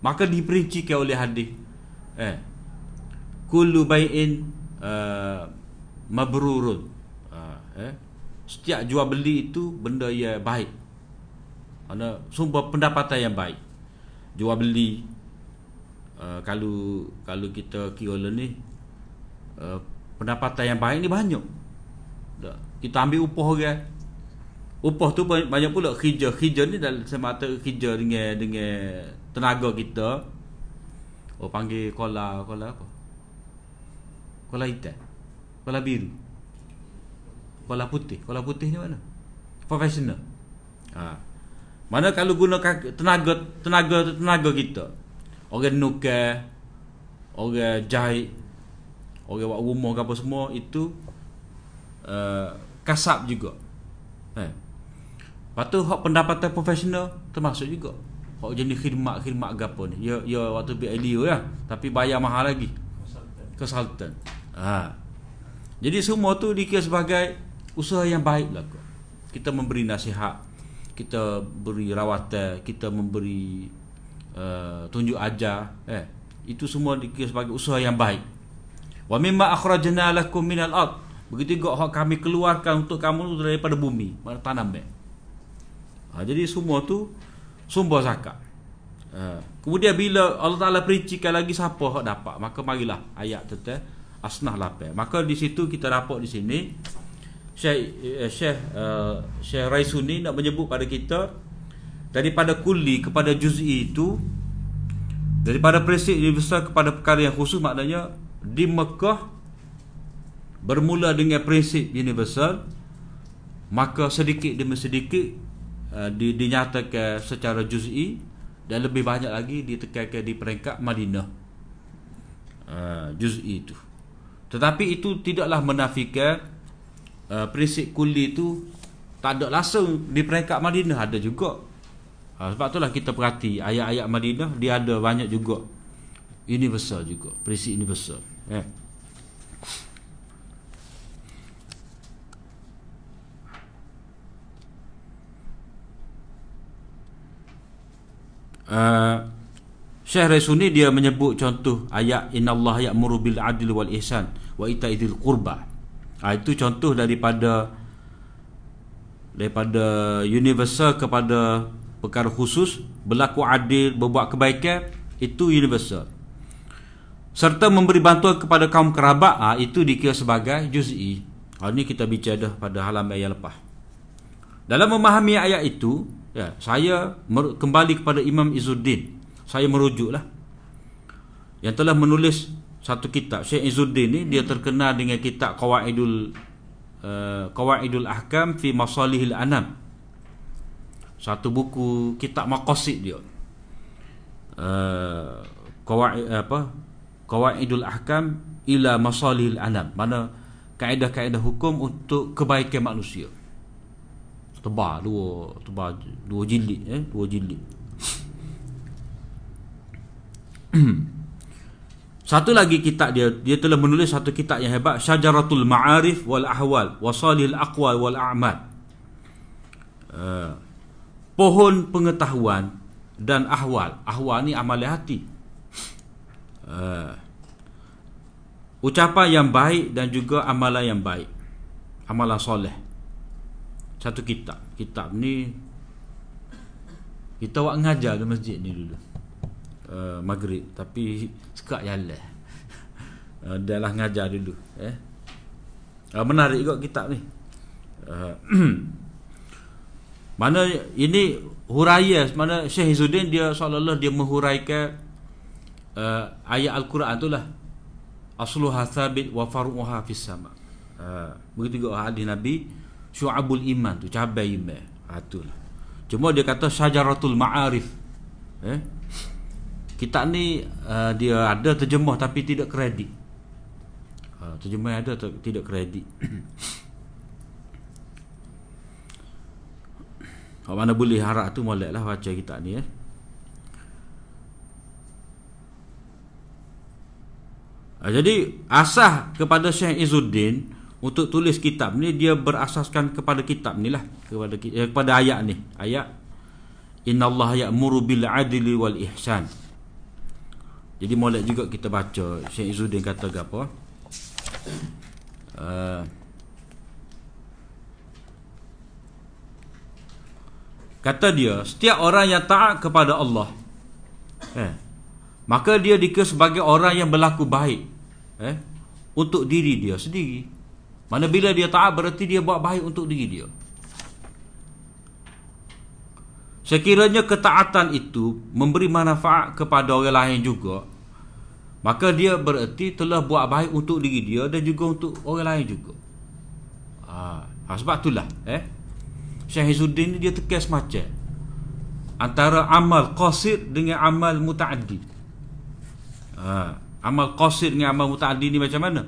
Maka 0.05 0.29
diperincikan 0.29 1.01
oleh 1.01 1.17
hadis 1.17 1.49
eh 2.21 2.37
kullu 3.49 3.89
bai'in 3.89 4.45
uh, 4.77 5.49
mabrurun. 6.09 6.85
Uh, 7.33 7.57
eh? 7.79 7.93
Setiap 8.45 8.85
jual 8.85 9.05
beli 9.09 9.49
itu 9.49 9.73
benda 9.73 10.09
yang 10.09 10.41
baik. 10.41 10.69
Mana 11.89 12.21
sumber 12.29 12.69
pendapatan 12.69 13.29
yang 13.29 13.35
baik. 13.35 13.57
Jual 14.37 14.57
beli 14.57 15.05
uh, 16.21 16.39
kalau 16.45 17.07
kalau 17.25 17.47
kita 17.49 17.93
kira 17.97 18.17
ni 18.29 18.53
uh, 19.57 19.81
pendapatan 20.21 20.75
yang 20.75 20.79
baik 20.81 21.01
ni 21.01 21.09
banyak. 21.09 21.43
Tak. 22.35 22.57
kita 22.83 22.97
ambil 23.07 23.25
upah 23.25 23.47
orang. 23.55 23.79
Upah 24.85 25.09
tu 25.17 25.25
banyak 25.25 25.71
pula 25.73 25.97
kerja. 25.97 26.29
Kerja 26.29 26.69
ni 26.69 26.77
dalam 26.77 27.01
semata 27.09 27.49
kerja 27.57 27.97
dengan 27.97 28.37
dengan 28.37 29.01
tenaga 29.33 29.73
kita. 29.73 30.21
Oh 31.41 31.49
panggil 31.49 31.89
kola 31.97 32.45
kola 32.45 32.69
apa? 32.69 32.85
Kola 34.53 34.69
hitam 34.69 35.04
kola 35.65 35.81
biru 35.81 36.07
kola 37.65 37.89
putih 37.89 38.21
kola 38.23 38.45
putih 38.45 38.69
ni 38.69 38.77
mana 38.77 38.97
profesional 39.65 40.21
ha 40.93 41.17
mana 41.85 42.09
kalau 42.17 42.33
guna 42.33 42.57
tenaga 42.97 43.33
tenaga 43.61 44.09
tenaga 44.17 44.49
kita. 44.51 44.85
Orang 45.53 45.77
nukar, 45.77 46.41
orang 47.37 47.85
jahit, 47.85 48.33
orang 49.29 49.45
buat 49.45 49.61
rumah 49.61 49.91
ke 49.93 50.01
apa 50.01 50.13
semua 50.17 50.43
itu 50.51 50.89
uh, 52.03 52.49
kasap 52.81 53.29
juga. 53.29 53.53
Eh. 54.35 54.51
Lepas 55.53 55.71
tu 55.71 55.79
hak 55.79 55.99
pendapatan 56.01 56.51
profesional 56.51 57.05
termasuk 57.31 57.69
juga. 57.69 57.93
Hak 58.41 58.51
jenis 58.57 58.81
khidmat-khidmat 58.81 59.55
ke 59.55 59.63
apa 59.63 59.81
ni. 59.93 60.09
Ya 60.09 60.17
ya 60.25 60.51
waktu 60.51 60.75
BLU 60.75 61.29
ya, 61.29 61.39
tapi 61.69 61.93
bayar 61.93 62.19
mahal 62.19 62.49
lagi. 62.49 62.67
Consultant. 63.55 64.11
Ha. 64.57 65.04
Jadi 65.85 66.01
semua 66.01 66.33
tu 66.41 66.49
dikira 66.49 66.81
sebagai 66.81 67.37
usaha 67.77 68.01
yang 68.01 68.25
baik 68.25 68.49
lah. 68.49 68.65
Kita 69.29 69.53
memberi 69.53 69.85
nasihat 69.85 70.41
kita 70.95 71.43
beri 71.43 71.91
rawatan 71.91 72.63
kita 72.63 72.87
memberi 72.87 73.67
uh, 74.33 74.87
tunjuk 74.89 75.19
ajar 75.19 75.75
eh. 75.85 76.07
Itu 76.49 76.65
semua 76.65 76.97
dikira 76.97 77.29
sebagai 77.29 77.53
usaha 77.53 77.77
yang 77.77 77.93
baik. 77.93 78.23
Wa 79.05 79.21
mimma 79.21 79.53
akhrajna 79.53 80.09
lakum 80.15 80.41
minal 80.41 80.73
ard. 80.73 80.97
Begitu 81.29 81.61
juga 81.61 81.77
hak 81.77 81.93
kami 81.93 82.17
keluarkan 82.17 82.89
untuk 82.89 82.97
kamu 82.97 83.37
daripada 83.37 83.77
bumi 83.77 84.17
tanam 84.41 84.73
eh. 84.81 84.87
Ha, 86.15 86.23
jadi 86.23 86.47
semua 86.49 86.81
tu 86.81 87.13
sumber 87.69 88.01
zakat. 88.01 88.39
Uh, 89.13 89.37
kemudian 89.61 89.93
bila 89.93 90.41
Allah 90.41 90.57
Taala 90.57 90.81
perincikan 90.81 91.37
lagi 91.37 91.53
siapa 91.53 91.79
hak 91.79 92.03
dapat 92.03 92.35
maka 92.35 92.59
marilah 92.65 92.99
ayat 93.15 93.47
tu 93.47 93.55
asnah 94.25 94.57
lapai 94.57 94.89
maka 94.97 95.21
di 95.21 95.37
situ 95.37 95.69
kita 95.69 95.85
dapat 95.85 96.25
di 96.25 96.29
sini 96.29 96.59
Syekh 97.53 97.77
uh, 98.01 98.27
Syekh 98.27 98.57
uh, 98.73 99.21
Syekh 99.45 99.69
Raisuni 99.69 100.25
nak 100.25 100.33
menyebut 100.33 100.65
pada 100.65 100.83
kita 100.89 101.29
daripada 102.09 102.57
kulli 102.57 103.05
kepada 103.05 103.37
juz'i 103.37 103.85
itu 103.93 104.17
daripada 105.45 105.85
prinsip 105.85 106.17
universal 106.17 106.65
kepada 106.65 106.89
perkara 106.97 107.29
yang 107.29 107.35
khusus 107.37 107.61
maknanya 107.61 108.17
di 108.41 108.65
Mekah 108.65 109.29
bermula 110.65 111.13
dengan 111.13 111.45
prinsip 111.45 111.93
universal 111.93 112.65
maka 113.69 114.09
sedikit 114.09 114.57
demi 114.57 114.73
sedikit 114.73 115.29
uh, 115.93 116.09
di, 116.09 116.33
dinyatakan 116.33 117.21
secara 117.21 117.61
juz'i 117.61 118.17
dan 118.65 118.81
lebih 118.81 119.05
banyak 119.05 119.29
lagi 119.29 119.61
ditekankan 119.61 120.25
di 120.25 120.33
peringkat 120.33 120.75
Madinah. 120.81 121.27
Uh, 122.65 123.13
juz'i 123.21 123.61
itu 123.61 123.77
tetapi 124.49 124.99
itu 124.99 125.19
tidaklah 125.25 125.59
menafikan 125.61 126.41
uh, 127.29 127.49
prinsip 127.49 127.91
kuli 127.91 128.31
tu 128.37 128.65
tak 129.19 129.41
ada 129.41 129.49
langsung 129.49 130.05
di 130.13 130.21
peringkat 130.21 130.61
Madinah 130.61 131.09
ada 131.09 131.17
juga. 131.17 131.57
Ha, 132.35 132.51
sebab 132.51 132.67
itulah 132.67 132.91
kita 132.91 133.15
perhati 133.15 133.63
ayat-ayat 133.63 134.05
Madinah 134.11 134.49
dia 134.59 134.77
ada 134.77 134.99
banyak 134.99 135.31
juga 135.31 135.63
universal 136.45 137.01
juga, 137.07 137.33
prinsip 137.41 137.73
universal. 137.73 138.21
Eh. 138.51 138.65
Uh, 148.65 149.29
Syekh 150.05 150.37
Rasuni 150.37 150.69
dia 150.69 150.93
menyebut 150.93 151.33
contoh 151.33 151.89
ayat 151.89 152.29
innallaha 152.29 152.93
ya'muru 152.93 153.25
bil 153.25 153.41
adli 153.41 153.73
wal 153.73 153.89
ihsan 153.89 154.29
wa 154.53 154.69
ita'idzil 154.69 155.17
qurbah 155.17 155.65
ha, 156.21 156.37
itu 156.37 156.53
contoh 156.53 156.93
daripada 156.93 157.73
daripada 159.33 160.21
universal 160.23 160.95
kepada 160.95 161.67
perkara 162.05 162.29
khusus 162.29 162.85
berlaku 163.01 163.41
adil 163.41 163.97
berbuat 163.97 164.31
kebaikan 164.31 164.93
itu 165.17 165.49
universal. 165.49 166.05
Serta 167.35 167.67
memberi 167.67 167.99
bantuan 167.99 168.39
kepada 168.39 168.71
kaum 168.71 168.95
kerabat 168.95 169.35
ha, 169.41 169.49
itu 169.59 169.83
dikira 169.83 170.15
sebagai 170.15 170.71
juz'i. 170.71 171.19
Ha, 171.59 171.73
ini 171.73 171.83
kita 171.83 172.07
bicara 172.07 172.47
dah 172.47 172.51
pada 172.55 172.79
halaman 172.85 173.17
yang 173.17 173.33
lepas. 173.35 173.57
Dalam 174.69 174.87
memahami 174.87 175.35
ayat 175.35 175.65
itu 175.67 176.07
ya, 176.31 176.55
saya 176.61 177.17
kembali 177.33 178.01
kepada 178.01 178.23
Imam 178.23 178.55
Izzuddin 178.55 179.19
saya 179.45 179.69
merujuklah 179.69 180.25
yang 181.61 181.73
telah 181.73 181.93
menulis 181.97 182.49
satu 182.85 183.09
kitab 183.09 183.41
Syekh 183.41 183.65
Izzuddin 183.65 184.09
ni 184.13 184.21
dia 184.29 184.45
terkenal 184.45 184.93
dengan 184.93 185.17
kitab 185.17 185.57
Qawaidul 185.57 186.37
uh, 187.01 187.49
Qawaidul 187.49 188.05
Ahkam 188.05 188.61
fi 188.61 188.69
Masalihil 188.69 189.33
Anam. 189.33 189.73
Satu 191.17 191.49
buku 191.49 192.13
kitab 192.21 192.45
maqasid 192.45 193.01
dia. 193.01 193.17
Uh, 194.53 195.41
Qawaid 195.81 196.29
apa? 196.29 196.69
Qawaidul 197.25 197.81
Ahkam 197.81 198.37
ila 198.69 199.01
Masalihil 199.01 199.57
Anam. 199.57 199.89
Mana 199.97 200.29
kaedah-kaedah 200.77 201.41
hukum 201.41 201.81
untuk 201.81 202.37
kebaikan 202.37 202.85
manusia. 202.85 203.25
Tebal 204.61 205.05
dua 205.05 205.53
tebal 205.61 205.93
dua 206.25 206.41
jilid 206.41 206.89
eh 206.89 207.01
dua 207.05 207.29
jilid. 207.29 207.61
Satu 212.29 212.51
lagi 212.51 212.81
kitab 212.81 213.13
dia 213.13 213.29
dia 213.29 213.55
telah 213.61 213.77
menulis 213.77 214.09
satu 214.09 214.33
kitab 214.33 214.57
yang 214.57 214.73
hebat 214.73 214.97
Syajaratul 214.97 215.61
Ma'arif 215.61 216.25
wal 216.25 216.41
Ahwal 216.49 216.97
Wasalil 216.97 217.53
Aqwal 217.53 218.01
wal 218.01 218.17
A'mal. 218.17 218.65
Uh, 220.09 220.57
pohon 221.37 221.93
pengetahuan 221.93 222.81
dan 223.19 223.45
ahwal. 223.45 223.99
Ahwal 224.07 224.41
ni 224.47 224.57
amalan 224.57 224.89
hati. 224.89 225.21
Uh, 226.65 227.13
ucapan 228.81 229.27
yang 229.29 229.47
baik 229.53 229.93
dan 229.93 230.09
juga 230.09 230.43
amalan 230.49 230.97
yang 230.97 231.01
baik. 231.03 231.29
Amalan 232.09 232.41
soleh. 232.41 232.75
Satu 234.01 234.25
kitab. 234.25 234.57
Kitab 234.75 235.13
ni 235.13 235.53
Kita 237.35 237.59
buat 237.61 237.77
ngajar 237.77 238.15
di 238.15 238.25
masjid 238.25 238.55
ni 238.57 238.71
dulu. 238.71 238.95
Uh, 239.85 240.17
maghrib 240.25 240.65
tapi 240.73 241.29
sekak 241.53 241.85
jalan. 241.85 242.17
Uh, 243.45 243.61
dah 243.61 243.77
lah 243.77 243.93
ngajar 243.93 244.25
dulu 244.25 244.57
eh. 244.81 244.97
Uh, 246.09 246.25
menarik 246.25 246.65
juga 246.65 246.81
kitab 246.81 247.13
ni. 247.13 247.21
Uh, 248.09 248.33
mana 250.41 250.65
ini 250.97 251.37
huraya 251.69 252.25
mana 252.33 252.65
Syekh 252.65 252.97
Izzuddin 252.97 253.29
dia 253.29 253.53
seolah-olah 253.53 254.01
dia 254.01 254.09
menghuraikan 254.09 254.97
uh, 255.93 256.25
ayat 256.49 256.73
al-Quran 256.73 257.21
itulah 257.21 257.45
asluha 258.35 258.81
thabit 258.89 259.29
wa 259.29 259.45
faruha 259.45 260.01
fis 260.03 260.25
sama. 260.25 260.51
Uh, 260.97 261.29
begitu 261.53 261.85
juga 261.85 262.07
hadis 262.07 262.25
Nabi 262.25 262.65
syu'abul 263.15 263.63
iman 263.63 263.95
tu 263.99 264.11
cabai 264.11 264.55
iman. 264.59 264.83
Ha 265.11 265.23
itulah. 265.23 265.55
Cuma 266.11 266.35
dia 266.35 266.43
kata 266.45 266.69
syajaratul 266.69 267.33
ma'arif. 267.33 267.87
Eh? 268.65 268.79
Kitab 269.95 270.27
ni 270.27 270.67
uh, 270.87 271.15
dia 271.15 271.55
ada 271.55 271.71
terjemah 271.71 272.19
tapi 272.19 272.43
tidak 272.43 272.67
kredit. 272.67 273.07
Uh, 274.43 274.59
terjemah 274.59 274.99
ada 274.99 275.15
ter- 275.15 275.39
tidak 275.39 275.63
kredit. 275.63 276.03
Kalau 280.65 280.81
mana 280.81 280.97
boleh 280.97 281.21
harap 281.21 281.53
tu 281.53 281.61
molek 281.61 281.93
lah 281.93 282.01
baca 282.01 282.25
kitab 282.25 282.57
ni 282.65 282.81
eh. 282.81 282.85
Ha, 288.01 288.09
jadi 288.13 288.53
asah 288.69 289.33
kepada 289.33 289.69
Syekh 289.73 289.97
Izzuddin 290.01 290.73
untuk 291.05 291.29
tulis 291.29 291.61
kitab 291.61 291.93
ni 291.97 292.13
dia 292.17 292.33
berasaskan 292.33 293.13
kepada 293.13 293.45
kitab 293.45 293.77
ni 293.77 293.93
lah 293.93 294.01
kepada 294.25 294.57
eh, 294.57 294.89
kepada 294.89 295.21
ayat 295.21 295.45
ni 295.45 295.57
ayat 295.77 296.09
innallaha 297.05 297.65
ya'muru 297.65 298.01
bil 298.01 298.25
adli 298.25 298.73
wal 298.73 298.97
ihsan 298.97 299.45
jadi 301.05 301.13
molek 301.13 301.45
juga 301.45 301.69
kita 301.69 301.85
baca. 301.85 302.41
Syekh 302.49 302.73
Izzuddin 302.73 303.05
kata 303.05 303.29
apa? 303.29 303.69
Uh, 305.53 306.01
Kata 311.05 311.29
dia, 311.29 311.61
setiap 311.61 312.01
orang 312.01 312.33
yang 312.33 312.43
taat 312.49 312.81
kepada 312.81 313.13
Allah 313.13 313.53
eh, 314.57 314.73
Maka 315.45 315.77
dia 315.77 316.01
dikira 316.01 316.25
sebagai 316.25 316.65
orang 316.65 316.97
yang 316.97 317.13
berlaku 317.13 317.45
baik 317.45 317.85
eh, 318.41 318.57
Untuk 319.13 319.45
diri 319.45 319.77
dia 319.77 320.01
sendiri. 320.01 320.41
Mana 321.05 321.29
bila 321.29 321.53
dia 321.53 321.69
taat 321.69 321.93
berarti 321.93 322.25
dia 322.25 322.41
buat 322.41 322.57
baik 322.57 322.81
untuk 322.81 323.05
diri 323.05 323.29
dia. 323.29 323.45
Sekiranya 326.65 327.21
ketaatan 327.29 327.93
itu 327.93 328.41
memberi 328.57 328.89
manfaat 328.89 329.53
kepada 329.53 329.93
orang 329.93 330.17
lain 330.17 330.41
juga 330.41 330.94
Maka 331.85 332.09
dia 332.09 332.33
berarti 332.33 332.97
telah 332.97 333.21
buat 333.21 333.45
baik 333.45 333.69
untuk 333.69 334.01
diri 334.01 334.25
dia 334.25 334.49
dan 334.49 334.65
juga 334.65 334.89
untuk 334.89 335.13
orang 335.21 335.53
lain 335.53 335.65
juga 335.69 335.93
ha, 337.05 337.45
Sebab 337.77 337.95
itulah 338.01 338.25
eh, 338.49 338.65
Syekh 339.45 339.77
Izzuddin 339.77 340.17
ni 340.17 340.17
dia 340.17 340.33
tekan 340.33 340.57
semacam 340.57 341.05
antara 342.15 342.67
amal 342.71 343.11
qasir 343.13 343.59
dengan 343.59 343.99
amal 343.99 344.39
mutaaddi. 344.39 344.99
Ha, 346.39 346.75
amal 347.03 347.35
qasir 347.35 347.75
dengan 347.75 347.91
amal 347.95 348.11
mutaaddi 348.15 348.51
ni 348.51 348.59
macam 348.59 348.81
mana? 348.81 349.03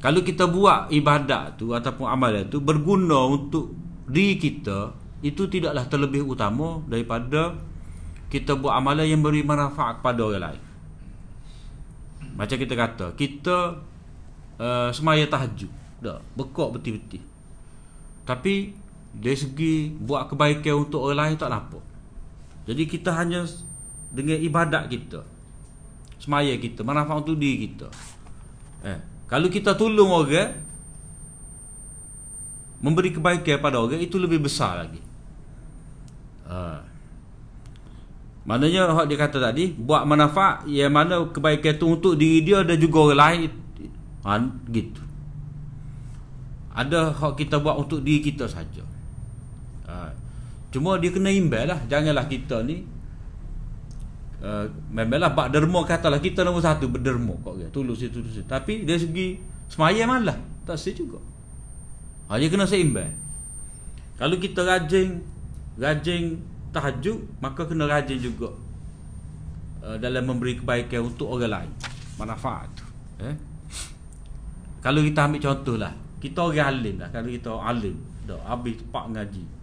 Kalau 0.00 0.24
kita 0.24 0.48
buat 0.48 0.88
ibadat 0.88 1.60
tu 1.60 1.76
ataupun 1.76 2.08
amal 2.08 2.32
itu 2.32 2.56
berguna 2.56 3.28
untuk 3.28 3.76
diri 4.08 4.40
kita, 4.40 4.96
itu 5.20 5.44
tidaklah 5.44 5.84
terlebih 5.84 6.24
utama 6.24 6.80
daripada 6.88 7.52
kita 8.32 8.56
buat 8.56 8.80
amalan 8.80 9.04
yang 9.04 9.20
beri 9.20 9.44
manfaat 9.44 10.00
kepada 10.00 10.20
orang 10.24 10.42
lain. 10.48 10.62
Macam 12.40 12.56
kita 12.56 12.72
kata, 12.72 13.06
kita 13.20 13.76
uh, 14.56 14.88
semaya 14.96 15.28
tahajud. 15.28 15.68
Dah, 16.00 16.24
bekok 16.32 16.80
betul-betul. 16.80 17.20
Tapi 18.24 18.72
dari 19.10 19.36
segi 19.36 19.90
buat 19.90 20.30
kebaikan 20.30 20.86
untuk 20.86 21.02
orang 21.02 21.34
lain 21.34 21.36
tak 21.40 21.50
nampak 21.50 21.82
jadi 22.66 22.82
kita 22.86 23.10
hanya 23.10 23.42
dengan 24.14 24.38
ibadat 24.38 24.86
kita 24.86 25.26
semaya 26.22 26.54
kita 26.54 26.86
manfaat 26.86 27.26
untuk 27.26 27.34
diri 27.34 27.66
kita 27.66 27.88
eh, 28.86 28.98
kalau 29.26 29.50
kita 29.50 29.74
tolong 29.74 30.14
orang 30.14 30.54
memberi 32.78 33.10
kebaikan 33.10 33.58
pada 33.58 33.82
orang 33.82 33.98
itu 33.98 34.14
lebih 34.16 34.46
besar 34.46 34.86
lagi 34.86 35.02
ha. 36.46 36.86
Maknanya 38.48 39.04
dia 39.04 39.18
kata 39.20 39.38
tadi 39.38 39.76
buat 39.76 40.08
manfaat 40.08 40.64
yang 40.64 40.90
mana 40.90 41.28
kebaikan 41.28 41.76
itu 41.76 41.86
untuk 41.86 42.14
diri 42.16 42.40
dia 42.44 42.64
dan 42.64 42.76
juga 42.80 43.10
orang 43.10 43.20
lain. 43.20 43.50
Ha, 44.20 44.36
gitu. 44.68 45.00
Ada 46.76 47.12
hak 47.12 47.40
kita 47.40 47.60
buat 47.60 47.76
untuk 47.80 48.04
diri 48.04 48.20
kita 48.20 48.44
saja. 48.48 48.84
Cuma 50.70 50.96
dia 51.02 51.10
kena 51.10 51.30
imbal 51.34 51.66
lah. 51.66 51.78
Janganlah 51.90 52.30
kita 52.30 52.62
ni 52.62 52.86
uh, 54.40 54.64
Memanglah 54.94 55.34
bak 55.34 55.50
derma 55.50 55.82
katalah 55.82 56.22
Kita 56.22 56.46
nombor 56.46 56.62
satu 56.62 56.86
berderma 56.86 57.34
kok 57.42 57.58
dia. 57.58 57.68
Tulus 57.74 58.06
itu 58.06 58.22
tulus 58.22 58.38
Tapi 58.46 58.86
dari 58.86 59.02
segi 59.02 59.28
Semaya 59.66 60.06
malah 60.06 60.38
Tak 60.62 60.78
sih 60.78 60.94
juga. 60.94 61.18
Ha, 62.30 62.38
Dia 62.38 62.46
kena 62.46 62.70
seimbang 62.70 63.10
Kalau 64.14 64.38
kita 64.38 64.62
rajin 64.62 65.18
Rajin 65.74 66.38
tahajud 66.70 67.18
Maka 67.42 67.66
kena 67.66 67.86
rajin 67.86 68.18
juga 68.18 68.50
uh, 69.84 69.96
Dalam 70.00 70.26
memberi 70.26 70.58
kebaikan 70.58 71.06
Untuk 71.06 71.30
orang 71.30 71.66
lain 71.66 71.72
Manfaat 72.16 72.68
tu 72.74 72.86
eh? 73.22 73.36
Kalau 74.80 75.04
kita 75.04 75.28
ambil 75.28 75.40
contoh 75.44 75.76
lah 75.76 75.92
Kita 76.18 76.46
orang 76.46 76.66
alim 76.66 76.96
lah 76.98 77.08
Kalau 77.12 77.28
kita 77.28 77.50
alim 77.54 77.96
Dah 78.24 78.40
habis 78.46 78.78
pak 78.88 79.06
ngaji 79.12 79.60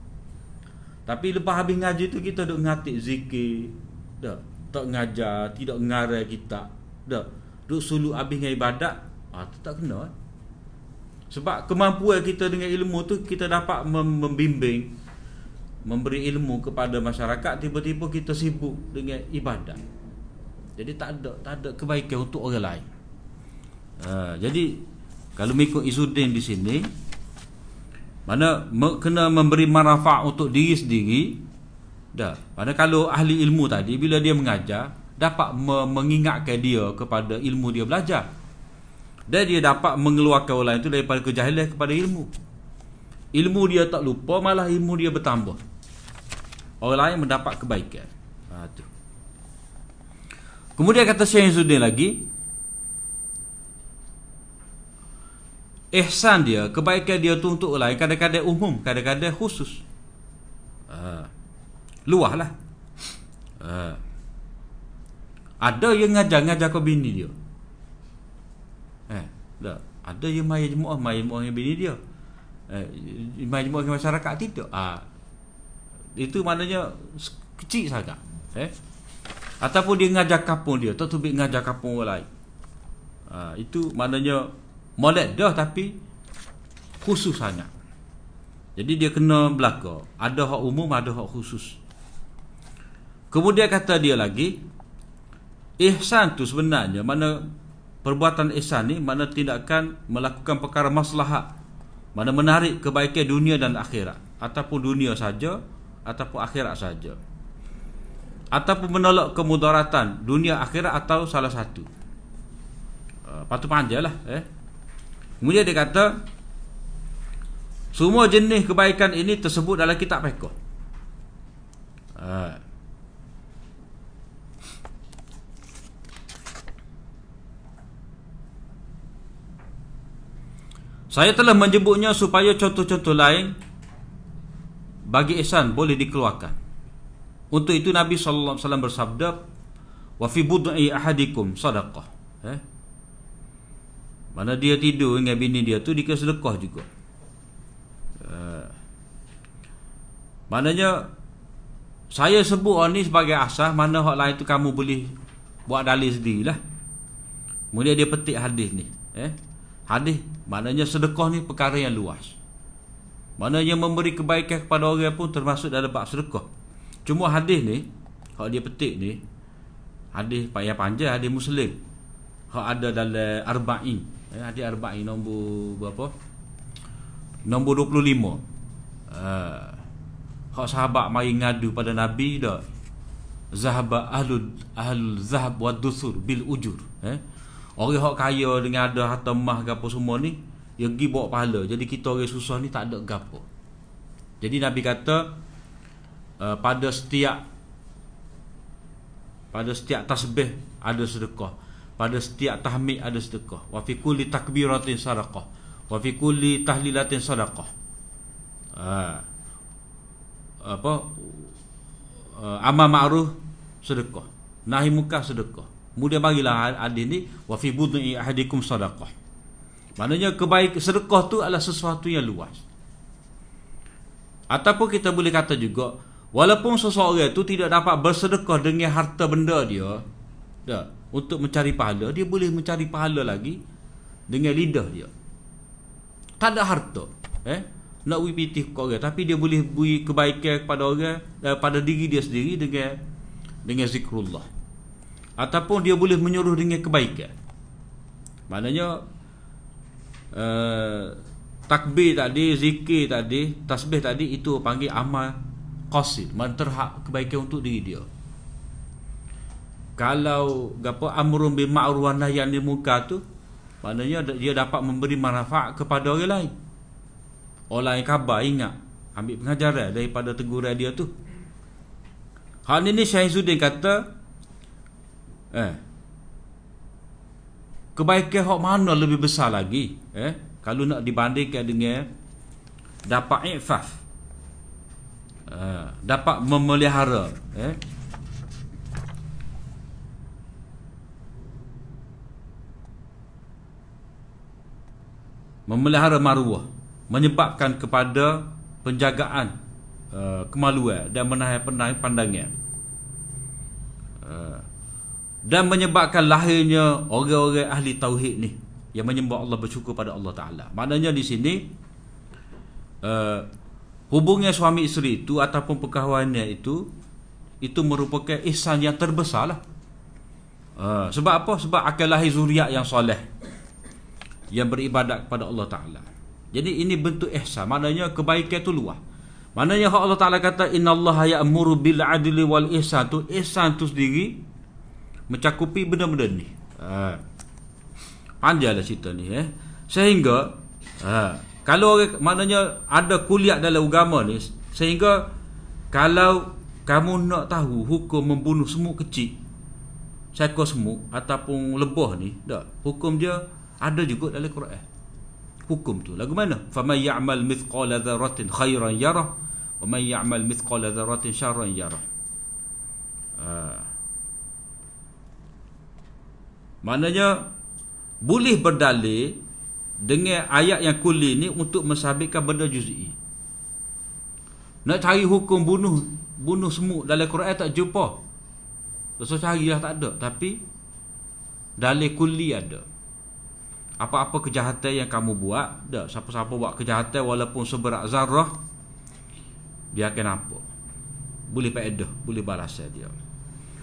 tapi 1.08 1.32
lepas 1.32 1.64
habis 1.64 1.80
ngaji 1.80 2.12
tu 2.12 2.20
kita 2.20 2.43
duk 2.43 2.60
ngatik 2.68 2.99
zikir. 2.99 3.72
Tak. 4.20 4.43
Tak 4.68 4.86
ngajar, 4.91 5.55
tidak 5.55 5.80
ngarai 5.80 6.28
kita. 6.28 6.68
Tak. 7.08 7.26
Duk 7.64 7.80
suluk 7.80 8.12
habis 8.12 8.43
dengan 8.43 8.51
ibadat. 8.60 8.95
Ah 9.32 9.47
tu 9.47 9.55
tak 9.64 9.80
kena. 9.80 10.03
Eh? 10.03 10.12
Sebab 11.32 11.72
kemampuan 11.72 12.20
kita 12.20 12.51
dengan 12.51 12.68
ilmu 12.68 13.08
tu 13.08 13.24
kita 13.24 13.47
dapat 13.47 13.88
membimbing 13.88 14.99
memberi 15.88 16.28
ilmu 16.28 16.60
kepada 16.60 17.00
masyarakat 17.00 17.64
tiba-tiba 17.64 18.12
kita 18.12 18.36
sibuk 18.36 18.76
dengan 18.92 19.24
ibadat. 19.32 19.80
Jadi 20.76 20.92
tak 21.00 21.10
ada 21.18 21.32
tak 21.40 21.54
ada 21.64 21.70
kebaikan 21.80 22.28
untuk 22.28 22.44
orang 22.44 22.76
lain. 22.76 22.84
Ha, 24.04 24.36
jadi 24.36 24.78
kalau 25.34 25.56
mengikut 25.56 25.88
Izzuddin 25.88 26.36
di 26.36 26.44
sini 26.44 26.84
mana 28.28 28.68
kena 29.00 29.32
memberi 29.32 29.64
manfaat 29.64 30.28
untuk 30.28 30.52
diri 30.52 30.76
sendiri 30.76 31.22
dah 32.12 32.36
pada 32.54 32.76
kalau 32.76 33.08
ahli 33.08 33.40
ilmu 33.48 33.72
tadi 33.72 33.96
bila 33.96 34.20
dia 34.20 34.36
mengajar 34.36 34.92
dapat 35.16 35.56
me, 35.56 35.88
mengingatkan 35.88 36.60
dia 36.60 36.92
kepada 36.94 37.40
ilmu 37.40 37.72
dia 37.72 37.88
belajar 37.88 38.28
dan 39.24 39.44
dia 39.48 39.64
dapat 39.64 39.96
mengeluarkan 39.96 40.54
orang 40.54 40.68
lain 40.76 40.80
itu 40.84 40.92
daripada 40.92 41.20
kejahilan 41.24 41.66
kepada 41.72 41.94
ilmu 41.96 42.24
ilmu 43.32 43.62
dia 43.72 43.88
tak 43.88 44.04
lupa 44.04 44.44
malah 44.44 44.68
ilmu 44.68 44.94
dia 45.00 45.10
bertambah 45.14 45.56
orang 46.84 46.99
lain 46.99 47.17
mendapat 47.25 47.57
kebaikan 47.57 48.07
ha, 48.53 48.69
tu. 48.73 48.86
kemudian 50.78 51.05
kata 51.05 51.25
Syekh 51.25 51.57
Zuddin 51.57 51.82
lagi 51.82 52.28
ihsan 55.88 56.43
dia, 56.43 56.67
kebaikan 56.67 57.17
dia 57.17 57.39
tu 57.39 57.55
untuk 57.55 57.80
lain 57.80 57.95
kadang-kadang 57.95 58.43
umum, 58.43 58.84
kadang-kadang 58.84 59.32
khusus. 59.32 59.80
Uh, 60.91 61.23
luah 62.03 62.34
lah. 62.36 62.49
Uh, 63.63 63.95
ada 65.57 65.89
yang 65.95 66.13
ngajar-ngajar 66.13 66.69
ke 66.69 66.80
bini 66.84 67.23
dia. 67.23 67.30
Eh. 69.09 69.25
Ada 70.07 70.28
yang 70.30 70.45
mai 70.45 70.69
jemaah, 70.69 70.95
mai 70.95 71.19
jemaah 71.19 71.41
dengan 71.43 71.55
bini 71.57 71.73
dia. 71.73 71.95
Eh, 72.69 72.86
mai 73.47 73.65
jemaah 73.65 73.82
dengan 73.84 73.97
masyarakat 73.97 74.34
tidak. 74.38 74.67
Ah. 74.69 75.01
Itu 76.18 76.41
maknanya 76.41 76.89
kecil 77.61 77.88
saja. 77.88 78.18
Eh. 78.57 78.74
Ataupun 79.61 80.01
dia 80.01 80.09
ngajar 80.09 80.41
kampung 80.41 80.82
dia, 80.82 80.97
tak 80.97 81.13
tu 81.13 81.22
ngajar 81.22 81.61
kampung 81.61 82.01
orang 82.01 82.22
lain. 82.22 82.28
Ah, 83.28 83.53
itu 83.53 83.93
maknanya 83.93 84.49
molek 84.97 85.38
dah 85.38 85.53
tapi 85.53 85.93
khusus 87.05 87.38
sangat 87.38 87.70
jadi 88.74 88.93
dia 88.97 89.09
kena 89.13 89.53
belaka 89.53 90.01
ada 90.18 90.43
hak 90.43 90.61
umum 90.65 90.89
ada 90.89 91.13
hak 91.13 91.30
khusus 91.30 91.78
kemudian 93.30 93.70
kata 93.70 94.01
dia 94.01 94.18
lagi 94.18 94.57
ihsan 95.78 96.34
tu 96.34 96.49
sebenarnya 96.49 97.05
mana 97.05 97.45
perbuatan 98.01 98.49
ihsan 98.57 98.89
ni 98.89 98.95
mana 98.97 99.30
tindakan 99.30 100.01
melakukan 100.09 100.57
perkara 100.57 100.89
maslahat 100.89 101.53
mana 102.18 102.34
menarik 102.34 102.82
kebaikan 102.82 103.30
dunia 103.30 103.61
dan 103.61 103.78
akhirat 103.78 104.18
ataupun 104.41 104.82
dunia 104.82 105.13
saja 105.13 105.61
ataupun 106.08 106.39
akhirat 106.39 106.80
saja 106.80 107.20
ataupun 108.47 108.99
menolak 108.99 109.36
kemudaratan 109.36 110.24
dunia 110.24 110.64
akhirat 110.64 110.95
atau 111.03 111.28
salah 111.28 111.51
satu. 111.51 111.84
Uh, 113.28 113.43
patut 113.51 113.68
panjanglah 113.68 114.16
eh. 114.24 114.39
Kemudian 115.43 115.68
dia 115.68 115.76
kata 115.76 116.24
semua 117.91 118.32
jenis 118.32 118.64
kebaikan 118.64 119.12
ini 119.12 119.36
tersebut 119.36 119.84
dalam 119.84 119.99
kitab 119.99 120.24
fiqh. 120.24 120.47
Uh, 122.16 122.55
Saya 131.08 131.34
telah 131.34 131.58
menyebutnya 131.58 132.14
supaya 132.14 132.53
contoh-contoh 132.53 133.18
lain 133.18 133.58
bagi 135.18 135.41
ihsan 135.41 135.74
boleh 135.74 135.97
dikeluarkan. 135.97 136.53
Untuk 137.49 137.74
itu 137.74 137.89
Nabi 137.89 138.13
sallallahu 138.13 138.53
alaihi 138.53 138.65
wasallam 138.70 138.84
bersabda, 138.86 139.28
"Wa 140.22 140.28
fi 140.30 140.45
bud'i 140.45 140.93
ahadikum 140.93 141.57
sadaqah." 141.57 142.05
Eh? 142.45 142.59
Mana 144.38 144.53
dia 144.53 144.78
tidur 144.78 145.18
dengan 145.18 145.34
bini 145.41 145.65
dia 145.65 145.82
tu 145.82 145.97
dikira 145.97 146.13
sedekah 146.13 146.53
juga. 146.61 146.86
Uh, 148.22 148.70
maknanya 150.53 151.09
saya 152.13 152.45
sebut 152.45 152.78
ni 152.93 153.01
sebagai 153.01 153.34
asas 153.34 153.74
mana 153.74 154.05
hak 154.05 154.13
lain 154.22 154.34
tu 154.38 154.45
kamu 154.45 154.70
boleh 154.70 155.09
buat 155.65 155.82
dalil 155.82 156.13
sendirilah. 156.13 156.61
Kemudian 157.74 157.97
dia 157.97 158.05
petik 158.05 158.38
hadis 158.38 158.70
ni, 158.70 158.86
eh? 159.18 159.34
Hadis 159.89 160.22
maknanya 160.45 160.86
sedekah 160.86 161.34
ni 161.34 161.41
perkara 161.41 161.82
yang 161.82 161.97
luas. 161.97 162.37
Maknanya 163.38 163.78
memberi 163.78 164.18
kebaikan 164.18 164.66
kepada 164.66 164.90
orang 164.90 165.14
pun 165.14 165.30
termasuk 165.30 165.70
dalam 165.70 165.94
bab 165.94 166.10
sedekah. 166.10 166.42
Cuma 167.06 167.30
hadis 167.30 167.62
ni, 167.62 167.86
hak 168.34 168.50
dia 168.50 168.62
petik 168.66 168.98
ni, 168.98 169.22
hadis 170.10 170.50
payah 170.50 170.74
panjang 170.74 171.14
hadis 171.14 171.30
Muslim. 171.30 171.78
Hak 172.50 172.66
ada 172.78 172.90
dalam 172.90 173.46
Arba'in. 173.46 174.02
Eh, 174.34 174.42
hadis 174.42 174.66
Arba'in 174.66 175.06
nombor 175.06 175.78
berapa? 175.78 176.10
Nombor 177.46 177.86
25. 177.94 177.94
Uh, 178.18 178.36
ah, 179.14 179.72
hak 180.58 180.68
sahabat 180.68 181.14
mari 181.14 181.38
ngadu 181.38 181.78
pada 181.78 181.94
Nabi 181.94 182.42
dah. 182.42 182.60
Zahaba 183.54 184.12
ahlul 184.12 184.52
ahlul 184.76 185.16
zahab 185.24 185.62
wa 185.62 185.72
dusur 185.72 186.18
bil 186.18 186.44
ujur. 186.44 186.76
Eh? 187.06 187.16
Orang 187.78 188.02
hak 188.02 188.16
kaya 188.18 188.50
dengan 188.66 188.90
ada 188.90 189.14
harta 189.14 189.32
emas 189.32 189.62
ke 189.62 189.72
apa 189.72 189.88
semua 189.88 190.18
ni 190.18 190.36
Dia 190.78 190.88
pergi 190.88 191.07
bawa 191.09 191.28
pahala. 191.34 191.65
Jadi 191.65 191.84
kita 191.89 192.13
orang 192.13 192.30
susah 192.30 192.61
ni 192.61 192.69
tak 192.69 192.93
ada 192.93 193.01
gapo. 193.01 193.41
Jadi 194.38 194.61
Nabi 194.61 194.86
kata 194.86 195.34
uh, 196.38 196.55
Pada 196.61 196.93
setiap 196.93 197.41
Pada 199.49 199.73
setiap 199.73 200.05
tasbih 200.05 200.53
Ada 200.86 201.03
sedekah. 201.09 201.51
Pada 201.97 202.21
setiap 202.21 202.61
tahmid 202.61 203.01
ada 203.01 203.17
sedekah. 203.17 203.65
Wa 203.73 203.82
fi 203.82 203.97
kulli 203.97 204.30
takbiratin 204.30 205.01
sadaqah. 205.01 205.45
Wa 205.89 205.97
fi 205.97 206.13
kulli 206.13 206.61
tahlilatin 206.61 207.17
sadaqah. 207.17 207.65
Uh, 208.78 209.17
Apa? 210.61 210.93
Uh, 212.38 212.57
Amal 212.61 212.86
ma'ruf 212.86 213.34
sedekah. 213.82 214.30
Nahi 214.69 214.93
muka 214.93 215.25
sedekah. 215.25 215.65
Kemudian 215.97 216.21
bagilah 216.21 216.78
hadis 216.78 217.05
ni 217.09 217.19
wa 217.49 217.57
fi 217.57 217.73
budhi 217.73 218.13
ahadikum 218.13 218.61
sadaqah. 218.61 219.09
Maknanya 219.98 220.38
kebaik 220.38 220.78
sedekah 220.78 221.26
tu 221.26 221.41
adalah 221.41 221.62
sesuatu 221.62 222.06
yang 222.06 222.26
luas. 222.26 222.54
Ataupun 224.48 224.88
kita 224.88 225.12
boleh 225.12 225.34
kata 225.34 225.58
juga 225.58 225.98
walaupun 226.32 226.80
seseorang 226.80 227.34
itu 227.34 227.41
tidak 227.43 227.74
dapat 227.74 228.00
bersedekah 228.00 228.58
dengan 228.62 228.93
harta 228.93 229.26
benda 229.28 229.66
dia, 229.68 230.00
dah, 230.64 230.88
untuk 231.12 231.43
mencari 231.43 231.74
pahala, 231.74 232.14
dia 232.14 232.24
boleh 232.24 232.48
mencari 232.54 232.86
pahala 232.88 233.26
lagi 233.26 233.60
dengan 234.30 234.54
lidah 234.54 234.88
dia. 234.93 235.08
Tak 236.38 236.54
ada 236.54 236.64
harta, 236.64 237.04
eh? 237.43 237.62
Nak 238.08 238.24
wipiti 238.24 238.72
ke 238.72 238.80
orang 238.80 239.04
tapi 239.04 239.28
dia 239.28 239.36
boleh 239.36 239.68
beri 239.68 240.08
kebaikan 240.08 240.64
kepada 240.64 240.88
orang 240.88 241.20
eh, 241.43 241.58
pada 241.60 241.84
diri 241.84 242.08
dia 242.08 242.24
sendiri 242.24 242.56
dengan 242.56 242.95
dengan 243.68 243.84
zikrullah 243.84 244.48
ataupun 245.36 245.84
dia 245.84 245.93
boleh 245.93 246.16
menyuruh 246.16 246.56
dengan 246.56 246.80
kebaikan 246.80 247.36
maknanya 248.48 249.04
uh, 250.38 251.18
takbir 251.66 252.16
tadi 252.16 252.56
zikir 252.56 253.10
tadi 253.10 253.66
tasbih 253.68 254.00
tadi 254.00 254.38
itu 254.38 254.62
panggil 254.64 254.94
amal 254.94 255.36
qasid 255.92 256.32
menterhak 256.32 257.04
kebaikan 257.10 257.50
untuk 257.50 257.66
diri 257.66 257.82
dia. 257.82 258.02
Kalau 259.98 260.78
gapo 260.78 261.10
amrun 261.10 261.58
bil 261.58 261.74
ma'ruf 261.74 262.06
wa 262.06 262.14
nahyan 262.14 262.54
anil 262.54 262.62
munkar 262.62 263.10
tu 263.10 263.18
maknanya 263.82 264.22
dia 264.38 264.54
dapat 264.54 264.80
memberi 264.86 265.18
manfaat 265.18 265.74
kepada 265.74 266.14
orang 266.14 266.30
lain. 266.30 266.52
Orang 267.68 268.00
yang 268.00 268.08
khabar 268.08 268.40
ingat. 268.46 268.74
Ambil 269.18 269.42
pengajaran 269.42 269.90
daripada 269.92 270.32
teguran 270.38 270.78
dia 270.78 270.94
tu. 270.94 271.10
Hal 272.70 272.86
ini 272.86 273.02
Syahizuddin 273.02 273.58
kata 273.58 274.14
eh 275.58 275.87
kebaikan 277.98 278.45
hak 278.45 278.60
mana 278.62 278.93
lebih 278.93 279.18
besar 279.18 279.50
lagi? 279.50 279.98
Eh? 280.14 280.62
Kalau 280.62 280.86
nak 280.86 281.02
dibandingkan 281.02 281.66
dengan 281.66 282.06
dapat 283.08 283.58
ifaf 283.58 283.88
eh, 285.50 285.86
dapat 286.06 286.38
memelihara 286.45 287.34
eh? 287.58 287.74
Memelihara 295.68 296.16
maruah. 296.16 296.64
Menyebabkan 297.12 297.76
kepada 297.76 298.48
penjagaan 298.88 299.60
uh, 300.16 300.48
kemaluan 300.48 301.12
dan 301.12 301.28
menahan 301.28 301.95
pandangan. 302.00 302.48
Uh, 304.24 304.60
dan 305.48 305.72
menyebabkan 305.72 306.28
lahirnya 306.28 307.08
orang-orang 307.08 307.72
ahli 307.72 307.95
tauhid 307.95 308.36
ni 308.36 308.52
yang 308.91 309.08
menyembah 309.08 309.48
Allah 309.48 309.56
bersyukur 309.56 309.95
pada 309.95 310.12
Allah 310.12 310.36
Taala. 310.36 310.66
Maknanya 310.76 311.16
di 311.16 311.24
sini 311.24 311.54
uh, 313.00 313.48
hubungan 314.12 314.52
suami 314.52 314.84
isteri 314.84 315.24
itu 315.24 315.39
ataupun 315.39 315.80
perkahwinan 315.80 316.52
itu 316.52 316.91
itu 317.64 317.80
merupakan 317.80 318.36
ihsan 318.43 318.84
yang 318.84 319.00
terbesar 319.00 319.56
lah. 319.56 319.60
Uh, 320.76 321.08
sebab 321.16 321.48
apa? 321.48 321.54
Sebab 321.56 321.82
akan 321.95 322.08
lahir 322.12 322.30
zuriat 322.36 322.68
yang 322.68 322.84
soleh 322.84 323.18
yang 324.52 324.68
beribadat 324.68 325.32
kepada 325.32 325.48
Allah 325.48 325.68
Taala. 325.72 326.02
Jadi 326.52 326.84
ini 326.84 327.00
bentuk 327.00 327.32
ihsan. 327.32 327.72
Maknanya 327.72 328.12
kebaikan 328.12 328.60
itu 328.60 328.76
luas. 328.76 329.00
Maknanya 329.56 329.95
Allah 329.95 330.20
Taala 330.20 330.43
kata 330.43 330.76
innallaha 330.76 331.24
ya'muru 331.24 331.80
bil 331.80 332.04
adli 332.04 332.43
wal 332.43 332.68
ihsan 332.76 333.08
tu 333.08 333.24
ihsan 333.32 333.80
tu 333.80 333.88
sendiri 333.88 334.47
mencakupi 335.28 335.88
benda-benda 335.88 336.28
ni. 336.28 336.47
Ha. 336.80 337.19
Panjanglah 338.38 338.86
cerita 338.86 339.11
ni 339.11 339.32
eh. 339.32 339.47
Sehingga 339.88 340.51
ha, 341.03 341.39
kalau 341.67 341.99
orang 341.99 342.15
maknanya 342.23 342.88
ada 342.88 343.28
kuliah 343.28 343.59
dalam 343.59 343.91
agama 343.91 344.23
ni 344.23 344.39
sehingga 344.71 345.28
kalau 345.91 346.55
kamu 346.88 347.28
nak 347.28 347.51
tahu 347.51 347.84
hukum 347.84 348.23
membunuh 348.23 348.63
semut 348.63 348.95
kecil 349.03 349.36
seekor 350.32 350.63
semut 350.63 351.03
ataupun 351.11 351.75
lebah 351.75 352.15
ni 352.15 352.32
dak 352.47 352.71
hukum 352.88 353.19
dia 353.19 353.51
ada 353.84 353.99
juga 354.07 354.32
dalam 354.32 354.47
Quran 354.47 354.84
hukum 355.67 355.99
tu 356.07 356.15
lagu 356.15 356.32
mana 356.32 356.55
faman 356.71 356.95
ya'mal 356.95 357.43
mithqala 357.43 357.99
dzarratin 357.99 358.47
khairan 358.47 358.95
yarah 358.95 359.36
wa 359.84 359.86
man 359.91 359.99
ya'mal 359.99 360.47
mithqala 360.47 360.95
dzarratin 360.95 361.36
syarran 361.36 361.75
yarah 361.75 361.99
ha. 363.43 363.75
Maknanya 366.86 367.53
boleh 368.21 368.57
berdalil 368.57 369.38
dengan 369.97 370.45
ayat 370.49 370.82
yang 370.86 370.97
kuli 371.01 371.38
ni 371.38 371.47
untuk 371.49 371.86
mensabitkan 371.86 372.45
benda 372.45 372.69
juz'i. 372.69 373.09
Nak 374.86 375.01
cari 375.01 375.25
hukum 375.25 375.65
bunuh 375.65 376.05
bunuh 376.38 376.69
semut 376.69 377.09
dalam 377.09 377.25
Quran 377.25 377.57
tak 377.57 377.73
jumpa. 377.73 378.21
Dosa 379.17 379.41
carilah 379.41 379.82
tak 379.82 379.97
ada, 379.97 380.30
tapi 380.30 380.61
dalil 381.73 382.13
kuli 382.13 382.53
ada. 382.53 382.86
Apa-apa 383.97 384.45
kejahatan 384.45 385.01
yang 385.01 385.09
kamu 385.09 385.34
buat, 385.34 385.89
dak 385.89 386.05
siapa-siapa 386.13 386.53
buat 386.53 386.78
kejahatan 386.78 387.25
walaupun 387.25 387.65
seberat 387.65 388.05
zarah 388.05 388.53
dia 389.89 390.13
akan 390.13 390.28
apa? 390.38 390.57
Boleh 391.49 391.73
faedah, 391.73 392.05
boleh 392.21 392.45
balasan 392.45 392.93
dia. 392.93 393.09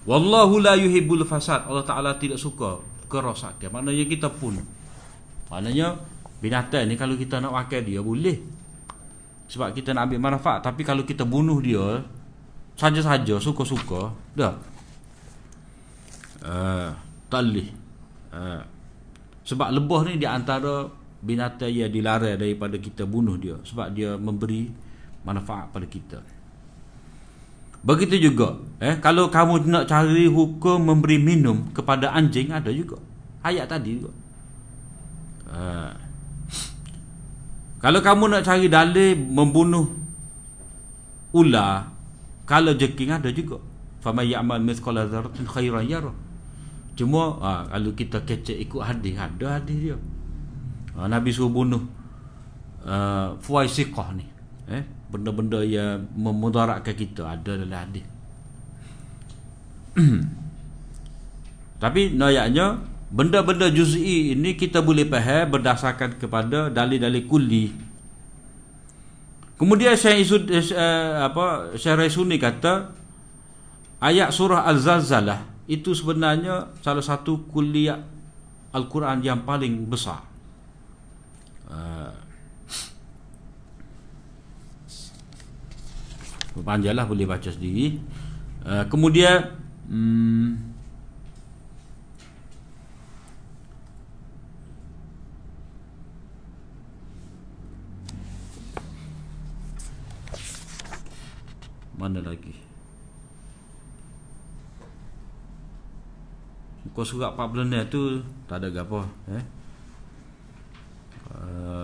Wallahu 0.04 0.60
la 0.60 0.76
yuhibbul 0.76 1.24
fasad. 1.24 1.64
Allah 1.64 1.84
Taala 1.84 2.16
tidak 2.20 2.36
suka 2.36 2.76
kerosakan 3.08 3.72
maknanya 3.72 4.04
kita 4.04 4.28
pun. 4.28 4.60
Maknanya 5.48 5.96
binatang 6.44 6.84
ni 6.88 6.94
kalau 7.00 7.16
kita 7.16 7.40
nak 7.40 7.56
pakai 7.64 7.80
dia 7.80 8.04
boleh. 8.04 8.36
Sebab 9.48 9.72
kita 9.72 9.96
nak 9.96 10.12
ambil 10.12 10.20
manfaat. 10.32 10.60
Tapi 10.60 10.84
kalau 10.84 11.08
kita 11.08 11.24
bunuh 11.24 11.56
dia 11.60 12.04
saja-saja 12.76 13.40
suka-suka 13.40 14.12
dah. 14.36 14.54
Uh, 16.44 16.92
tak 17.32 17.48
boleh. 17.48 17.68
Uh, 18.28 18.60
sebab 19.44 19.72
lebah 19.72 20.04
ni 20.04 20.20
di 20.20 20.28
antara 20.28 20.84
binatang 21.24 21.72
yang 21.72 21.88
dilarang 21.88 22.36
daripada 22.36 22.76
kita 22.76 23.08
bunuh 23.08 23.40
dia. 23.40 23.56
Sebab 23.64 23.88
dia 23.96 24.20
memberi 24.20 24.68
manfaat 25.24 25.72
pada 25.72 25.88
kita 25.88 26.33
begitu 27.84 28.16
juga 28.16 28.56
eh 28.80 28.96
kalau 28.98 29.28
kamu 29.28 29.68
nak 29.68 29.84
cari 29.86 30.26
hukum 30.26 30.80
memberi 30.80 31.20
minum 31.20 31.68
kepada 31.76 32.10
anjing 32.16 32.50
ada 32.50 32.72
juga. 32.72 32.96
Ayat 33.44 33.68
tadi 33.68 34.00
juga. 34.00 34.10
Uh, 35.52 35.92
kalau 37.78 38.00
kamu 38.00 38.32
nak 38.32 38.42
cari 38.48 38.72
dalil 38.72 39.12
membunuh 39.12 39.92
ular 41.36 41.92
kalau 42.48 42.72
jeking 42.72 43.12
ada 43.12 43.28
juga. 43.28 43.60
Faman 44.00 44.28
ya'mal 44.28 44.60
mithqala 44.60 45.08
dzarratin 45.08 45.48
khairan 45.48 45.84
yarah. 45.88 46.16
Cuma 46.92 47.40
ha, 47.40 47.64
kalau 47.68 47.90
kita 47.96 48.20
kecek 48.22 48.68
ikut 48.68 48.80
hadis 48.84 49.16
ada 49.16 49.60
hadis 49.60 49.76
dia. 49.80 49.96
Ha, 50.94 51.08
nabi 51.10 51.34
suruh 51.34 51.50
bunuh 51.50 51.82
uh, 52.86 53.34
fuaisiqah 53.42 54.14
ni 54.14 54.24
eh 54.70 54.84
benda-benda 55.14 55.62
yang 55.62 56.10
memudaratkan 56.18 56.90
kita 56.90 57.38
ada 57.38 57.54
dalam 57.54 57.70
hadis. 57.70 58.02
Tapi 61.82 62.18
nayaknya 62.18 62.82
benda-benda 63.14 63.70
juz'i 63.70 64.34
ini 64.34 64.58
kita 64.58 64.82
boleh 64.82 65.06
faham 65.06 65.54
berdasarkan 65.54 66.18
kepada 66.18 66.66
dalil-dalil 66.66 67.30
kulli. 67.30 67.70
Kemudian 69.54 69.94
Syekh 69.94 70.26
Isud 70.26 70.50
uh, 70.50 71.30
apa 71.30 71.78
Syekh 71.78 71.94
Raisuni 71.94 72.42
kata 72.42 72.90
ayat 74.02 74.34
surah 74.34 74.66
Al-Zalzalah 74.66 75.46
itu 75.70 75.94
sebenarnya 75.94 76.74
salah 76.82 77.06
satu 77.06 77.46
kuliah 77.54 78.02
Al-Quran 78.74 79.22
yang 79.22 79.46
paling 79.46 79.86
besar. 79.86 80.26
Uh, 81.70 82.23
panjanglah 86.62 87.08
boleh 87.08 87.26
baca 87.26 87.50
sendiri 87.50 87.98
uh, 88.62 88.86
kemudian 88.86 89.58
hmm, 89.90 90.74
Mana 101.94 102.20
lagi 102.20 102.52
Muka 106.84 107.02
surat 107.06 107.32
14 107.32 107.70
ni 107.70 107.80
tu 107.88 108.20
Tak 108.44 108.60
ada 108.60 108.68
apa 108.82 109.00
eh? 109.32 109.44
Uh, 111.32 111.83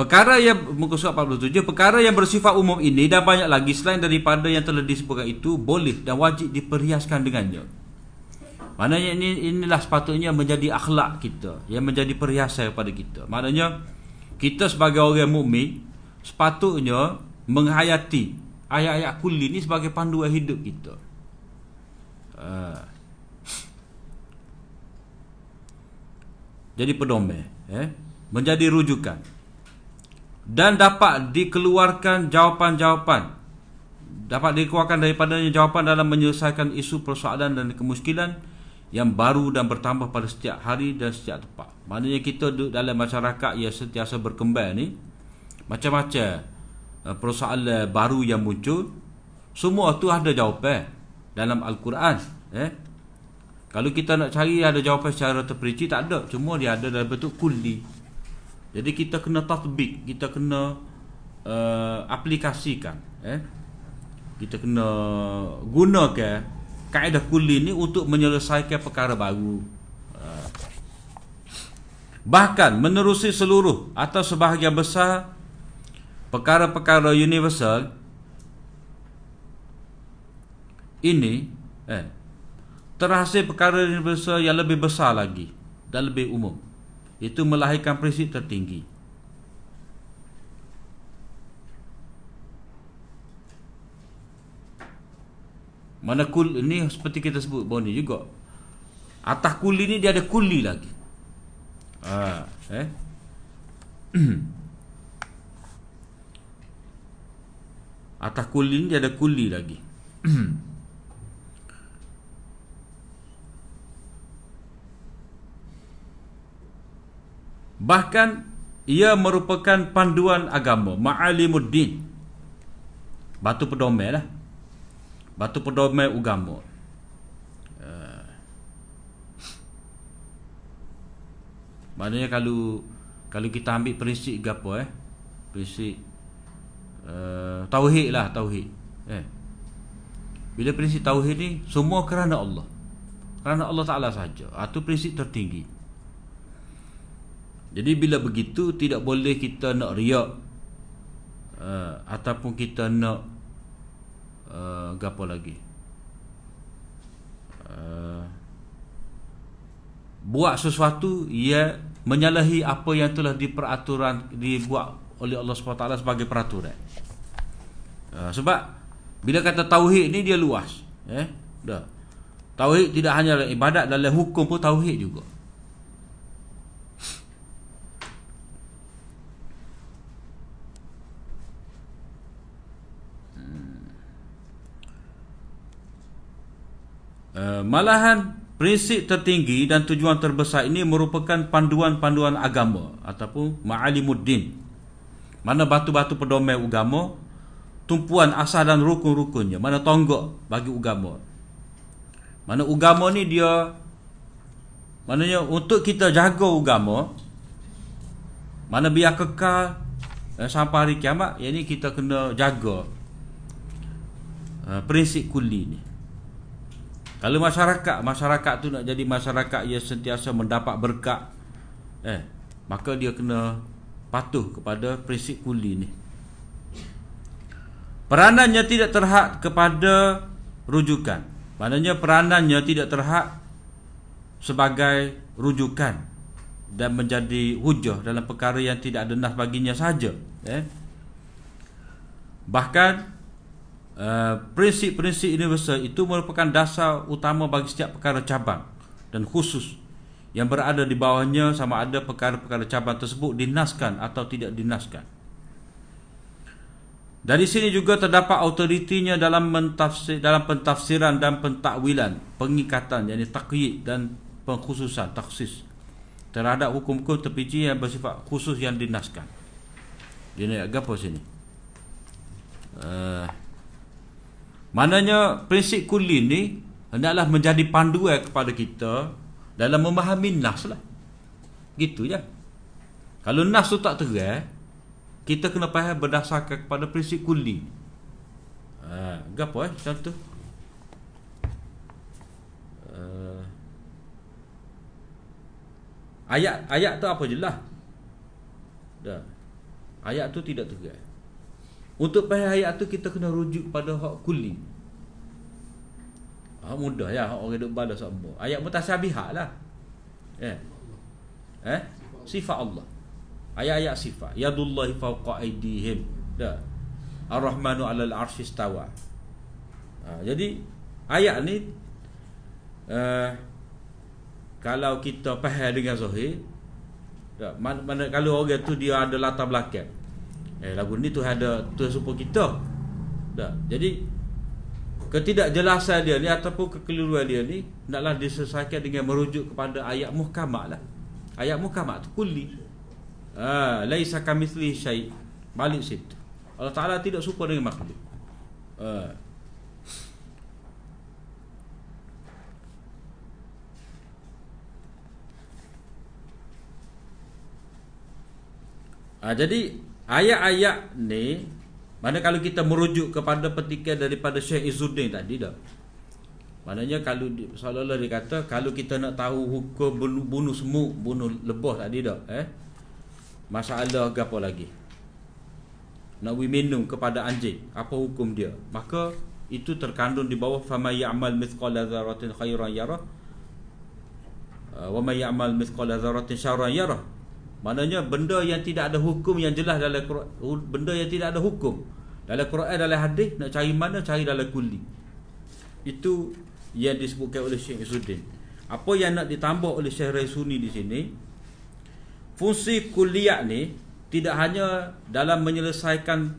perkara 0.00 0.40
yang 0.40 0.56
Muka 0.80 0.96
surat 0.96 1.12
47 1.12 1.52
Perkara 1.60 2.00
yang 2.00 2.16
bersifat 2.16 2.56
umum 2.56 2.80
ini 2.80 3.04
Dan 3.04 3.20
banyak 3.20 3.44
lagi 3.44 3.76
Selain 3.76 4.00
daripada 4.00 4.48
yang 4.48 4.64
telah 4.64 4.80
disebutkan 4.80 5.28
itu 5.28 5.60
Boleh 5.60 6.00
dan 6.00 6.16
wajib 6.16 6.48
diperhiaskan 6.48 7.20
dengannya 7.20 7.68
Maknanya 8.80 9.12
ini, 9.12 9.52
inilah 9.52 9.76
sepatutnya 9.76 10.32
menjadi 10.32 10.72
akhlak 10.72 11.20
kita 11.20 11.60
Yang 11.68 11.84
menjadi 11.84 12.12
perhiasan 12.16 12.72
kepada 12.72 12.90
kita 12.90 13.22
Maknanya 13.28 13.84
Kita 14.40 14.72
sebagai 14.72 15.04
orang 15.04 15.28
mukmin 15.28 15.84
Sepatutnya 16.24 17.20
menghayati 17.50 18.40
ayat-ayat 18.70 19.18
kulli 19.18 19.50
ni 19.50 19.58
sebagai 19.58 19.90
panduan 19.90 20.30
hidup 20.30 20.62
kita. 20.62 20.94
Uh. 22.38 22.78
Jadi 26.78 26.96
pedoman, 26.96 27.44
eh, 27.68 27.92
menjadi 28.32 28.72
rujukan 28.72 29.20
dan 30.50 30.74
dapat 30.74 31.30
dikeluarkan 31.30 32.26
jawapan-jawapan. 32.26 33.38
Dapat 34.26 34.52
dikeluarkan 34.58 34.98
daripada 34.98 35.38
jawapan 35.38 35.94
dalam 35.94 36.06
menyelesaikan 36.10 36.74
isu 36.74 37.06
persoalan 37.06 37.54
dan 37.54 37.70
kemuskilan 37.74 38.38
yang 38.90 39.14
baru 39.14 39.54
dan 39.54 39.70
bertambah 39.70 40.10
pada 40.10 40.26
setiap 40.26 40.58
hari 40.66 40.98
dan 40.98 41.14
setiap 41.14 41.46
tempat. 41.46 41.70
Maknanya 41.86 42.18
kita 42.22 42.50
duduk 42.50 42.74
dalam 42.74 42.98
masyarakat 42.98 43.52
yang 43.58 43.70
sentiasa 43.70 44.18
berkembang 44.18 44.74
ni 44.74 44.98
macam-macam 45.70 46.50
Uh, 47.00 47.16
persoalan 47.16 47.88
baru 47.88 48.20
yang 48.20 48.44
muncul 48.44 48.92
semua 49.56 49.96
tu 49.96 50.12
ada 50.12 50.36
jawapan 50.36 50.84
dalam 51.32 51.64
al-Quran 51.64 52.20
eh. 52.52 52.70
Kalau 53.72 53.88
kita 53.88 54.20
nak 54.20 54.28
cari 54.36 54.60
ada 54.60 54.84
jawapan 54.84 55.08
secara 55.08 55.40
terperinci 55.48 55.88
tak 55.88 56.12
ada. 56.12 56.28
Cuma 56.28 56.60
dia 56.60 56.76
ada 56.76 56.92
dalam 56.92 57.08
bentuk 57.08 57.40
kulli 57.40 57.80
jadi 58.70 58.90
kita 58.94 59.18
kena 59.18 59.42
tatbik 59.42 60.06
kita 60.06 60.30
kena 60.30 60.78
uh, 61.44 61.98
aplikasikan 62.06 62.98
eh. 63.24 63.40
Kita 64.40 64.56
kena 64.56 64.88
gunakan 65.68 66.40
kaedah 66.88 67.28
kulli 67.28 67.60
ni 67.60 67.72
untuk 67.76 68.08
menyelesaikan 68.08 68.80
perkara 68.80 69.12
baru. 69.12 69.60
Uh. 70.16 70.48
bahkan 72.24 72.76
menerusi 72.76 73.32
seluruh 73.32 73.92
atau 73.96 74.20
sebahagian 74.20 74.72
besar 74.76 75.32
perkara-perkara 76.28 77.16
universal 77.16 77.96
ini 81.00 81.48
eh 81.88 82.04
terhasil 83.00 83.48
perkara 83.48 83.80
universal 83.88 84.44
yang 84.44 84.60
lebih 84.60 84.76
besar 84.76 85.16
lagi 85.16 85.48
dan 85.88 86.12
lebih 86.12 86.28
umum 86.28 86.60
itu 87.20 87.44
melahirkan 87.44 88.00
prinsip 88.00 88.32
tertinggi. 88.32 88.82
Mana 96.00 96.24
kul 96.32 96.56
ini 96.64 96.88
seperti 96.88 97.20
kita 97.20 97.44
sebut 97.44 97.68
bawah 97.68 97.84
ni 97.84 97.92
juga. 97.92 98.24
Atas 99.20 99.60
kuli 99.60 99.84
ni 99.84 100.00
dia 100.00 100.16
ada 100.16 100.24
kuli 100.24 100.64
lagi. 100.64 100.88
Ah 102.00 102.48
eh? 102.72 102.88
Atas 108.26 108.48
kuli 108.48 108.80
ni 108.80 108.88
dia 108.88 108.96
ada 109.04 109.12
kuli 109.12 109.52
lagi 109.52 109.76
Bahkan 117.80 118.28
ia 118.84 119.16
merupakan 119.16 119.88
panduan 119.96 120.52
agama 120.52 121.00
Ma'alimuddin. 121.00 122.04
Batu 123.40 123.64
pedoman 123.64 124.20
lah. 124.20 124.24
Batu 125.40 125.64
pedoman 125.64 126.12
agama 126.12 126.60
uh. 127.80 128.24
Maknanya 131.96 132.28
kalau 132.28 132.84
Kalau 133.32 133.48
kita 133.48 133.80
ambil 133.80 133.96
prinsip 133.96 134.42
apa 134.44 134.84
eh? 134.84 134.88
Prinsip 135.56 135.96
uh, 137.08 137.64
tauhid 137.72 138.12
lah 138.12 138.28
tauhid. 138.34 138.68
Eh. 139.10 139.24
bila 140.54 140.70
prinsip 140.76 141.00
tauhid 141.00 141.36
ni 141.40 141.50
semua 141.66 142.04
kerana 142.04 142.36
Allah. 142.42 142.66
Kerana 143.40 143.70
Allah 143.70 143.86
Taala 143.88 144.10
saja 144.12 144.44
itu 144.44 144.78
ah, 144.78 144.84
prinsip 144.84 145.16
tertinggi 145.16 145.79
jadi 147.70 147.92
bila 147.94 148.16
begitu 148.18 148.74
tidak 148.74 149.02
boleh 149.06 149.38
kita 149.38 149.74
nak 149.74 149.94
riak 149.94 150.28
uh, 151.62 151.92
ataupun 152.10 152.58
kita 152.58 152.90
nak 152.90 153.22
uh, 154.50 154.94
gapo 154.98 155.22
lagi 155.26 155.54
uh, 157.70 158.26
buat 160.26 160.60
sesuatu 160.60 161.30
ia 161.30 161.90
menyalahi 162.04 162.64
apa 162.64 162.90
yang 162.96 163.12
telah 163.12 163.36
diperaturan 163.36 164.32
dibuat 164.32 164.96
oleh 165.20 165.36
Allah 165.36 165.52
SWT 165.52 166.00
sebagai 166.00 166.24
peraturan. 166.24 166.72
Uh, 168.10 168.32
sebab 168.32 168.58
bila 169.20 169.44
kata 169.44 169.68
tauhid 169.68 170.08
ni 170.08 170.24
dia 170.24 170.40
luas, 170.40 170.80
eh? 171.06 171.28
Dah. 171.60 171.84
Tauhid 172.56 172.96
tidak 172.96 173.12
hanya 173.20 173.44
ibadat 173.48 173.88
dalam 173.88 174.12
hukum 174.16 174.48
pun 174.48 174.60
tauhid 174.60 174.96
juga. 174.96 175.22
Uh, 187.40 187.64
malahan 187.64 188.36
prinsip 188.60 189.08
tertinggi 189.08 189.64
dan 189.64 189.88
tujuan 189.88 190.20
terbesar 190.20 190.68
ini 190.68 190.84
merupakan 190.84 191.40
panduan-panduan 191.48 192.36
agama 192.36 192.92
ataupun 193.00 193.64
ma'alimuddin. 193.64 194.52
Mana 195.40 195.64
batu-batu 195.64 196.20
pedoman 196.20 196.60
agama 196.60 197.16
tumpuan 197.90 198.30
asal 198.38 198.62
dan 198.62 198.86
rukun-rukunnya 198.86 199.58
mana 199.58 199.82
tonggak 199.82 200.30
bagi 200.46 200.70
agama 200.70 201.18
mana 202.46 202.62
agama 202.62 203.10
ni 203.10 203.26
dia 203.26 203.74
maknanya 205.10 205.42
untuk 205.42 205.82
kita 205.82 206.14
jaga 206.14 206.46
agama 206.46 207.10
mana 208.70 208.86
biar 208.86 209.18
kekal 209.18 209.74
eh, 210.38 210.46
sampai 210.46 210.78
hari 210.86 210.96
kiamat 211.02 211.42
yang 211.42 211.50
ni 211.50 211.66
kita 211.66 211.90
kena 211.90 212.30
jaga 212.38 212.86
uh, 214.70 214.80
prinsip 214.86 215.26
kuli 215.26 215.74
ni 215.74 215.78
kalau 217.20 217.38
masyarakat 217.38 217.96
masyarakat 218.00 218.54
tu 218.64 218.68
nak 218.72 218.82
jadi 218.82 219.02
masyarakat 219.04 219.62
yang 219.68 219.84
sentiasa 219.84 220.32
mendapat 220.32 220.74
berkat 220.80 221.20
eh 222.02 222.24
maka 222.66 222.96
dia 222.96 223.12
kena 223.12 223.60
patuh 224.08 224.50
kepada 224.56 224.96
prinsip 225.04 225.44
kuli 225.44 225.84
ni 225.84 225.88
Peranannya 228.10 228.66
tidak 228.66 228.90
terhad 228.90 229.38
kepada 229.38 230.26
rujukan. 230.66 231.22
Maknanya 231.62 231.94
peranannya 232.02 232.58
tidak 232.66 232.90
terhad 232.90 233.38
sebagai 234.42 235.14
rujukan 235.38 235.94
dan 236.74 236.90
menjadi 236.98 237.54
hujah 237.62 238.02
dalam 238.02 238.26
perkara 238.26 238.58
yang 238.58 238.82
tidak 238.82 239.06
ada 239.06 239.14
nas 239.14 239.38
baginya 239.38 239.70
saja. 239.70 240.10
Eh? 240.42 240.66
Bahkan 242.50 243.19
uh, 244.00 244.34
prinsip-prinsip 244.56 245.28
universal 245.36 245.84
itu 245.84 246.08
merupakan 246.08 246.48
dasar 246.48 247.04
utama 247.06 247.44
bagi 247.46 247.68
setiap 247.68 248.00
perkara 248.00 248.24
cabang 248.24 248.64
dan 249.12 249.28
khusus 249.28 249.76
yang 250.32 250.48
berada 250.48 250.86
di 250.86 250.96
bawahnya 250.96 251.52
sama 251.52 251.84
ada 251.84 252.00
perkara-perkara 252.00 252.64
cabang 252.64 252.96
tersebut 252.96 253.36
dinaskan 253.36 254.00
atau 254.00 254.24
tidak 254.24 254.56
dinaskan. 254.56 255.04
Dari 257.20 257.44
sini 257.44 257.68
juga 257.68 258.00
terdapat 258.00 258.40
autoritinya 258.40 259.20
dalam 259.20 259.52
mentafsir 259.52 260.24
dalam 260.24 260.48
pentafsiran 260.48 261.20
dan 261.20 261.44
pentakwilan, 261.44 262.16
pengikatan 262.40 263.12
yakni 263.12 263.28
takyid 263.28 263.84
dan 263.84 264.16
pengkhususan 264.48 265.12
taksis 265.12 265.68
terhadap 266.32 266.72
hukum-hukum 266.72 267.20
terpinci 267.20 267.68
yang 267.68 267.76
bersifat 267.76 268.24
khusus 268.24 268.56
yang 268.56 268.78
dinaskan. 268.80 269.26
Dia 270.38 270.48
nak 270.48 270.72
apa 270.72 270.92
sini? 270.96 271.20
Uh, 272.80 273.26
maknanya 274.70 275.46
prinsip 275.50 275.86
kuli 275.90 276.26
ni 276.26 276.40
hendaklah 276.90 277.26
menjadi 277.26 277.62
panduan 277.70 278.22
kepada 278.22 278.50
kita 278.54 279.14
dalam 279.58 279.80
memahami 279.82 280.38
nas 280.38 280.66
lah. 280.66 280.78
Gitu 281.78 282.06
je. 282.06 282.18
Kalau 283.20 283.44
nas 283.44 283.68
tu 283.68 283.76
tak 283.78 284.00
terang, 284.00 284.48
kita 285.28 285.52
kena 285.52 285.68
faham 285.68 286.00
berdasarkan 286.00 286.66
kepada 286.66 286.88
prinsip 286.88 287.22
kuli. 287.22 287.62
Ha, 288.82 289.22
gapo 289.36 289.62
eh 289.62 289.70
contoh? 289.76 290.16
Uh, 292.90 293.38
ayat 296.26 296.66
ayat 296.66 296.98
tu 296.98 297.06
apa 297.06 297.22
jelah? 297.28 297.56
Dah. 299.04 299.22
Ayat 300.02 300.32
tu 300.32 300.40
tidak 300.40 300.66
tegas. 300.72 301.09
Untuk 302.00 302.32
faham 302.32 302.48
ayat 302.48 302.80
tu 302.80 302.88
kita 302.88 303.12
kena 303.12 303.28
rujuk 303.28 303.68
pada 303.68 303.92
hak 303.92 304.24
kuli. 304.24 304.56
Ah 306.64 306.72
mudah 306.72 307.12
ya 307.12 307.28
hak 307.28 307.36
orang 307.36 307.60
duk 307.60 307.76
balas 307.76 308.00
semua. 308.00 308.32
Ayat 308.40 308.64
mutasyabihat 308.64 309.36
lah. 309.36 309.52
Eh. 310.40 310.56
Eh? 311.60 311.80
Sifat 312.24 312.56
Allah. 312.56 312.86
Ayat-ayat 313.52 313.92
sifat. 314.00 314.32
Yadullahi 314.32 314.96
fawqa 314.96 315.44
aydihim. 315.44 316.00
Dah. 316.40 316.56
Ar-Rahmanu 317.28 317.84
'alal 317.84 318.16
'arsy 318.16 318.48
istawa. 318.48 318.88
Ha, 320.08 320.24
jadi 320.24 320.56
ayat 321.04 321.44
ni 321.44 321.68
uh, 322.88 323.30
kalau 324.64 325.04
kita 325.04 325.36
faham 325.36 325.70
dengan 325.76 326.00
zahir 326.00 326.40
mana, 327.60 327.80
mana 327.84 328.08
kalau 328.08 328.44
orang 328.44 328.64
tu 328.64 328.72
dia 328.76 329.04
ada 329.04 329.20
latar 329.20 329.44
belakang. 329.44 329.99
Eh 330.60 330.76
lagu 330.76 330.96
ni 331.00 331.08
tu 331.08 331.24
ada 331.24 331.64
tu 331.72 331.88
support 331.88 332.20
kita. 332.20 332.60
Dah. 333.32 333.52
Jadi 333.72 334.04
ketidakjelasan 335.10 336.06
dia 336.06 336.16
ni 336.20 336.28
ataupun 336.30 336.78
kekeliruan 336.78 337.26
dia 337.26 337.42
ni 337.42 337.66
naklah 337.90 338.14
diselesaikan 338.14 338.78
dengan 338.78 339.08
merujuk 339.08 339.50
kepada 339.50 339.82
ayat 339.88 340.12
muhkamat 340.12 340.76
lah. 340.76 340.80
Ayat 341.40 341.56
muhkamat 341.56 342.04
tu 342.04 342.08
kulli. 342.12 342.52
Ah, 343.32 343.88
laisa 343.88 344.20
kamitsli 344.20 344.76
syai. 344.76 345.08
Balik 345.56 345.80
situ. 345.80 346.14
Allah 346.60 346.76
Taala 346.76 347.00
tidak 347.00 347.24
serupa 347.24 347.48
dengan 347.48 347.72
makhluk. 347.72 347.96
Ah. 348.76 349.16
Ah, 359.20 359.36
jadi 359.36 359.89
ayat-ayat 360.10 360.98
ni 360.98 361.46
mana 362.02 362.18
kalau 362.18 362.42
kita 362.42 362.66
merujuk 362.66 363.14
kepada 363.14 363.52
petikan 363.54 363.94
daripada 363.94 364.42
Syekh 364.42 364.72
Izzuddin 364.72 365.12
tadi 365.12 365.38
dah. 365.38 365.52
Maknanya 366.64 367.00
kalau 367.00 367.28
seolah-olah 367.56 367.96
dia 367.96 368.10
kata 368.20 368.44
kalau 368.44 368.74
kita 368.74 369.00
nak 369.00 369.16
tahu 369.16 369.48
hukum 369.48 369.96
bunuh, 369.96 370.24
bunuh 370.24 370.52
semut, 370.52 370.92
bunuh 370.92 371.32
lebah 371.44 371.80
tadi 371.80 372.04
dah, 372.04 372.20
eh? 372.28 372.44
Masalah 373.50 374.14
apa 374.14 374.36
lagi 374.38 374.70
Nak 376.22 376.38
we 376.38 376.46
minum 376.46 376.86
kepada 376.86 377.26
anjing 377.26 377.58
Apa 377.74 377.98
hukum 377.98 378.30
dia 378.30 378.54
Maka 378.70 379.10
itu 379.50 379.74
terkandung 379.74 380.30
di 380.30 380.38
bawah 380.38 380.62
Fama 380.62 380.94
ya'mal 380.94 381.34
mithqala 381.34 381.82
zaratin 381.90 382.30
khairan 382.30 382.70
yara 382.70 383.02
uh, 384.78 384.86
Wa 384.86 385.02
ma 385.02 385.10
ya'mal 385.10 385.58
mithqala 385.58 385.98
zaratin 385.98 386.38
syarran 386.38 386.70
yara 386.70 387.02
Maknanya 387.60 388.08
benda 388.08 388.40
yang 388.40 388.64
tidak 388.64 388.92
ada 388.92 388.98
hukum 388.98 389.36
yang 389.36 389.52
jelas 389.52 389.76
dalam 389.76 390.00
Quran 390.08 390.28
Benda 390.72 390.96
yang 390.96 391.12
tidak 391.12 391.36
ada 391.36 391.40
hukum. 391.44 391.84
Dalam 392.24 392.46
Quran, 392.48 392.76
dalam 392.80 392.98
hadis 392.98 393.36
Nak 393.36 393.52
cari 393.52 393.72
mana, 393.76 394.00
cari 394.00 394.24
dalam 394.24 394.48
kuli 394.48 394.80
Itu 395.84 396.32
yang 396.72 396.96
disebutkan 396.96 397.44
oleh 397.44 397.60
Syekh 397.60 397.84
Isudin 397.84 398.24
Apa 398.70 398.96
yang 398.96 399.12
nak 399.12 399.28
ditambah 399.28 399.68
oleh 399.76 399.92
Syekh 399.92 400.14
Raisuni 400.14 400.56
di 400.56 400.70
sini 400.72 401.00
fungsi 402.40 402.88
kuliah 402.88 403.44
ni 403.44 403.76
tidak 404.08 404.32
hanya 404.40 404.96
dalam 405.12 405.44
menyelesaikan 405.44 406.32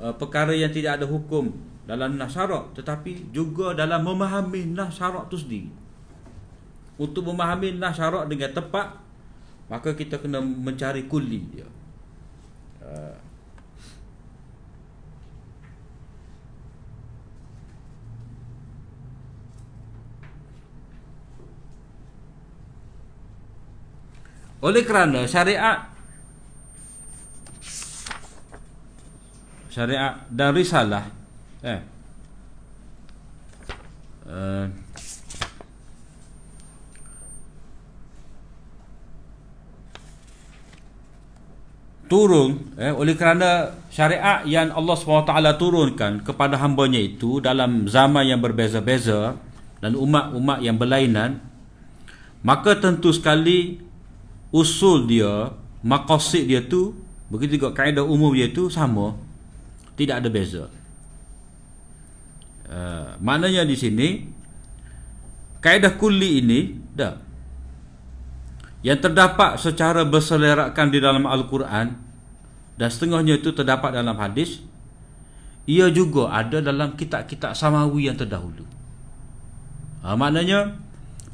uh, 0.00 0.16
perkara 0.16 0.56
yang 0.56 0.72
tidak 0.72 0.96
ada 0.96 1.04
hukum 1.04 1.52
dalam 1.84 2.16
nasyarak 2.16 2.72
tetapi 2.72 3.28
juga 3.28 3.76
dalam 3.76 4.08
memahami 4.08 4.72
nasyarak 4.72 5.28
itu 5.28 5.36
sendiri. 5.44 5.70
Untuk 6.96 7.28
memahami 7.28 7.76
nasyarak 7.76 8.26
dengan 8.32 8.56
tepat 8.56 8.96
maka 9.68 9.92
kita 9.92 10.16
kena 10.16 10.40
mencari 10.40 11.04
kuli 11.04 11.40
dia. 11.52 11.68
Uh, 12.80 13.16
Oleh 24.58 24.82
kerana 24.82 25.22
syariat 25.22 25.86
syariat 29.70 30.26
dan 30.26 30.50
risalah 30.50 31.06
eh 31.62 31.78
uh, 34.26 34.66
turun 42.08 42.74
eh, 42.80 42.90
oleh 42.90 43.14
kerana 43.14 43.76
syariat 43.92 44.42
yang 44.48 44.72
Allah 44.72 44.96
SWT 44.96 45.32
turunkan 45.60 46.24
kepada 46.24 46.56
hambanya 46.58 46.98
itu 46.98 47.38
dalam 47.38 47.86
zaman 47.86 48.26
yang 48.26 48.40
berbeza-beza 48.40 49.36
dan 49.78 49.92
umat-umat 49.94 50.64
yang 50.64 50.74
berlainan 50.74 51.38
maka 52.42 52.74
tentu 52.80 53.12
sekali 53.12 53.78
usul 54.50 55.04
dia 55.04 55.52
maqasid 55.84 56.48
dia 56.48 56.64
tu 56.64 56.96
begitu 57.28 57.60
juga 57.60 57.76
kaedah 57.76 58.02
umum 58.02 58.32
dia 58.32 58.48
tu 58.48 58.72
sama 58.72 59.14
tidak 59.98 60.22
ada 60.22 60.28
beza. 60.30 60.64
Uh, 62.68 63.16
maknanya 63.18 63.64
di 63.66 63.74
sini 63.74 64.08
kaedah 65.58 65.98
kulli 65.98 66.44
ini 66.44 66.60
dah 66.94 67.27
yang 68.86 68.98
terdapat 69.02 69.58
secara 69.58 70.06
berselerakan 70.06 70.86
di 70.90 70.98
dalam 71.02 71.26
Al-Quran 71.26 71.98
dan 72.78 72.88
setengahnya 72.88 73.42
itu 73.42 73.50
terdapat 73.50 73.90
dalam 73.90 74.14
hadis 74.14 74.62
ia 75.68 75.92
juga 75.92 76.32
ada 76.32 76.64
dalam 76.64 76.96
kitab-kitab 76.96 77.52
samawi 77.52 78.08
yang 78.08 78.16
terdahulu. 78.16 78.64
Ha, 80.00 80.16
maknanya 80.16 80.78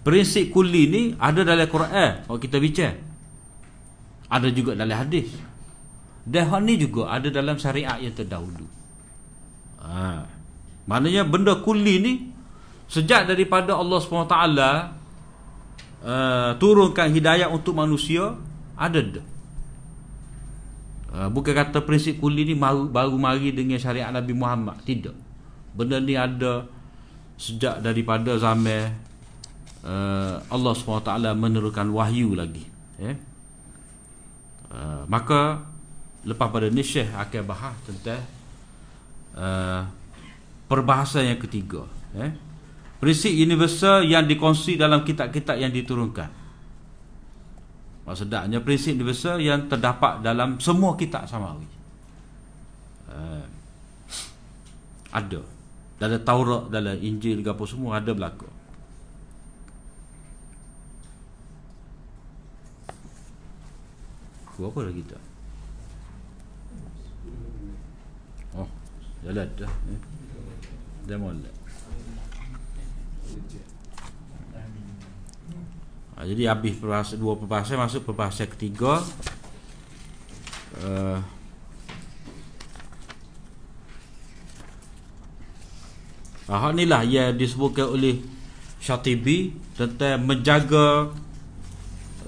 prinsip 0.02 0.50
kulli 0.50 0.90
ni 0.90 1.02
ada 1.22 1.46
dalam 1.46 1.70
Quran. 1.70 2.26
Kalau 2.26 2.40
kita 2.42 2.58
bincang 2.58 2.98
ada 4.26 4.48
juga 4.50 4.74
dalam 4.74 4.98
hadis. 4.98 5.30
Dan 6.24 6.48
ni 6.64 6.80
juga 6.80 7.12
ada 7.12 7.28
dalam 7.30 7.60
syariat 7.60 8.00
yang 8.00 8.16
terdahulu. 8.16 8.66
Ha. 9.84 10.26
Maknanya 10.88 11.22
benda 11.28 11.60
kulli 11.60 11.94
ni 12.00 12.12
sejak 12.90 13.28
daripada 13.28 13.76
Allah 13.76 14.00
SWT 14.00 14.36
uh, 16.04 16.52
turunkan 16.60 17.10
hidayah 17.10 17.48
untuk 17.48 17.72
manusia 17.74 18.36
ada. 18.76 19.00
Uh, 21.14 21.28
bukan 21.30 21.54
kata 21.56 21.80
prinsip 21.82 22.20
kulli 22.20 22.44
ni 22.44 22.54
baru, 22.54 22.90
baru 22.90 23.16
mari 23.16 23.50
dengan 23.54 23.80
syariat 23.80 24.12
Nabi 24.12 24.34
Muhammad 24.36 24.78
tidak 24.84 25.14
benda 25.74 25.98
ni 25.98 26.14
ada 26.14 26.66
sejak 27.34 27.82
daripada 27.82 28.38
zaman 28.38 28.94
uh, 29.82 30.38
Allah 30.46 30.72
SWT 30.74 31.10
menurunkan 31.34 31.90
wahyu 31.90 32.38
lagi 32.38 32.62
eh? 33.02 33.14
uh, 34.70 35.02
maka 35.10 35.66
lepas 36.22 36.48
pada 36.50 36.70
ni 36.70 36.86
Syekh 36.86 37.10
akan 37.10 37.42
bahas 37.42 37.74
tentang 37.82 38.22
uh, 39.34 39.82
perbahasan 40.70 41.34
yang 41.34 41.40
ketiga 41.42 41.82
eh? 42.14 42.30
Prinsip 43.04 43.36
universal 43.36 44.00
yang 44.08 44.24
dikongsi 44.24 44.80
dalam 44.80 45.04
kitab-kitab 45.04 45.60
yang 45.60 45.68
diturunkan 45.68 46.44
Maksudnya 48.04 48.60
prinsip 48.60 48.92
universal 49.00 49.40
yang 49.40 49.64
terdapat 49.64 50.20
dalam 50.20 50.60
semua 50.60 50.92
kitab 50.92 51.24
samawi. 51.24 51.64
Uh, 53.08 53.44
ada. 55.08 55.40
Dalam 55.96 56.20
Taurat, 56.20 56.68
dalam 56.68 57.00
Injil 57.00 57.40
apa 57.40 57.64
semua 57.64 57.96
ada 57.96 58.12
berlaku. 58.12 58.44
Apa 64.54 64.80
lagi 64.86 65.02
kita? 65.02 65.18
Oh, 68.54 68.68
jalan 69.26 69.48
dah. 69.58 69.72
Eh. 69.90 70.00
Dah 71.08 71.16
mula. 71.18 71.63
Ha, 76.14 76.22
jadi 76.22 76.46
habis 76.46 76.78
perbahasan, 76.78 77.18
dua 77.18 77.34
perbahasan 77.34 77.74
masuk 77.74 78.06
perbahasan 78.06 78.46
ketiga. 78.54 79.02
Uh, 80.78 81.18
Ah 86.44 86.68
inilah 86.76 87.00
yang 87.08 87.40
disebutkan 87.40 87.88
oleh 87.88 88.20
Syatibi 88.76 89.56
tentang 89.72 90.28
menjaga 90.28 91.08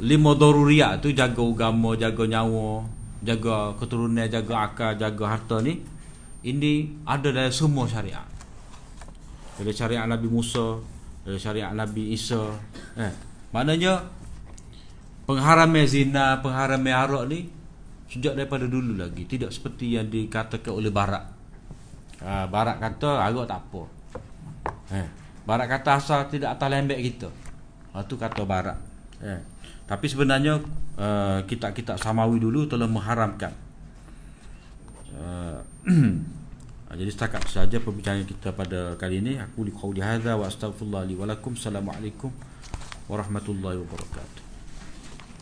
lima 0.00 0.32
daruriyat 0.32 1.04
tu 1.04 1.12
jaga 1.12 1.44
agama, 1.44 1.92
jaga 2.00 2.24
nyawa, 2.24 2.80
jaga 3.20 3.76
keturunan, 3.76 4.24
jaga 4.24 4.54
akal, 4.64 4.96
jaga 4.96 5.24
harta 5.28 5.60
ni. 5.60 5.84
Ini 6.40 7.04
ada 7.04 7.28
dalam 7.28 7.52
semua 7.52 7.84
syariat. 7.84 8.24
Dari 9.60 9.72
syariat 9.76 10.08
Nabi 10.08 10.32
Musa, 10.32 10.80
dari 11.20 11.36
syariat 11.36 11.76
Nabi 11.76 12.16
Isa, 12.16 12.40
eh 12.96 13.25
Maknanya 13.56 14.04
pengharaman 15.24 15.88
zina, 15.88 16.44
pengharaman 16.44 16.92
arak 16.92 17.24
ni 17.24 17.48
sejak 18.04 18.36
daripada 18.36 18.68
dulu 18.68 19.00
lagi 19.00 19.24
tidak 19.24 19.48
seperti 19.48 19.96
yang 19.96 20.12
dikatakan 20.12 20.76
oleh 20.76 20.92
barat. 20.92 21.24
Ha, 22.20 22.44
barat 22.52 22.76
kata 22.76 23.16
arak 23.24 23.48
tak 23.48 23.64
apa. 23.64 23.82
Eh, 24.92 25.08
barat 25.48 25.72
kata 25.72 25.96
asal 25.96 26.28
tidak 26.28 26.52
atas 26.60 26.68
lembek 26.68 27.00
kita. 27.00 27.32
Ha 27.96 28.04
kata 28.20 28.44
barat. 28.44 28.76
Eh. 29.24 29.40
Tapi 29.88 30.04
sebenarnya 30.04 30.60
uh, 31.00 31.40
kitab-kitab 31.48 31.96
Samawi 31.96 32.36
dulu 32.36 32.68
telah 32.68 32.84
mengharamkan. 32.84 33.56
Uh, 35.16 35.64
jadi 37.00 37.08
setakat 37.08 37.48
saja 37.48 37.80
perbincangan 37.80 38.28
kita 38.28 38.52
pada 38.52 39.00
kali 39.00 39.24
ini. 39.24 39.40
Aku 39.40 39.64
li 39.64 39.72
qauli 39.72 40.04
wa 40.36 40.44
astaghfirullah 40.44 41.08
li 41.08 41.16
wa 41.16 41.24
lakum. 41.24 41.56
ورحمة 43.08 43.46
الله 43.48 43.74
وبركاته. 43.78 44.45